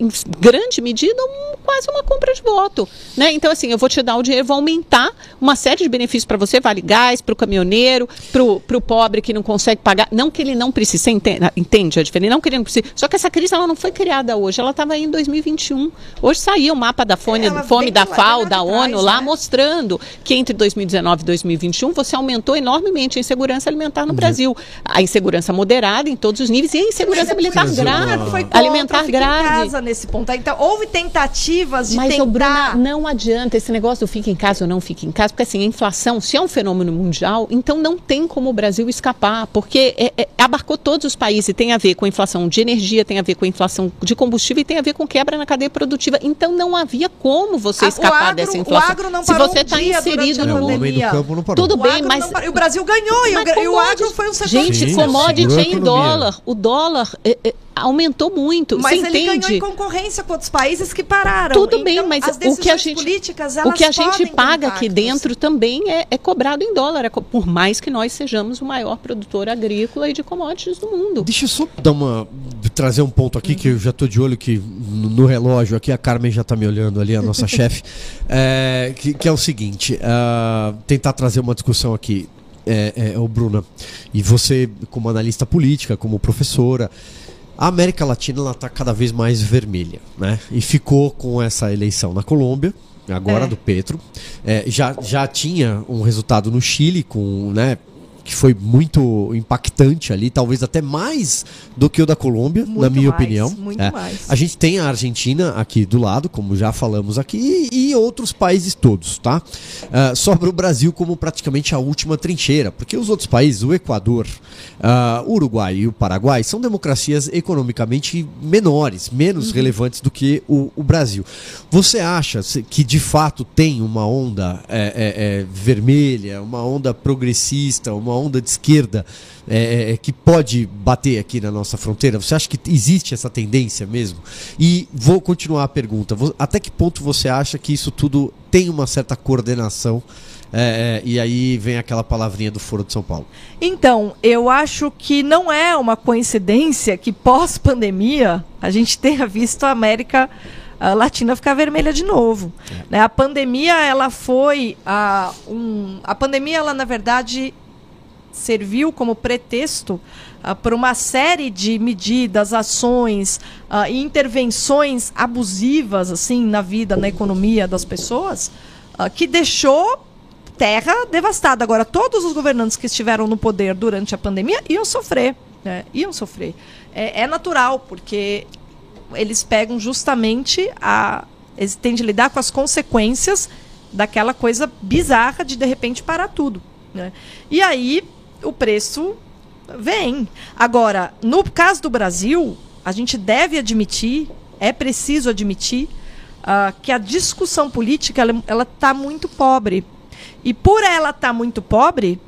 em 0.00 0.08
grande 0.40 0.80
medida, 0.80 1.14
um- 1.22 1.56
quase 1.64 1.88
uma 1.90 2.02
compra 2.02 2.32
de 2.32 2.42
voto. 2.42 2.88
Né? 3.16 3.32
Então, 3.32 3.50
assim, 3.50 3.70
eu 3.70 3.78
vou 3.78 3.88
te 3.88 4.02
dar 4.02 4.16
o 4.16 4.22
dinheiro, 4.22 4.46
vou 4.46 4.56
aumentar 4.56 5.10
uma 5.40 5.56
série 5.56 5.82
de 5.82 5.88
benefícios 5.88 6.24
para 6.24 6.36
você, 6.36 6.60
vale 6.60 6.80
gás, 6.80 7.20
para 7.20 7.32
o 7.32 7.36
caminhoneiro, 7.36 8.08
para 8.32 8.42
o 8.76 8.80
pobre 8.80 9.20
que 9.20 9.32
não 9.32 9.42
consegue 9.42 9.80
pagar. 9.82 10.08
Não 10.12 10.30
que 10.30 10.42
ele 10.42 10.54
não 10.54 10.70
precise, 10.70 11.02
você 11.02 11.10
entende, 11.10 11.40
entende 11.56 11.98
a 12.00 12.02
diferença? 12.02 12.30
Não 12.30 12.40
que 12.40 12.48
ele 12.48 12.56
não 12.58 12.64
precise. 12.64 12.84
Só 12.94 13.08
que 13.08 13.16
essa 13.16 13.30
crise 13.30 13.54
ela 13.54 13.66
não 13.66 13.76
foi 13.76 13.90
criada 13.90 14.36
hoje, 14.36 14.60
ela 14.60 14.70
estava 14.70 14.94
aí 14.94 15.04
em 15.04 15.10
2021. 15.10 15.90
Hoje 16.22 16.40
saiu 16.40 16.74
o 16.74 16.76
mapa 16.76 17.04
da 17.04 17.16
fome, 17.16 17.46
Ela 17.46 17.62
fome 17.64 17.90
da 17.90 18.06
FAO, 18.06 18.46
da 18.46 18.62
ONU, 18.62 18.90
trás, 18.90 19.04
lá 19.04 19.18
né? 19.18 19.24
mostrando 19.24 20.00
que 20.24 20.34
entre 20.34 20.54
2019 20.54 21.22
e 21.22 21.24
2021 21.26 21.92
você 21.92 22.16
aumentou 22.16 22.56
enormemente 22.56 23.18
a 23.18 23.20
insegurança 23.20 23.68
alimentar 23.68 24.06
no 24.06 24.12
Brasil. 24.12 24.56
A 24.84 25.02
insegurança 25.02 25.52
moderada 25.52 26.08
em 26.08 26.16
todos 26.16 26.40
os 26.40 26.50
níveis 26.50 26.72
e 26.74 26.78
a 26.78 26.82
insegurança 26.82 27.32
é 27.32 27.34
militar 27.34 27.68
grave, 27.68 28.22
o 28.22 28.30
foi 28.30 28.42
contra, 28.44 28.58
alimentar 28.58 29.02
grave. 29.04 29.75
Casa, 29.76 29.80
nesse 29.82 30.06
ponto. 30.06 30.30
Então, 30.32 30.56
houve 30.58 30.86
tentativas 30.86 31.90
de 31.90 31.96
Mas, 31.96 32.14
tentar... 32.14 32.26
Bruna, 32.26 32.74
não 32.74 33.06
adianta 33.06 33.56
esse 33.56 33.70
negócio 33.72 34.06
do 34.06 34.10
fica 34.10 34.30
em 34.30 34.34
casa 34.34 34.64
ou 34.64 34.68
não 34.68 34.80
fica 34.80 35.06
em 35.06 35.12
casa, 35.12 35.30
porque 35.32 35.42
assim, 35.42 35.60
a 35.62 35.64
inflação, 35.64 36.20
se 36.20 36.36
é 36.36 36.40
um 36.40 36.48
fenômeno 36.48 36.92
mundial, 36.92 37.46
então 37.50 37.76
não 37.76 37.96
tem 37.98 38.26
como 38.26 38.50
o 38.50 38.52
Brasil 38.52 38.88
escapar, 38.88 39.46
porque 39.48 39.94
é, 39.96 40.12
é, 40.16 40.28
abarcou 40.38 40.76
todos 40.76 41.04
os 41.06 41.16
países, 41.16 41.54
tem 41.54 41.72
a 41.72 41.78
ver 41.78 41.94
com 41.94 42.04
a 42.04 42.08
inflação 42.08 42.48
de 42.48 42.60
energia, 42.60 43.04
tem 43.04 43.18
a 43.18 43.22
ver 43.22 43.34
com 43.34 43.44
a 43.44 43.48
inflação 43.48 43.90
de 44.02 44.14
combustível 44.14 44.60
e 44.60 44.64
tem 44.64 44.78
a 44.78 44.82
ver 44.82 44.92
com 44.94 45.06
quebra 45.06 45.36
na 45.36 45.46
cadeia 45.46 45.70
produtiva. 45.70 46.18
Então 46.22 46.52
não 46.52 46.74
havia 46.76 47.08
como 47.08 47.58
você 47.58 47.84
o 47.84 47.88
escapar 47.88 48.22
agro- 48.22 48.36
dessa 48.36 48.52
o 48.52 48.56
inflação. 48.60 48.90
agro 48.90 49.10
não 49.10 49.22
se 49.22 49.32
parou 49.32 49.48
você 49.48 49.58
um 49.58 49.62
está 49.62 49.76
dia 49.76 50.00
durante 50.02 50.08
inserido 50.30 50.46
no 50.46 50.54
o 50.54 50.64
homem 50.64 50.76
do 50.76 50.80
pandemia. 50.80 51.10
campo 51.10 51.34
não 51.36 51.42
parou. 51.42 51.68
Tudo 51.68 51.78
O 51.80 51.82
bem, 51.82 52.02
mas-. 52.02 52.30
E 52.44 52.48
o 52.48 52.52
Brasil 52.52 52.84
ganhou, 52.84 53.26
e 53.26 53.30
o, 53.30 53.34
Mas 53.34 53.56
e 53.56 53.68
o 53.68 53.78
agro 53.78 54.10
foi 54.12 54.28
um 54.28 54.32
setor 54.34 54.48
Gente, 54.48 54.76
Sim, 54.90 54.94
commodity 54.94 55.54
é 55.54 55.62
em 55.62 55.72
economia. 55.72 55.80
dólar. 55.80 56.40
O 56.44 56.54
dólar 56.54 57.08
é, 57.24 57.38
é, 57.44 57.54
aumentou 57.76 58.30
muito. 58.34 58.78
Mas 58.78 58.98
você 59.00 59.06
ele 59.06 59.18
entende? 59.20 59.46
ganhou 59.46 59.56
em 59.58 59.60
concorrência 59.60 60.24
com 60.24 60.32
outros 60.32 60.48
países 60.48 60.92
que 60.94 61.04
pararam. 61.04 61.54
Tudo 61.54 61.84
bem, 61.84 61.96
Então, 61.98 62.08
mas 62.08 62.24
as 62.24 62.36
o 62.36 62.56
que 62.56 62.70
a 62.70 62.76
gente, 62.78 62.96
políticas, 62.96 63.56
o 63.64 63.72
que 63.72 63.84
a 63.84 63.90
gente 63.92 64.26
paga 64.26 64.68
aqui 64.68 64.88
dentro 64.88 65.36
também 65.36 65.90
é, 65.90 66.06
é 66.10 66.16
cobrado 66.18 66.64
em 66.64 66.72
dólar, 66.72 67.04
é 67.04 67.10
co- 67.10 67.20
por 67.20 67.46
mais 67.46 67.78
que 67.78 67.90
nós 67.90 68.12
sejamos 68.12 68.60
o 68.60 68.64
maior 68.64 68.96
produtor 68.96 69.48
agrícola 69.48 70.08
e 70.08 70.12
de 70.14 70.22
commodities 70.22 70.78
do 70.78 70.88
mundo. 70.88 71.22
Deixa 71.22 71.44
eu 71.44 71.48
só 71.48 71.68
dar 71.82 71.92
uma. 71.92 72.26
trazer 72.74 73.02
um 73.02 73.10
ponto 73.10 73.36
aqui 73.38 73.54
que 73.54 73.68
eu 73.68 73.78
já 73.78 73.92
tô 73.92 74.08
de 74.08 74.20
olho 74.20 74.36
que 74.36 74.56
no, 74.58 75.10
no 75.10 75.26
relógio 75.26 75.76
aqui, 75.76 75.92
a 75.92 75.98
Carmen 75.98 76.32
já 76.32 76.42
tá 76.42 76.56
me 76.56 76.66
olhando 76.66 76.98
ali, 77.00 77.14
a 77.14 77.20
nossa 77.22 77.46
chefe. 77.46 77.82
É, 78.28 78.92
que, 78.96 79.12
que 79.12 79.28
é 79.28 79.32
o 79.32 79.36
seguinte: 79.36 79.98
ah, 80.02 80.72
tentar 80.86 81.12
trazer 81.12 81.40
uma 81.40 81.54
discussão 81.54 81.92
aqui. 81.92 82.28
É, 82.68 83.12
é, 83.14 83.18
ô 83.18 83.28
Bruna, 83.28 83.62
e 84.12 84.20
você, 84.20 84.68
como 84.90 85.08
analista 85.08 85.46
política, 85.46 85.96
como 85.96 86.18
professora, 86.18 86.90
a 87.58 87.66
América 87.68 88.04
Latina 88.04 88.50
está 88.50 88.68
cada 88.68 88.92
vez 88.92 89.12
mais 89.12 89.40
vermelha, 89.42 90.00
né? 90.18 90.38
E 90.50 90.60
ficou 90.60 91.10
com 91.10 91.40
essa 91.42 91.72
eleição 91.72 92.12
na 92.12 92.22
Colômbia, 92.22 92.72
agora 93.08 93.44
É. 93.44 93.48
do 93.48 93.56
Petro. 93.56 93.98
É, 94.44 94.64
já, 94.66 94.94
já 95.00 95.26
tinha 95.26 95.82
um 95.88 96.02
resultado 96.02 96.50
no 96.50 96.60
Chile 96.60 97.02
com, 97.02 97.52
né? 97.54 97.78
Que 98.26 98.34
foi 98.34 98.52
muito 98.58 99.32
impactante 99.36 100.12
ali, 100.12 100.30
talvez 100.30 100.60
até 100.60 100.82
mais 100.82 101.46
do 101.76 101.88
que 101.88 102.02
o 102.02 102.06
da 102.06 102.16
Colômbia, 102.16 102.64
na 102.64 102.72
Muito 102.72 102.90
minha 102.92 103.10
mais, 103.10 103.22
opinião. 103.22 103.50
muito 103.50 103.80
É. 103.80 103.90
mais. 103.92 104.28
A 104.28 104.34
gente 104.34 104.58
tem 104.58 104.80
a 104.80 104.86
Argentina 104.88 105.50
aqui 105.50 105.86
do 105.86 105.98
lado, 106.00 106.28
como 106.28 106.56
já 106.56 106.72
falamos 106.72 107.20
aqui, 107.20 107.68
e, 107.70 107.94
outros 107.94 108.32
países 108.32 108.74
todos, 108.74 109.18
tá? 109.18 109.40
Ah, 109.92 110.12
sobra 110.16 110.48
o 110.50 110.52
Brasil 110.52 110.92
como 110.92 111.16
praticamente 111.16 111.72
a 111.72 111.78
última 111.78 112.18
trincheira, 112.18 112.72
porque 112.72 112.96
os 112.96 113.08
outros 113.08 113.28
países, 113.28 113.62
o 113.62 113.72
Equador, 113.72 114.26
o 115.26 115.32
Uruguai 115.34 115.76
e 115.76 115.86
o 115.86 115.92
Paraguai, 115.92 116.42
são 116.42 116.60
democracias 116.60 117.28
economicamente 117.32 118.26
menores, 118.42 119.08
menos 119.10 119.52
relevantes 119.52 120.00
do 120.00 120.10
que 120.10 120.42
o, 120.48 120.70
o 120.74 120.82
Brasil. 120.82 121.24
Você 121.70 122.00
acha 122.00 122.40
que 122.68 122.82
de 122.82 122.98
fato 122.98 123.44
tem 123.44 123.80
uma 123.80 124.04
onda 124.06 124.60
é, 124.68 125.40
é, 125.40 125.46
vermelha, 125.52 126.42
uma 126.42 126.64
onda 126.64 126.92
progressista, 126.92 127.94
uma 127.94 128.15
onda 128.16 128.40
de 128.40 128.48
esquerda 128.48 129.04
é, 129.48 129.92
é, 129.92 129.96
que 129.96 130.12
pode 130.12 130.66
bater 130.66 131.18
aqui 131.18 131.40
na 131.40 131.50
nossa 131.50 131.76
fronteira? 131.76 132.20
Você 132.20 132.34
acha 132.34 132.48
que 132.48 132.58
existe 132.70 133.14
essa 133.14 133.30
tendência 133.30 133.86
mesmo? 133.86 134.18
E 134.58 134.88
vou 134.92 135.20
continuar 135.20 135.64
a 135.64 135.68
pergunta: 135.68 136.16
até 136.38 136.58
que 136.58 136.70
ponto 136.70 137.02
você 137.02 137.28
acha 137.28 137.58
que 137.58 137.72
isso 137.72 137.90
tudo 137.90 138.32
tem 138.50 138.68
uma 138.68 138.86
certa 138.86 139.14
coordenação? 139.16 140.02
É, 140.52 141.02
é, 141.02 141.02
e 141.04 141.18
aí 141.18 141.58
vem 141.58 141.76
aquela 141.76 142.04
palavrinha 142.04 142.50
do 142.50 142.60
Foro 142.60 142.84
de 142.84 142.92
São 142.92 143.02
Paulo. 143.02 143.26
Então, 143.60 144.14
eu 144.22 144.48
acho 144.48 144.92
que 144.96 145.22
não 145.22 145.52
é 145.52 145.76
uma 145.76 145.96
coincidência 145.96 146.96
que 146.96 147.12
pós-pandemia 147.12 148.44
a 148.62 148.70
gente 148.70 148.96
tenha 148.96 149.26
visto 149.26 149.64
a 149.64 149.70
América 149.70 150.30
ah, 150.78 150.94
Latina 150.94 151.34
ficar 151.34 151.54
vermelha 151.54 151.92
de 151.92 152.04
novo. 152.04 152.52
Né? 152.90 153.00
A 153.00 153.08
pandemia, 153.08 153.74
ela 153.84 154.10
foi 154.10 154.76
ah, 154.84 155.32
um, 155.48 156.00
a 156.04 156.14
pandemia, 156.14 156.58
ela 156.58 156.74
na 156.74 156.84
verdade 156.84 157.52
serviu 158.36 158.92
como 158.92 159.14
pretexto 159.14 160.00
para 160.62 160.74
uma 160.74 160.94
série 160.94 161.50
de 161.50 161.78
medidas, 161.78 162.52
ações 162.52 163.40
ah, 163.68 163.90
e 163.90 164.00
intervenções 164.00 165.10
abusivas 165.14 166.12
assim 166.12 166.44
na 166.46 166.62
vida, 166.62 166.96
na 166.96 167.08
economia 167.08 167.66
das 167.66 167.84
pessoas, 167.84 168.50
ah, 168.96 169.10
que 169.10 169.26
deixou 169.26 170.06
terra 170.56 171.06
devastada. 171.10 171.64
Agora, 171.64 171.84
todos 171.84 172.24
os 172.24 172.32
governantes 172.32 172.76
que 172.76 172.86
estiveram 172.86 173.26
no 173.26 173.36
poder 173.36 173.74
durante 173.74 174.14
a 174.14 174.18
pandemia 174.18 174.62
iam 174.68 174.84
sofrer. 174.84 175.34
né? 175.64 175.84
Iam 175.92 176.12
sofrer. 176.12 176.54
É, 176.94 177.22
é 177.22 177.26
natural, 177.26 177.80
porque 177.80 178.46
eles 179.14 179.42
pegam 179.42 179.80
justamente 179.80 180.70
a. 180.80 181.24
Eles 181.58 181.74
têm 181.74 181.94
de 181.94 182.02
lidar 182.02 182.30
com 182.30 182.38
as 182.38 182.50
consequências 182.50 183.48
daquela 183.92 184.34
coisa 184.34 184.70
bizarra 184.80 185.44
de 185.44 185.56
de 185.56 185.64
repente 185.66 186.02
parar 186.02 186.28
tudo. 186.28 186.62
né? 186.94 187.12
E 187.50 187.62
aí 187.62 188.02
o 188.46 188.52
preço 188.52 189.16
vem. 189.78 190.28
Agora, 190.56 191.12
no 191.22 191.42
caso 191.44 191.82
do 191.82 191.90
Brasil, 191.90 192.56
a 192.84 192.92
gente 192.92 193.18
deve 193.18 193.58
admitir, 193.58 194.28
é 194.60 194.72
preciso 194.72 195.30
admitir, 195.30 195.88
ah, 196.42 196.72
que 196.80 196.92
a 196.92 196.98
discussão 196.98 197.70
política 197.70 198.22
ela 198.46 198.62
está 198.62 198.94
muito 198.94 199.28
pobre. 199.28 199.84
E 200.44 200.54
por 200.54 200.82
ela 200.82 201.10
estar 201.10 201.32
muito 201.32 201.60
pobre, 201.60 202.20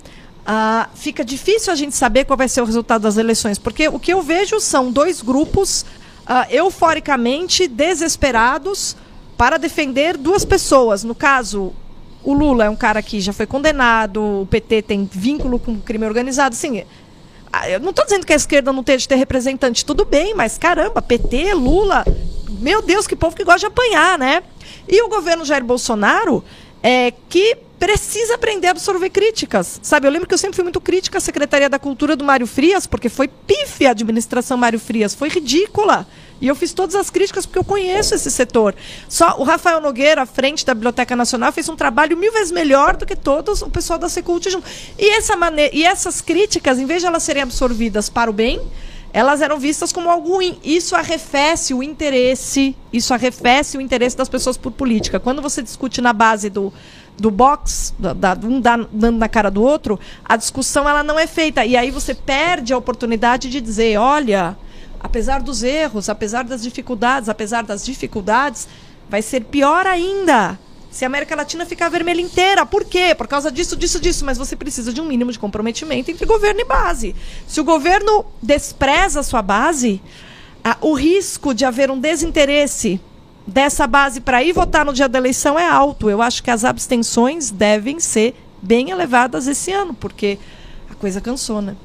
ah, 0.45 0.89
fica 0.95 1.25
difícil 1.25 1.73
a 1.73 1.77
gente 1.77 1.95
saber 1.95 2.25
qual 2.25 2.37
vai 2.37 2.49
ser 2.49 2.61
o 2.61 2.65
resultado 2.65 3.03
das 3.03 3.17
eleições. 3.17 3.59
Porque 3.59 3.89
o 3.89 3.99
que 3.99 4.13
eu 4.13 4.21
vejo 4.21 4.59
são 4.59 4.91
dois 4.91 5.23
grupos 5.23 5.87
ah, 6.27 6.47
euforicamente 6.51 7.69
desesperados 7.69 8.97
para 9.37 9.57
defender 9.57 10.17
duas 10.17 10.45
pessoas. 10.45 11.05
No 11.05 11.15
caso, 11.15 11.73
o 12.23 12.33
Lula 12.33 12.65
é 12.65 12.71
um 12.71 12.77
cara 12.77 13.03
que 13.03 13.21
já 13.21 13.33
foi 13.33 13.47
condenado, 13.47 14.43
o 14.43 14.47
PT 14.47 14.83
tem 14.83 15.09
vínculo 15.11 15.59
com 15.59 15.79
crime 15.81 16.07
organizado. 16.07 16.55
Assim, 16.55 16.85
eu 17.69 17.81
não 17.81 17.91
estou 17.91 18.05
dizendo 18.05 18.27
que 18.27 18.33
a 18.33 18.37
esquerda 18.37 18.73
não 18.73 18.83
tem 18.83 18.97
de 18.97 19.09
ter 19.09 19.17
representante, 19.17 19.85
tudo 19.85 20.05
bem, 20.05 20.35
mas 20.35 20.59
caramba, 20.59 21.01
PT, 21.01 21.55
Lula, 21.55 22.05
meu 22.61 22.83
Deus, 22.83 23.07
que 23.07 23.17
povo 23.17 23.35
que 23.35 23.45
gosta 23.45 23.61
de 23.61 23.67
apanhar, 23.67 24.19
né? 24.19 24.43
E 24.87 25.03
o 25.03 25.09
governo 25.09 25.45
Jair 25.45 25.65
Bolsonaro, 25.65 26.45
é, 26.83 27.13
que 27.29 27.57
precisa 27.79 28.35
aprender 28.35 28.69
a 28.69 28.71
absorver 28.73 29.09
críticas. 29.11 29.79
Sabe, 29.83 30.07
eu 30.07 30.11
lembro 30.11 30.27
que 30.27 30.35
eu 30.35 30.39
sempre 30.39 30.57
fui 30.57 30.65
muito 30.65 30.81
crítica 30.81 31.19
à 31.19 31.21
Secretaria 31.21 31.69
da 31.69 31.79
Cultura 31.79 32.17
do 32.17 32.25
Mário 32.25 32.47
Frias, 32.47 32.87
porque 32.87 33.09
foi 33.09 33.29
pífia 33.29 33.89
a 33.89 33.91
administração 33.93 34.57
Mário 34.57 34.81
Frias, 34.81 35.15
foi 35.15 35.29
ridícula. 35.29 36.07
E 36.41 36.47
eu 36.47 36.55
fiz 36.55 36.73
todas 36.73 36.95
as 36.95 37.11
críticas 37.11 37.47
porque 37.47 37.59
eu 37.59 37.65
conheço 37.65 38.15
esse 38.15 38.31
setor. 38.31 38.75
Só 39.09 39.37
o 39.39 39.45
Rafael 39.45 39.81
Nogueira, 39.81 40.23
à 40.23 40.27
frente 40.27 40.65
da 40.65 40.75
Biblioteca 40.75 41.17
Nacional, 41.17 41.53
fez 41.53 41.69
um 41.69 41.77
trabalho 41.77 42.17
mil 42.17 42.33
vezes 42.33 42.53
melhor 42.53 42.97
do 42.97 43.05
que 43.05 43.17
todos 43.17 43.63
o 43.63 43.71
pessoal 43.71 43.99
da 43.99 44.09
Secult 44.09 44.49
junto. 44.49 44.67
E, 44.99 45.11
essa 45.17 45.37
mane 45.37 45.71
e 45.73 45.85
essas 45.85 46.21
críticas, 46.21 46.79
em 46.79 46.87
vez 46.87 47.01
de 47.01 47.07
elas 47.07 47.23
serem 47.23 47.43
absorvidas 47.43 48.09
para 48.09 48.31
o 48.31 48.33
bem, 48.33 48.61
elas 49.13 49.41
eram 49.41 49.59
vistas 49.59 49.93
como 49.93 50.11
algo 50.11 50.35
ruim. 50.35 50.59
Isso 50.63 50.95
arrefece 50.95 51.75
o 51.75 51.83
interesse, 51.83 52.77
isso 52.93 53.13
arrefece 53.13 53.77
o 53.77 53.81
interesse 53.81 54.17
das 54.17 54.29
pessoas 54.29 54.57
por 54.57 54.71
política. 54.71 55.19
Quando 55.19 55.43
você 55.43 55.63
discute 55.63 56.01
na 56.01 56.13
base 56.13 56.51
do, 56.51 56.73
do 57.17 57.31
box, 57.31 57.95
da, 57.99 58.37
um 58.45 58.61
dando 58.61 59.19
na 59.19 59.29
cara 59.29 59.51
do 59.51 59.63
outro, 59.63 59.99
a 60.25 60.37
discussão 60.37 60.89
ela 60.89 61.03
não 61.03 61.19
é 61.19 61.27
feita. 61.27 61.65
E 61.65 61.77
aí 61.77 61.91
você 61.91 62.15
perde 62.15 62.73
a 62.73 62.79
oportunidade 62.79 63.51
de 63.51 63.61
dizer, 63.61 63.99
olha, 63.99 64.57
apesar 65.01 65.43
dos 65.43 65.63
erros, 65.63 66.09
apesar 66.09 66.45
das 66.45 66.63
dificuldades, 66.63 67.29
apesar 67.29 67.63
das 67.63 67.85
dificuldades, 67.85 68.69
vai 69.09 69.23
ser 69.23 69.45
pior 69.45 69.87
ainda. 69.87 70.59
Se 70.91 71.05
a 71.05 71.09
América 71.09 71.37
Latina 71.37 71.67
ficar 71.67 71.89
vermelha 71.89 72.21
inteira. 72.21 72.65
Por 72.65 72.85
quê? 72.85 73.15
Por 73.15 73.29
causa 73.29 73.53
disso, 73.53 73.77
disso, 73.77 74.01
disso. 74.01 74.25
Mas 74.25 74.39
você 74.39 74.57
precisa 74.57 74.93
de 74.93 75.01
um 75.01 75.05
mínimo 75.05 75.31
de 75.31 75.39
comprometimento 75.39 76.11
entre 76.11 76.25
governo 76.25 76.61
e 76.61 76.65
base. 76.65 77.15
Se 77.47 77.61
o 77.61 77.65
governo 77.65 78.25
despreza 78.43 79.21
a 79.21 79.23
sua 79.23 79.43
base, 79.43 80.01
ah, 80.65 80.77
o 80.81 80.95
risco 80.95 81.55
de 81.55 81.65
haver 81.65 81.91
um 81.91 82.01
desinteresse 82.01 83.01
dessa 83.47 83.87
base 83.87 84.21
para 84.21 84.43
ir 84.43 84.53
votar 84.53 84.85
no 84.85 84.93
dia 84.93 85.09
da 85.09 85.19
eleição 85.19 85.59
é 85.59 85.69
alto. 85.69 86.11
Eu 86.11 86.21
acho 86.21 86.43
que 86.43 86.51
as 86.51 86.65
abstenções 86.65 87.51
devem 87.51 88.01
ser 88.01 88.35
bem 88.61 88.91
elevadas 88.91 89.47
esse 89.47 89.71
ano, 89.73 89.95
porque 89.95 90.39
a 90.91 90.95
coisa 90.95 91.21
cansou, 91.21 91.63
né? 91.63 91.77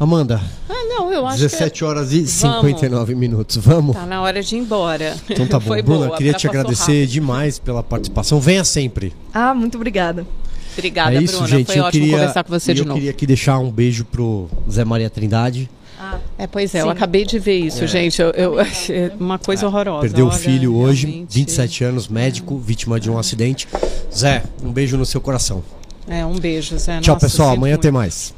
Amanda, 0.00 0.40
Ah, 0.68 0.74
não, 0.88 1.12
eu 1.12 1.26
acho 1.26 1.38
17 1.38 1.84
horas 1.84 2.12
e 2.12 2.18
Vamos. 2.20 2.30
59 2.30 3.14
minutos. 3.14 3.56
Vamos? 3.56 3.96
tá 3.96 4.06
na 4.06 4.22
hora 4.22 4.40
de 4.42 4.54
ir 4.54 4.58
embora. 4.60 5.16
Então 5.28 5.46
tá 5.46 5.58
bom. 5.60 5.66
Foi 5.66 5.82
Bruna, 5.82 6.06
boa, 6.06 6.16
queria 6.16 6.32
te 6.34 6.46
agradecer 6.46 7.00
rápido. 7.00 7.10
demais 7.10 7.58
pela 7.58 7.82
participação. 7.82 8.40
Venha 8.40 8.62
sempre. 8.64 9.12
Ah, 9.34 9.52
muito 9.54 9.74
obrigada. 9.76 10.24
Obrigada, 10.76 11.16
é 11.16 11.22
isso, 11.22 11.32
Bruna. 11.38 11.48
gente. 11.48 11.66
Foi 11.66 11.78
eu 11.78 11.84
ótimo 11.84 12.02
queria, 12.04 12.18
conversar 12.18 12.44
com 12.44 12.50
você 12.50 12.72
de 12.72 12.80
eu 12.82 12.84
novo. 12.86 12.94
queria 12.96 13.10
aqui 13.10 13.26
deixar 13.26 13.58
um 13.58 13.70
beijo 13.70 14.04
pro 14.04 14.48
Zé 14.70 14.84
Maria 14.84 15.10
Trindade. 15.10 15.68
É, 16.38 16.46
pois 16.46 16.72
é, 16.76 16.80
eu 16.80 16.84
Sim. 16.84 16.90
acabei 16.92 17.24
de 17.24 17.40
ver 17.40 17.58
isso, 17.58 17.84
gente. 17.88 18.22
Eu, 18.22 18.30
eu- 18.30 18.60
é 18.90 19.10
uma 19.18 19.36
coisa 19.36 19.66
horrorosa. 19.66 20.02
Perdeu 20.02 20.28
o 20.28 20.30
filho 20.30 20.76
hoje, 20.76 21.06
realmente. 21.08 21.34
27 21.34 21.82
anos, 21.84 22.06
médico, 22.06 22.56
vítima 22.56 23.00
de 23.00 23.10
um 23.10 23.18
acidente. 23.18 23.66
Zé, 24.16 24.44
um 24.62 24.70
beijo 24.70 24.96
no 24.96 25.04
seu 25.04 25.20
coração. 25.20 25.60
É, 26.06 26.24
um 26.24 26.38
beijo, 26.38 26.78
Zé. 26.78 27.00
Tchau, 27.00 27.14
Nossa, 27.14 27.26
pessoal. 27.26 27.50
Amanhã 27.54 27.72
muito. 27.74 27.82
tem 27.82 27.90
mais. 27.90 28.32